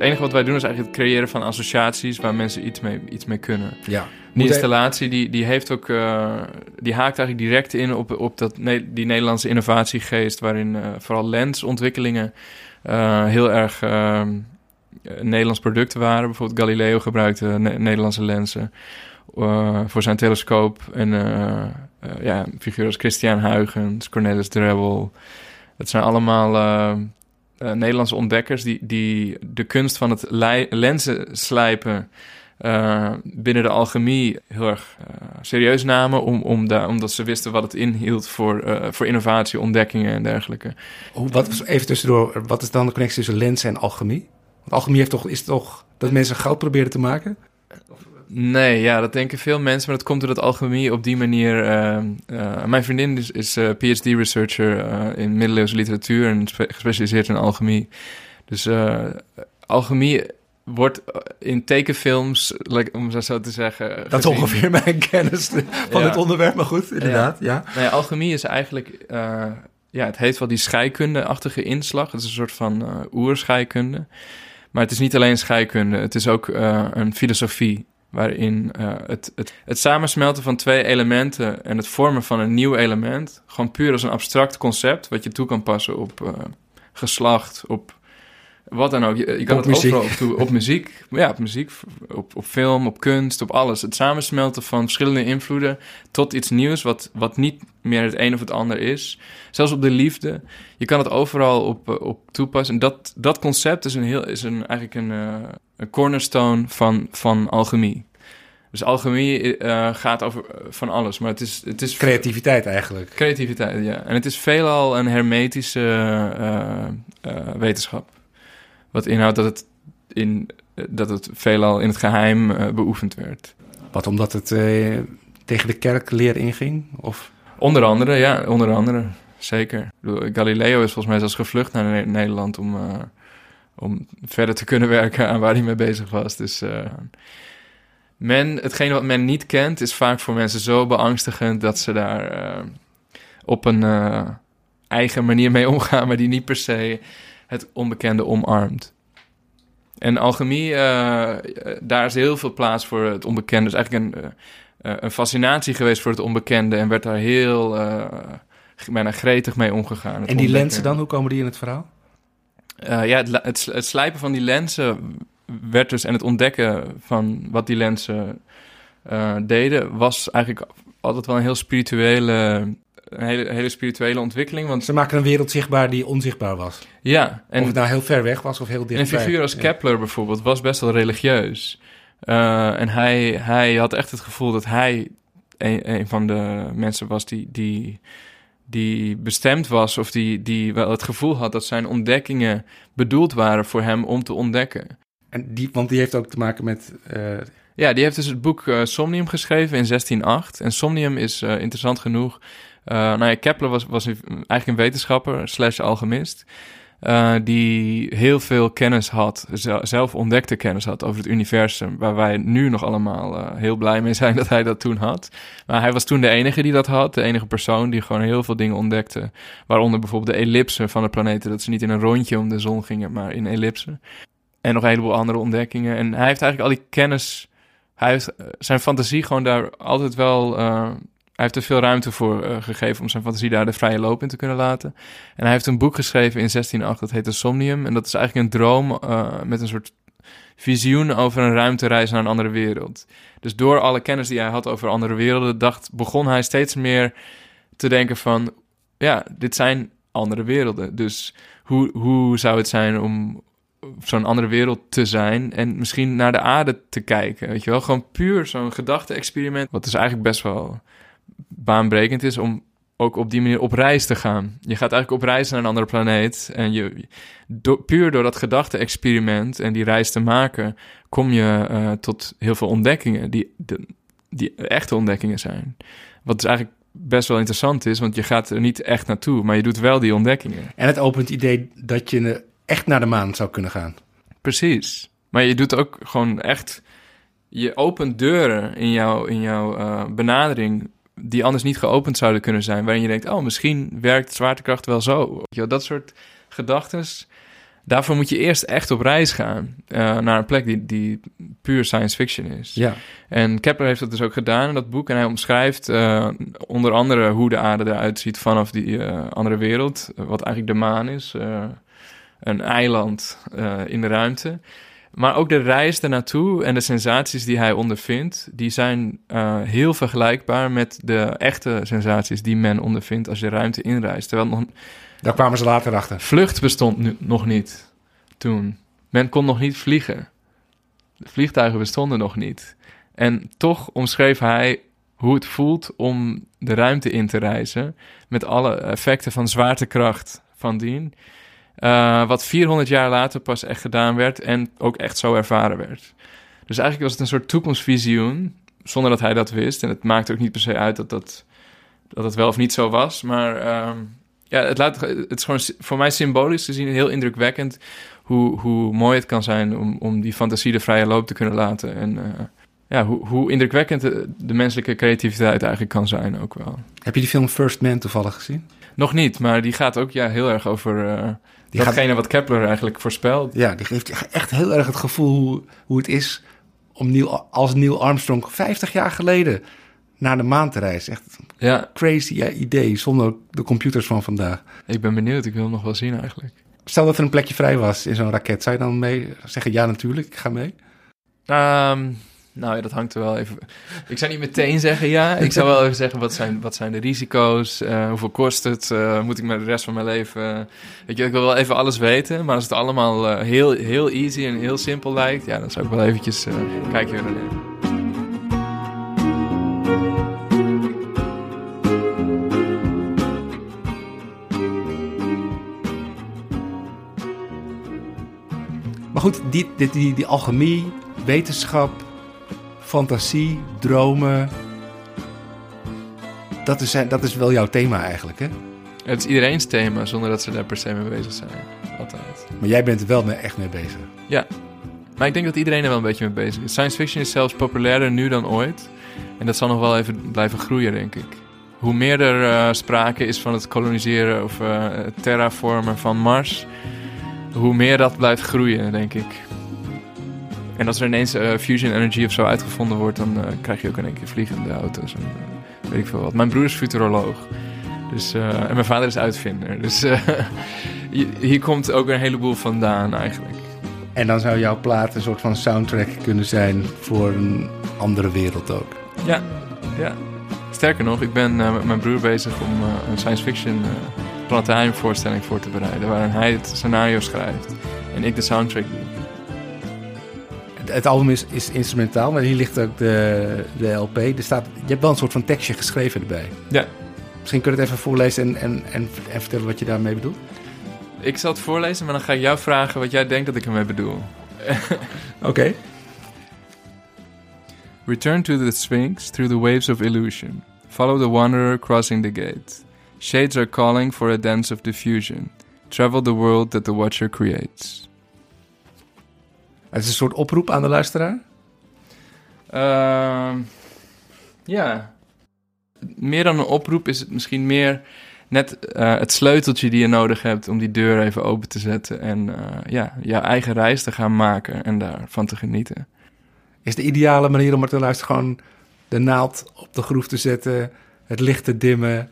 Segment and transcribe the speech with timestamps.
[0.00, 3.24] enige wat wij doen is eigenlijk het creëren van associaties waar mensen iets mee, iets
[3.24, 3.70] mee kunnen.
[3.86, 4.06] Ja.
[4.34, 6.42] Die installatie die, die heeft ook, eh,
[6.78, 12.32] die haakt eigenlijk direct in op, op dat, die Nederlandse innovatiegeest, waarin eh, vooral lensontwikkelingen
[12.82, 14.22] eh, heel erg eh,
[15.02, 16.26] een Nederlands product waren.
[16.26, 18.72] Bijvoorbeeld Galileo gebruikte Ne- Nederlandse lenzen
[19.86, 20.78] voor zijn telescoop.
[20.94, 21.10] En
[22.20, 25.12] ja, figuren als Christian Huygens, Cornelis Drebbel.
[25.76, 26.52] Het zijn allemaal
[27.60, 30.24] eh, Nederlandse ontdekkers die, die de kunst van het
[30.70, 32.10] lenzen slijpen
[32.58, 36.22] eh, binnen de alchemie heel erg eh, serieus namen.
[36.22, 40.74] Om, om da- omdat ze wisten wat het inhield voor, voor innovatie, ontdekkingen en dergelijke.
[41.12, 44.28] Hoe, wat, even tussendoor, wat is dan de connectie tussen lenzen en alchemie?
[44.68, 47.36] Alchemie heeft toch, is toch dat mensen goud proberen te maken?
[48.32, 51.64] Nee, ja, dat denken veel mensen, maar dat komt doordat alchemie op die manier...
[51.64, 57.28] eh, eh, mijn vriendin is, is eh, PhD-researcher eh, in middeleeuwse literatuur en spe- gespecialiseerd
[57.28, 57.88] in alchemie.
[58.44, 58.68] Dus
[59.66, 60.22] alchemie
[60.64, 61.00] wordt
[61.38, 64.04] in tekenfilms, like, om zo- te zeggen...
[64.08, 65.48] Dat is ongeveer mijn kennis
[65.90, 66.06] van Ja.
[66.06, 67.36] het onderwerp, maar goed, inderdaad.
[67.40, 67.64] Ja.
[67.74, 69.04] Nou ja, alchemie is eigenlijk...
[69.90, 72.10] ja, het heeft wel die scheikunde-achtige inslag.
[72.12, 74.06] Het is een soort van oerscheikunde.
[74.70, 75.96] Maar het is niet alleen scheikunde.
[75.96, 76.48] Het is ook
[76.92, 82.40] een filosofie waarin eh, het, het, het samensmelten van twee elementen en het vormen van
[82.40, 86.20] een nieuw element, gewoon puur als een abstract concept, wat je toe kan passen op
[86.20, 86.32] eh,
[86.92, 87.98] geslacht, op
[88.70, 89.16] wat dan ook.
[89.16, 89.94] Je, je kan Op het muziek.
[89.94, 91.70] overal op, toe, op muziek, ja, op muziek,
[92.14, 93.82] op, op film, op kunst, op alles.
[93.82, 95.78] Het samensmelten van verschillende invloeden
[96.10, 99.18] tot iets nieuws, wat, wat niet meer het een of het ander is.
[99.50, 100.40] Zelfs op de liefde.
[100.76, 102.74] Je kan het overal op, eh, op toepassen.
[102.74, 105.34] En dat, dat concept is, een heel, is een, eigenlijk een, eh,
[105.76, 108.08] een cornerstone van, van alchemie.
[108.70, 113.10] Dus alchemie eh, gaat over eh, van alles, maar het is, het is Creativiteit eigenlijk.
[113.14, 114.04] creativiteit, ja.
[114.04, 115.80] En het is veelal een hermetische
[116.38, 116.84] eh,
[117.20, 118.10] eh, wetenschap.
[118.90, 119.64] Wat inhoudt dat het,
[120.12, 123.54] in, eh, dat het veelal in het geheim eh, beoefend werd.
[123.90, 124.98] Wat omdat het eh,
[125.44, 126.84] tegen de kerkleer inging?
[126.96, 129.04] Of Onder andere, ja, onder andere.
[129.38, 129.88] Zeker.
[130.32, 132.76] Galileo is volgens mij zelfs gevlucht naar Ne- Nederland om,
[133.74, 136.36] om verder te kunnen werken aan waar hij mee bezig was.
[136.36, 136.62] Dus
[138.16, 142.64] men, hetgene wat men niet kent, is vaak voor mensen zo beangstigend dat ze daar
[143.44, 143.84] op een
[144.88, 147.00] eigen manier mee omgaan, maar die niet per se
[147.50, 148.92] het onbekende omarmt.
[149.98, 153.70] En alchemie, eh, eh, daar is heel veel plaats voor het onbekende.
[153.70, 154.32] Dus eigenlijk een,
[154.80, 157.70] eh, een fascinatie geweest voor het onbekende en werd daar heel
[158.90, 160.26] bijna gretig mee omgegaan.
[160.26, 161.86] En die lenzen dan, hoe komen die in het verhaal?
[162.86, 165.16] Ja, het, het, het slijpen van die lenzen
[165.70, 168.40] werd dus en het ontdekken van wat die lenzen
[169.42, 170.66] deden, was eigenlijk
[171.00, 172.68] altijd wel een heel spirituele,
[173.10, 174.68] een hele, hele spirituele ontwikkeling.
[174.68, 176.78] Want Ze maken een wereld zichtbaar die onzichtbaar was.
[177.02, 179.18] ja, en of het nou heel ver weg was of heel En dichtbij.
[179.18, 179.56] een figuur als.
[179.56, 181.80] Kepler bijvoorbeeld was best wel religieus.
[182.20, 185.08] Eh, en hij, hij had echt het gevoel dat hij
[185.58, 188.00] een, een van de mensen was die, die,
[188.66, 189.98] die bestemd was...
[189.98, 194.22] of die, die wel het gevoel had dat zijn ontdekkingen bedoeld waren voor hem om
[194.22, 194.86] te ontdekken.
[195.28, 196.92] En die, want die heeft ook te maken met...
[197.06, 197.38] eh,
[197.74, 200.60] Ja, die heeft dus het boek eh, Somnium geschreven in 1608.
[200.60, 202.40] En Somnium is interessant genoeg.
[202.90, 206.44] Eh nou ja, Kepler was, was eigenlijk een wetenschapper slash alchemist.
[207.00, 211.96] eh, die heel veel kennis had, zel- zelf ontdekte kennis had over het universum.
[211.98, 215.28] Waar wij nu nog allemaal eh, heel blij mee zijn dat hij dat toen had.
[215.66, 217.14] Maar hij was toen de enige die dat had.
[217.14, 219.30] De enige persoon die gewoon heel veel dingen ontdekte.
[219.66, 221.50] Waaronder bijvoorbeeld de ellipsen van de planeten.
[221.50, 224.00] Dat ze niet in een rondje om de zon gingen, maar in ellipsen.
[224.60, 225.96] En nog een heleboel andere ontdekkingen.
[225.96, 227.48] En hij heeft eigenlijk al die kennis
[227.94, 230.58] hij heeft zijn fantasie gewoon daar altijd wel.
[231.40, 234.22] Hij heeft er veel ruimte voor eh, gegeven om zijn fantasie daar de vrije loop
[234.22, 234.94] in te kunnen laten.
[235.36, 237.86] En hij heeft een boek geschreven in 1608, dat heet The Somnium.
[237.86, 239.92] En dat is eigenlijk een droom eh, met een soort
[240.56, 243.06] visioen over een ruimtereis naar een andere wereld.
[243.40, 247.12] Dus door alle kennis die hij had over andere werelden, dacht, begon hij steeds meer
[247.76, 248.52] te denken van...
[248.98, 250.96] Ja, dit zijn andere werelden.
[250.96, 253.42] Dus hoe, hoe zou het zijn om
[254.04, 257.80] zo'n andere wereld te zijn en misschien naar de aarde te kijken, weet je wel?
[257.80, 260.80] Gewoon puur zo'n gedachte-experiment, wat dus eigenlijk best wel
[261.48, 262.62] baanbrekend is om
[262.96, 264.58] ook op die manier op reis te gaan.
[264.60, 267.06] Je gaat eigenlijk op reis naar een andere planeet en je,
[267.46, 270.76] do- puur door dat gedachte-experiment en die reis te maken,
[271.08, 273.86] kom je eh, tot heel veel ontdekkingen die, de,
[274.30, 275.76] die echte ontdekkingen zijn.
[276.22, 279.56] Wat dus eigenlijk best wel interessant is, want je gaat er niet echt naartoe, maar
[279.56, 280.62] je doet wel die ontdekkingen.
[280.76, 283.94] en het opent het idee dat je echt naar de maan zou kunnen gaan.
[284.40, 285.10] Precies.
[285.28, 286.82] Maar je doet ook gewoon echt.
[287.48, 290.90] Je opent deuren in jouw, in jouw eh, benadering.
[291.22, 292.84] Die anders niet geopend zouden kunnen zijn.
[292.84, 295.42] Waarin je denkt: oh, misschien werkt zwaartekracht wel zo.
[295.66, 296.12] Dat soort
[296.48, 297.04] gedachten.
[297.84, 299.74] Daarvoor moet je eerst echt op reis gaan.
[299.86, 301.20] eh, naar een plek die, die
[301.62, 302.74] puur science fiction is.
[302.74, 302.94] Ja.
[303.28, 305.10] En Kepler heeft dat dus ook gedaan in dat boek.
[305.10, 306.28] En hij omschrijft eh,
[306.66, 310.10] onder andere hoe de aarde eruit ziet vanaf die eh, andere wereld.
[310.16, 311.34] Wat eigenlijk de maan is.
[312.40, 313.38] een eiland
[313.86, 314.58] in de ruimte.
[315.10, 318.48] Maar ook de reis ernaartoe en de sensaties die hij ondervindt...
[318.52, 323.28] die zijn eh, heel vergelijkbaar met de echte sensaties die men ondervindt...
[323.28, 324.28] als je ruimte inreist.
[324.28, 324.64] Terwijl nog,
[325.20, 326.20] Daar kwamen ze later achter.
[326.20, 327.92] Vlucht bestond nu, nog niet
[328.38, 328.78] toen.
[329.08, 330.28] Men kon nog niet vliegen.
[331.16, 332.76] De vliegtuigen bestonden nog niet.
[333.14, 334.80] En toch omschreef hij
[335.14, 337.96] hoe het voelt om de ruimte in te reizen...
[338.28, 341.14] met alle effecten van zwaartekracht van dien...
[341.80, 346.14] Eh, wat 400 jaar later pas echt gedaan werd en ook echt zo ervaren werd.
[346.66, 349.82] Dus eigenlijk was het een soort toekomstvisioen, zonder dat hij dat wist.
[349.82, 351.44] En het maakt ook niet per se uit dat dat,
[352.08, 353.22] dat het wel of niet zo was.
[353.22, 353.96] Maar ehm,
[354.44, 357.78] ja, het, laat, het is gewoon voor mij symbolisch gezien heel indrukwekkend
[358.22, 361.54] hoe, hoe mooi het kan zijn om, om die fantasie de vrije loop te kunnen
[361.54, 361.96] laten.
[361.96, 362.44] En eh,
[362.88, 366.78] ja, hoe, hoe indrukwekkend de, de menselijke creativiteit eigenlijk kan zijn ook wel.
[367.02, 368.66] Heb je die film First Man toevallig gezien?
[368.94, 371.28] Nog niet, maar die gaat ook ja, heel erg over eh
[371.70, 373.54] Die gaat- datgene wat Kepler eigenlijk voorspelt.
[373.54, 376.42] Ja, die geeft je echt heel erg het gevoel hoe, hoe het is
[376.92, 379.62] om Neil, als Neil Armstrong 50 jaar geleden
[380.18, 381.12] naar de maan te reizen.
[381.12, 384.62] Echt een Ja, crazy idee, zonder de computers van vandaag.
[384.86, 385.44] ik ben benieuwd.
[385.44, 386.52] Ik wil hem nog wel zien eigenlijk.
[386.84, 389.72] Stel dat er een plekje vrij was in zo'n raket, zou je dan mee zeggen
[389.72, 390.74] ja natuurlijk, ik ga mee?
[391.46, 392.10] Ehm,
[392.52, 393.58] nou ja, dat hangt er wel even...
[394.08, 395.36] Ik zou niet meteen zeggen ja.
[395.36, 397.80] Ik zou wel even zeggen, wat zijn, wat zijn de risico's?
[397.80, 398.90] Eh, hoeveel kost het?
[398.90, 400.68] Eh, moet ik met de rest van mijn leven...
[401.06, 402.44] weet je, ik wil wel even alles weten.
[402.44, 405.46] Maar als het allemaal eh, heel, heel easy en heel simpel lijkt...
[405.46, 406.46] ja, dan zou ik wel eventjes
[406.92, 407.68] kijkje willen nemen.
[419.12, 420.92] Maar goed, die, die, die, die alchemie,
[421.24, 421.90] wetenschap,
[422.90, 424.48] fantasie, dromen.
[426.64, 428.48] Dat is, dat is wel jouw thema eigenlijk, hè?
[429.04, 431.50] Het is iedereen's thema, zonder dat ze daar per se mee bezig zijn.
[431.98, 432.46] Altijd.
[432.58, 433.98] Maar jij bent er wel mee, echt mee bezig.
[435.16, 436.72] Maar ik denk dat iedereen er wel een beetje mee bezig is.
[436.72, 438.88] Science fiction is zelfs populairder nu dan ooit.
[439.38, 441.36] En dat zal nog wel even blijven groeien, denk ik.
[441.78, 446.66] Hoe meer er eh, sprake is van het koloniseren of het terraformen van Mars,
[447.52, 449.49] hoe meer dat blijft groeien, denk ik.
[450.80, 453.88] En als er ineens eh, fusion energy of zo uitgevonden wordt, dan eh, krijg je
[453.88, 456.32] ook in één keer vliegende auto's en eh, weet ik veel wat.
[456.32, 457.36] Mijn broer is futuroloog.
[458.12, 459.82] Dus, en mijn vader is uitvinder.
[459.82, 460.04] Dus
[461.40, 463.54] hier komt ook een heleboel vandaan eigenlijk.
[464.12, 467.68] En dan zou jouw plaat een soort van soundtrack kunnen zijn voor een
[467.98, 468.96] andere wereld ook.
[469.26, 469.42] Ja,
[469.98, 470.14] ja.
[470.70, 475.44] Sterker nog, ik ben met mijn broer bezig om een science fiction eh planetarium voorstelling
[475.44, 476.08] voor te bereiden.
[476.08, 477.74] Waarin hij het scenario schrijft
[478.14, 479.19] en ik de soundtrack doe.
[480.90, 484.16] Het, album is, is instrumentaal, maar hier ligt ook de, de LP.
[484.16, 486.48] Er staat, je hebt wel een soort van tekstje geschreven erbij.
[486.68, 486.86] Ja.
[487.40, 490.36] Misschien kun je het even voorlezen en, en, en, en vertellen wat je daarmee bedoelt.
[491.20, 493.64] Ik zal het voorlezen, maar dan ga ik jou vragen wat jij denkt dat ik
[493.66, 494.18] ermee bedoel.
[495.42, 495.74] Oké.
[498.04, 500.62] Return to the Sphinx through the waves of illusion.
[500.88, 502.84] Follow the wanderer crossing the gate.
[503.18, 505.50] Shades are calling for a dance of diffusion.
[505.88, 508.09] Travel the world that the watcher creates.
[509.90, 511.38] Het is een soort oproep aan de luisteraar.
[512.70, 513.58] Ehm,
[514.64, 515.14] ja.
[516.16, 518.00] Meer dan een oproep is het misschien meer
[518.48, 522.20] net eh, het sleuteltje die je nodig hebt om die deur even open te zetten.
[522.20, 526.06] En eh, ja, jouw eigen reis te gaan maken en daarvan te genieten.
[526.82, 528.58] Is de ideale manier om er te luisteren gewoon
[529.08, 530.90] de naald op de groef te zetten,
[531.24, 532.30] het licht te dimmen,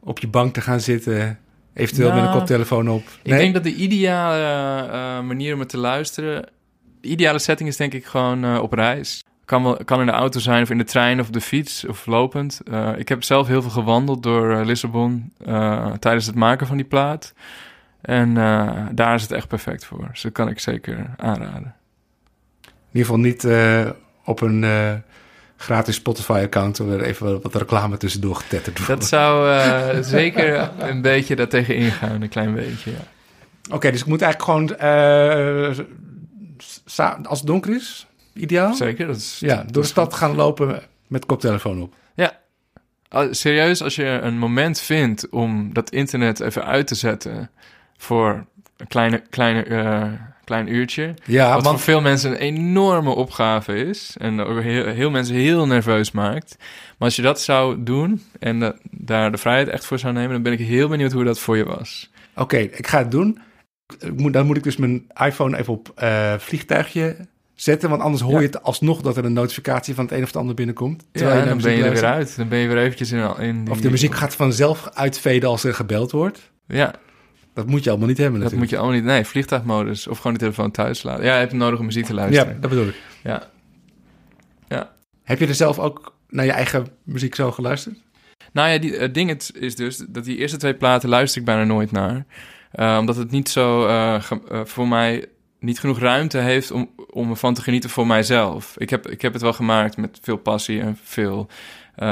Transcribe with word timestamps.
op 0.00 0.18
je 0.18 0.28
bank 0.28 0.54
te 0.54 0.60
gaan 0.60 0.80
zitten, 0.80 1.38
eventueel 1.74 2.08
met 2.08 2.18
een 2.18 2.24
Nou, 2.24 2.38
koptelefoon 2.38 2.88
op. 2.88 3.02
Ik 3.22 3.32
denk 3.32 3.54
dat 3.54 3.62
de 3.62 3.74
ideale 3.74 4.88
eh, 4.92 5.20
manier 5.26 5.54
om 5.54 5.60
het 5.60 5.68
te 5.68 5.78
luisteren... 5.78 6.44
De 7.04 7.10
ideale 7.10 7.38
setting 7.38 7.68
is 7.68 7.76
denk 7.76 7.92
ik 7.92 8.04
gewoon 8.04 8.44
eh, 8.44 8.62
op 8.62 8.72
reis. 8.72 9.24
Kan, 9.44 9.62
wel, 9.62 9.84
kan 9.84 10.00
in 10.00 10.06
de 10.06 10.12
auto 10.12 10.40
zijn 10.40 10.62
of 10.62 10.70
in 10.70 10.78
de 10.78 10.84
trein 10.84 11.20
of 11.20 11.26
op 11.26 11.32
de 11.32 11.40
fiets 11.40 11.86
of 11.86 12.06
lopend. 12.06 12.60
Eh, 12.70 12.90
ik 12.96 13.08
heb 13.08 13.22
zelf 13.22 13.46
heel 13.46 13.62
veel 13.62 13.70
gewandeld 13.70 14.22
door 14.22 14.52
eh, 14.52 14.64
Lissabon 14.64 15.32
tijdens 15.98 16.26
het 16.26 16.34
maken 16.34 16.66
van 16.66 16.76
die 16.76 16.86
plaat. 16.86 17.32
En 18.00 18.34
daar 18.94 19.14
is 19.14 19.22
het 19.22 19.32
echt 19.32 19.48
perfect 19.48 19.84
voor. 19.84 20.08
Dus 20.10 20.22
dat 20.22 20.32
kan 20.32 20.48
ik 20.48 20.58
zeker 20.60 21.10
aanraden. 21.16 21.74
In 22.64 23.00
ieder 23.00 23.06
geval 23.06 23.18
niet 23.18 23.46
op 24.24 24.40
een 24.40 24.64
gratis 25.56 25.94
Spotify-account 25.94 26.78
waar 26.78 27.00
even 27.00 27.42
wat 27.42 27.54
reclame 27.54 27.96
tussendoor 27.96 28.36
getetterd 28.36 28.78
wordt. 28.78 28.92
Dat 28.92 29.04
zou 29.04 29.62
zeker 30.18 30.70
een 30.78 31.00
beetje 31.00 31.36
daartegen 31.36 31.76
ingaan, 31.76 32.22
een 32.22 32.28
klein 32.28 32.54
beetje, 32.54 32.90
ja. 32.90 32.96
Oké, 33.74 33.90
dus 33.90 34.00
ik 34.00 34.06
moet 34.06 34.22
eigenlijk 34.22 34.50
gewoon, 34.50 34.76
als 37.26 37.38
het 37.38 37.46
donker 37.46 37.74
is, 37.74 38.06
ideaal? 38.32 38.74
Zeker, 38.74 39.06
dat 39.06 39.16
is... 39.16 39.36
Ja, 39.40 39.64
door 39.70 39.82
de 39.82 39.88
stad 39.88 40.14
gaan 40.14 40.34
lopen 40.34 40.82
met 41.06 41.26
koptelefoon 41.26 41.82
op. 41.82 41.94
Ah, 43.08 43.32
Serieus, 43.32 43.82
als 43.82 43.96
je 43.96 44.04
een 44.04 44.38
moment 44.38 44.80
vindt 44.80 45.28
om 45.28 45.72
dat 45.72 45.90
internet 45.90 46.40
even 46.40 46.64
uit 46.64 46.86
te 46.86 46.94
zetten 46.94 47.50
voor 47.96 48.46
een 48.76 48.86
kleine, 48.86 49.22
kleine, 49.30 49.62
eh, 49.62 50.12
klein 50.44 50.74
uurtje. 50.74 51.14
Ja, 51.24 51.44
wat 51.46 51.54
voor 51.54 51.62
want 51.62 51.80
veel 51.80 52.00
mensen 52.00 52.30
een 52.30 52.36
enorme 52.36 53.10
opgave 53.10 53.76
is. 53.76 54.14
En 54.18 54.40
ook 54.40 54.62
heel, 54.62 54.86
heel 54.86 55.10
mensen 55.10 55.34
heel 55.34 55.66
nerveus 55.66 56.10
maakt. 56.10 56.56
Maar 56.58 56.94
als 57.08 57.16
je 57.16 57.22
dat 57.22 57.40
zou 57.40 57.82
doen 57.82 58.22
en 58.40 58.58
da- 58.60 58.74
daar 58.90 59.30
de 59.30 59.38
vrijheid 59.38 59.68
echt 59.68 59.84
voor 59.86 59.98
zou 59.98 60.12
nemen, 60.12 60.30
dan 60.32 60.42
ben 60.42 60.52
ik 60.52 60.58
heel 60.58 60.88
benieuwd 60.88 61.12
hoe 61.12 61.24
dat 61.24 61.38
voor 61.38 61.56
je 61.56 61.64
was. 61.64 62.10
oké, 62.36 62.56
ik 62.56 62.86
ga 62.86 62.98
het 62.98 63.10
doen. 63.10 63.38
Moet, 64.16 64.32
dan 64.32 64.46
moet 64.46 64.56
ik 64.56 64.62
dus 64.62 64.76
mijn 64.76 65.06
iPhone 65.24 65.58
even 65.58 65.72
op 65.72 65.92
eh, 65.94 66.34
vliegtuigje 66.38 67.16
zetten, 67.54 67.88
want 67.90 68.02
anders 68.02 68.22
hoor 68.22 68.32
Ja. 68.32 68.38
je 68.40 68.46
het 68.46 68.62
alsnog 68.62 69.00
dat 69.00 69.16
er 69.16 69.24
een 69.24 69.32
notificatie 69.32 69.94
van 69.94 70.04
het 70.04 70.12
een 70.14 70.20
of 70.20 70.26
het 70.26 70.36
ander 70.36 70.54
binnenkomt. 70.54 71.04
Ja, 71.12 71.30
en 71.40 71.48
dan 71.48 71.58
ben 71.60 71.72
je 71.76 71.84
er 71.84 71.92
weer 71.92 72.04
uit. 72.04 72.36
Dan 72.36 72.48
ben 72.48 72.58
je 72.58 72.68
weer 72.68 72.78
eventjes 72.78 73.12
in, 73.12 73.36
in 73.38 73.64
die... 73.64 73.72
Of 73.72 73.80
de 73.80 73.90
muziek 73.90 74.14
gaat 74.14 74.34
vanzelf 74.34 74.88
uitveden 74.94 75.48
als 75.48 75.64
er 75.64 75.74
gebeld 75.74 76.10
wordt. 76.10 76.50
Ja, 76.66 76.94
Dat 77.54 77.66
moet 77.66 77.84
je 77.84 77.90
allemaal 77.90 78.08
niet 78.08 78.18
hebben 78.18 78.40
dat 78.40 78.50
natuurlijk. 78.52 78.70
moet 78.72 78.80
je 78.80 78.86
allemaal 78.86 79.04
niet... 79.04 79.14
Nee, 79.16 79.24
vliegtuigmodus. 79.24 80.06
Of 80.06 80.16
gewoon 80.16 80.32
de 80.32 80.38
telefoon 80.38 80.70
thuis 80.70 81.02
laten. 81.02 81.24
Ja, 81.24 81.32
je 81.34 81.38
hebt 81.38 81.52
nodig 81.52 81.78
om 81.78 81.84
muziek 81.84 82.04
te 82.04 82.12
Ja, 82.14 82.18
luisteren. 82.18 82.60
dat 82.60 82.70
bedoel 82.70 82.86
ik. 82.88 83.00
Ja. 83.22 83.48
Heb 85.24 85.38
je 85.38 85.46
er 85.46 85.54
zelf 85.54 85.78
ook 85.78 86.14
naar 86.28 86.44
je 86.44 86.52
eigen 86.52 86.86
muziek 87.02 87.34
zo 87.34 87.52
geluisterd? 87.52 87.96
Nou 88.52 88.68
ja, 88.68 88.78
die, 88.78 88.92
het 88.96 89.14
ding 89.14 89.40
is 89.54 89.76
dus 89.76 89.96
dat 90.08 90.24
die 90.24 90.36
eerste 90.36 90.56
twee 90.56 90.74
platen 90.74 91.08
luister 91.08 91.40
ik 91.40 91.46
bijna 91.46 91.64
nooit 91.64 91.90
naar. 91.92 92.24
Eh, 92.74 92.96
omdat 93.00 93.16
het 93.16 93.30
niet 93.30 93.48
zo 93.48 93.86
eh, 93.86 94.14
eh, 94.14 94.60
voor 94.64 94.88
mij 94.88 95.26
niet 95.60 95.80
genoeg 95.80 95.98
ruimte 95.98 96.38
heeft 96.38 96.70
om, 96.70 96.90
om 97.10 97.30
ervan 97.30 97.54
te 97.54 97.62
genieten 97.62 97.90
voor 97.90 98.06
mijzelf. 98.06 98.74
Ik 98.76 98.90
heb, 98.90 99.08
ik 99.08 99.22
heb 99.22 99.32
het 99.32 99.42
wel 99.42 99.52
gemaakt 99.52 99.96
met 99.96 100.18
veel 100.22 100.36
passie 100.36 100.80
en 100.80 100.98
veel. 101.02 101.48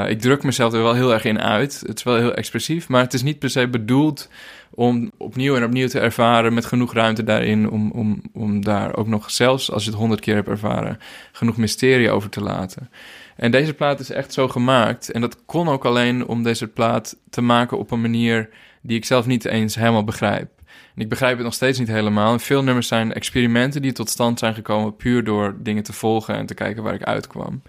ik 0.08 0.20
druk 0.20 0.42
mezelf 0.42 0.72
er 0.72 0.82
wel 0.82 0.94
heel 0.94 1.12
erg 1.12 1.24
in 1.24 1.40
uit. 1.40 1.82
Het 1.86 1.98
is 1.98 2.02
wel 2.02 2.16
heel 2.16 2.34
expressief, 2.34 2.88
maar 2.88 3.02
het 3.02 3.14
is 3.14 3.22
niet 3.22 3.38
per 3.38 3.50
se 3.50 3.68
bedoeld 3.68 4.28
om 4.70 5.10
opnieuw 5.16 5.56
en 5.56 5.64
opnieuw 5.64 5.88
te 5.88 6.00
ervaren 6.00 6.54
met 6.54 6.64
genoeg 6.64 6.94
ruimte 6.94 7.24
daarin. 7.24 7.70
Om, 7.70 7.90
om, 7.90 8.22
om 8.32 8.64
daar 8.64 8.96
ook 8.96 9.06
nog, 9.06 9.30
zelfs 9.30 9.70
als 9.70 9.84
je 9.84 9.90
het 9.90 9.98
honderd 9.98 10.20
keer 10.20 10.34
hebt 10.34 10.48
ervaren, 10.48 10.98
genoeg 11.32 11.56
mysterie 11.56 12.10
over 12.10 12.30
te 12.30 12.40
laten. 12.40 12.90
En 13.36 13.50
deze 13.50 13.74
plaat 13.74 14.00
is 14.00 14.10
echt 14.10 14.32
zo 14.32 14.48
gemaakt. 14.48 15.10
En 15.10 15.20
dat 15.20 15.44
kon 15.46 15.68
ook 15.68 15.84
alleen 15.84 16.26
om 16.26 16.42
deze 16.42 16.68
plaat 16.68 17.16
te 17.30 17.40
maken 17.40 17.78
op 17.78 17.90
een 17.90 18.00
manier 18.00 18.48
die 18.82 18.96
ik 18.96 19.04
zelf 19.04 19.26
niet 19.26 19.44
eens 19.44 19.74
helemaal 19.74 20.04
begrijp. 20.04 20.50
Ik 20.94 21.08
begrijp 21.08 21.34
het 21.34 21.44
nog 21.44 21.54
steeds 21.54 21.78
niet 21.78 21.88
helemaal. 21.88 22.32
En 22.32 22.40
veel 22.40 22.62
nummers 22.62 22.88
zijn 22.88 23.12
experimenten 23.12 23.82
die 23.82 23.92
tot 23.92 24.08
stand 24.08 24.38
zijn 24.38 24.54
gekomen 24.54 24.96
puur 24.96 25.24
door 25.24 25.56
dingen 25.58 25.82
te 25.82 25.92
volgen 25.92 26.34
en 26.34 26.46
te 26.46 26.54
kijken 26.54 26.82
waar 26.82 26.94
ik 26.94 27.02
uitkwam. 27.02 27.62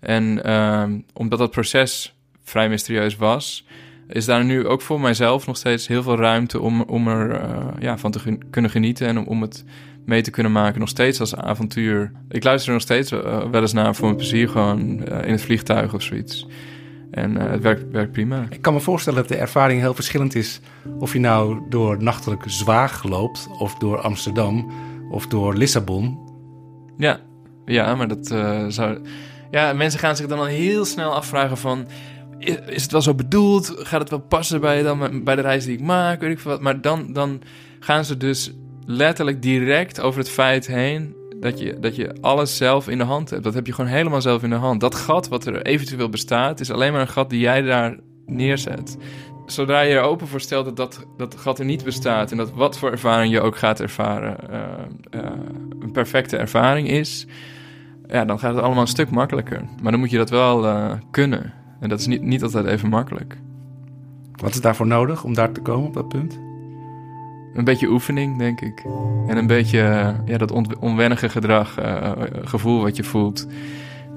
En 0.00 0.44
ehm, 0.44 0.98
omdat 1.12 1.38
dat 1.38 1.50
proces 1.50 2.14
vrij 2.44 2.68
mysterieus 2.68 3.16
was, 3.16 3.66
is 4.08 4.24
daar 4.24 4.44
nu 4.44 4.66
ook 4.66 4.82
voor 4.82 5.00
mijzelf 5.00 5.46
nog 5.46 5.56
steeds 5.56 5.86
heel 5.86 6.02
veel 6.02 6.16
ruimte 6.16 6.60
om, 6.60 6.82
om 6.82 7.08
er 7.08 7.30
eh, 7.30 7.66
ja, 7.78 7.98
van 7.98 8.10
te 8.10 8.38
kunnen 8.50 8.70
genieten 8.70 9.06
en 9.06 9.18
om, 9.18 9.24
om 9.24 9.42
het 9.42 9.64
mee 10.04 10.22
te 10.22 10.30
kunnen 10.30 10.52
maken. 10.52 10.80
Nog 10.80 10.88
steeds 10.88 11.20
als 11.20 11.36
avontuur. 11.36 12.12
Ik 12.28 12.44
luister 12.44 12.68
er 12.68 12.74
nog 12.74 12.82
steeds 12.82 13.12
eh, 13.12 13.50
wel 13.50 13.60
eens 13.60 13.72
naar 13.72 13.94
voor 13.94 14.04
mijn 14.04 14.16
plezier, 14.16 14.48
gewoon 14.48 15.04
eh, 15.04 15.26
in 15.26 15.32
het 15.32 15.42
vliegtuig 15.42 15.94
of 15.94 16.02
zoiets. 16.02 16.46
En 17.10 17.36
eh, 17.36 17.50
het 17.50 17.62
werkt, 17.62 17.90
werkt 17.90 18.12
prima. 18.12 18.46
Ik 18.50 18.62
kan 18.62 18.72
me 18.72 18.80
voorstellen 18.80 19.18
dat 19.18 19.28
de 19.28 19.36
ervaring 19.36 19.80
heel 19.80 19.94
verschillend 19.94 20.34
is 20.34 20.60
of 20.98 21.12
je 21.12 21.18
nou 21.18 21.60
door 21.68 22.02
nachtelijk 22.02 22.42
Zwaag 22.46 23.02
loopt, 23.02 23.48
of 23.58 23.74
door 23.74 24.00
Amsterdam, 24.00 24.70
of 25.10 25.26
door 25.26 25.54
Lissabon. 25.54 26.18
Ja, 26.96 27.20
ja 27.64 27.94
maar 27.94 28.08
dat 28.08 28.30
eh, 28.30 28.64
zou. 28.68 29.00
Ja, 29.50 29.72
mensen 29.72 30.00
gaan 30.00 30.16
zich 30.16 30.26
dan 30.26 30.38
al 30.38 30.44
heel 30.44 30.84
snel 30.84 31.14
afvragen 31.14 31.56
van. 31.56 31.86
Is 32.66 32.82
het 32.82 32.92
wel 32.92 33.02
zo 33.02 33.14
bedoeld? 33.14 33.74
Gaat 33.76 34.00
het 34.00 34.10
wel 34.10 34.20
passen 34.20 34.60
bij, 34.60 34.82
dan, 34.82 35.24
bij 35.24 35.34
de 35.34 35.42
reis 35.42 35.64
die 35.64 35.76
ik 35.76 35.82
maak? 35.82 36.20
Weet 36.20 36.30
ik 36.30 36.38
veel 36.38 36.50
wat. 36.50 36.60
Maar 36.60 36.80
dan, 36.80 37.12
dan 37.12 37.42
gaan 37.80 38.04
ze 38.04 38.16
dus 38.16 38.52
letterlijk 38.86 39.42
direct 39.42 40.00
over 40.00 40.20
het 40.20 40.30
feit 40.30 40.66
heen 40.66 41.14
dat 41.40 41.58
je, 41.58 41.78
dat 41.80 41.96
je 41.96 42.16
alles 42.20 42.56
zelf 42.56 42.88
in 42.88 42.98
de 42.98 43.04
hand 43.04 43.30
hebt. 43.30 43.44
Dat 43.44 43.54
heb 43.54 43.66
je 43.66 43.72
gewoon 43.72 43.90
helemaal 43.90 44.20
zelf 44.20 44.42
in 44.42 44.50
de 44.50 44.56
hand. 44.56 44.80
Dat 44.80 44.94
gat 44.94 45.28
wat 45.28 45.46
er 45.46 45.62
eventueel 45.62 46.08
bestaat, 46.08 46.60
is 46.60 46.70
alleen 46.70 46.92
maar 46.92 47.00
een 47.00 47.08
gat 47.08 47.30
die 47.30 47.40
jij 47.40 47.62
daar 47.62 47.96
neerzet. 48.26 48.96
Zodra 49.46 49.80
je 49.80 49.94
er 49.94 50.02
open 50.02 50.28
voor 50.28 50.40
stelt 50.40 50.64
dat 50.64 50.76
dat, 50.76 51.06
dat 51.16 51.34
gat 51.34 51.58
er 51.58 51.64
niet 51.64 51.84
bestaat 51.84 52.30
en 52.30 52.36
dat 52.36 52.52
wat 52.52 52.78
voor 52.78 52.90
ervaring 52.90 53.32
je 53.32 53.40
ook 53.40 53.56
gaat 53.56 53.80
ervaren 53.80 54.50
eh, 54.50 54.60
eh, 55.10 55.30
een 55.80 55.92
perfecte 55.92 56.36
ervaring 56.36 56.88
is, 56.88 57.26
ja, 58.06 58.24
dan 58.24 58.38
gaat 58.38 58.54
het 58.54 58.62
allemaal 58.62 58.82
een 58.82 58.88
stuk 58.88 59.10
makkelijker. 59.10 59.62
Maar 59.82 59.90
dan 59.90 60.00
moet 60.00 60.10
je 60.10 60.16
dat 60.16 60.30
wel 60.30 60.66
eh, 60.66 60.92
kunnen. 61.10 61.52
En 61.80 61.88
dat 61.88 62.00
is 62.00 62.06
niet, 62.06 62.22
niet 62.22 62.42
altijd 62.42 62.66
even 62.66 62.88
makkelijk. 62.88 63.38
Wat 64.32 64.50
is 64.50 64.60
daarvoor 64.60 64.86
nodig 64.86 65.24
om 65.24 65.34
daar 65.34 65.52
te 65.52 65.60
komen 65.60 65.86
op 65.86 65.94
dat 65.94 66.08
punt? 66.08 66.47
Een 67.58 67.64
beetje 67.64 67.88
oefening, 67.90 68.38
denk 68.38 68.60
ik. 68.60 68.84
En 69.26 69.36
een 69.36 69.46
beetje 69.46 69.80
eh, 69.80 70.08
ja, 70.24 70.38
dat 70.38 70.50
on 70.50 70.66
onwennige 70.80 71.28
gedrag, 71.28 71.78
eh, 71.78 72.12
gevoel 72.44 72.82
wat 72.82 72.96
je 72.96 73.04
voelt 73.04 73.46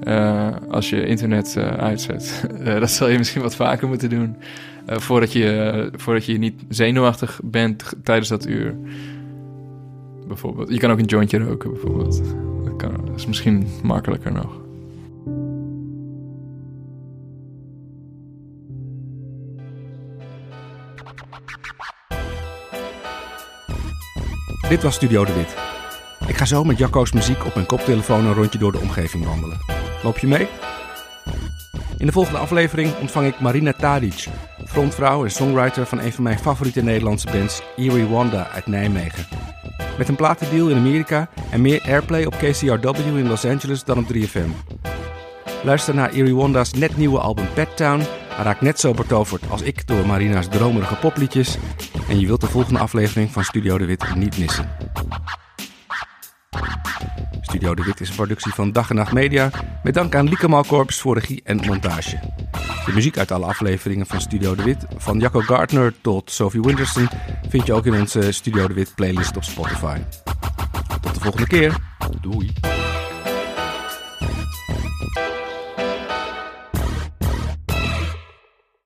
eh, 0.02 0.48
als 0.70 0.90
je 0.90 1.06
internet 1.06 1.56
eh, 1.56 1.66
uitzet. 1.66 2.30
Eh, 2.64 2.80
dat 2.80 2.90
zal 2.90 3.08
je 3.08 3.18
misschien 3.18 3.42
wat 3.42 3.54
vaker 3.56 3.88
moeten 3.88 4.10
doen. 4.10 4.36
eh, 4.86 4.96
voordat, 4.98 5.32
je, 5.32 5.88
voordat 5.96 6.24
je 6.24 6.38
niet 6.38 6.62
zenuwachtig 6.68 7.40
bent 7.44 7.92
tijdens 8.02 8.28
dat 8.28 8.46
uur. 8.46 8.74
Bijvoorbeeld. 10.28 10.70
Je 10.70 10.78
kan 10.78 10.90
ook 10.90 10.98
een 10.98 11.04
jointje 11.04 11.38
roken, 11.38 11.70
bijvoorbeeld. 11.70 12.22
Dat, 12.64 12.76
kan, 12.76 12.92
dat 13.04 13.16
is 13.16 13.26
misschien 13.26 13.66
makkelijker 13.82 14.32
nog. 14.32 14.61
Dit 24.68 24.82
was 24.82 24.94
Studio 24.94 25.24
de 25.24 25.32
Wit. 25.32 25.54
Ik 26.26 26.36
ga 26.36 26.44
zo 26.44 26.64
met 26.64 26.78
Jacco's 26.78 27.12
muziek 27.12 27.44
op 27.44 27.54
mijn 27.54 27.66
koptelefoon 27.66 28.24
een 28.24 28.34
rondje 28.34 28.58
door 28.58 28.72
de 28.72 28.78
omgeving 28.78 29.24
wandelen. 29.24 29.58
Loop 30.02 30.18
je 30.18 30.26
mee? 30.26 30.48
In 31.98 32.06
de 32.06 32.12
volgende 32.12 32.38
aflevering 32.38 32.94
ontvang 33.00 33.26
ik 33.26 33.40
Marina 33.40 33.72
Tadic, 33.72 34.26
frontvrouw 34.66 35.24
en 35.24 35.30
songwriter 35.30 35.86
van 35.86 35.98
een 36.00 36.12
van 36.12 36.22
mijn 36.22 36.38
favoriete 36.38 36.82
Nederlandse 36.82 37.26
bands, 37.32 37.62
Eerie 37.76 38.06
Wanda 38.06 38.48
uit 38.48 38.66
Nijmegen. 38.66 39.26
Met 39.98 40.08
een 40.08 40.16
platendeal 40.16 40.68
in 40.68 40.76
Amerika 40.76 41.28
en 41.50 41.60
meer 41.60 41.82
airplay 41.82 42.24
op 42.24 42.32
KCRW 42.32 43.16
in 43.16 43.28
Los 43.28 43.44
Angeles 43.44 43.84
dan 43.84 43.98
op 43.98 44.04
3FM. 44.14 44.78
Luister 45.62 45.94
naar 45.94 46.10
Eerie 46.10 46.36
Wanda's 46.36 46.72
net 46.72 46.96
nieuwe 46.96 47.18
album 47.18 47.46
Pet 47.54 47.76
Town. 47.76 48.02
Raakt 48.38 48.60
net 48.60 48.80
zo 48.80 48.92
betoverd 48.92 49.50
als 49.50 49.62
ik 49.62 49.86
door 49.86 50.06
Marina's 50.06 50.48
dromerige 50.48 50.94
popliedjes. 50.94 51.56
En 52.08 52.20
je 52.20 52.26
wilt 52.26 52.40
de 52.40 52.46
volgende 52.46 52.78
aflevering 52.78 53.30
van 53.30 53.44
Studio 53.44 53.78
de 53.78 53.84
Wit 53.84 54.14
niet 54.14 54.38
missen. 54.38 54.68
Studio 57.40 57.74
de 57.74 57.82
Wit 57.82 58.00
is 58.00 58.08
een 58.08 58.14
productie 58.14 58.52
van 58.52 58.72
Dag 58.72 58.90
en 58.90 58.96
Nacht 58.96 59.12
Media. 59.12 59.50
Met 59.82 59.94
dank 59.94 60.14
aan 60.14 60.28
Lieke 60.28 60.48
Malkorps 60.48 61.00
voor 61.00 61.18
regie 61.18 61.40
en 61.44 61.56
montage. 61.66 62.20
De 62.86 62.92
muziek 62.92 63.18
uit 63.18 63.30
alle 63.30 63.46
afleveringen 63.46 64.06
van 64.06 64.20
Studio 64.20 64.54
de 64.54 64.62
Wit, 64.62 64.86
van 64.96 65.18
Jacco 65.18 65.40
Gardner 65.40 65.94
tot 66.00 66.30
Sophie 66.30 66.60
Winterson, 66.60 67.08
vind 67.48 67.66
je 67.66 67.72
ook 67.72 67.86
in 67.86 68.00
onze 68.00 68.32
Studio 68.32 68.68
de 68.68 68.74
Wit 68.74 68.94
playlist 68.94 69.36
op 69.36 69.44
Spotify. 69.44 69.98
Tot 71.00 71.14
de 71.14 71.20
volgende 71.20 71.46
keer. 71.46 71.76
Doei. 72.20 72.52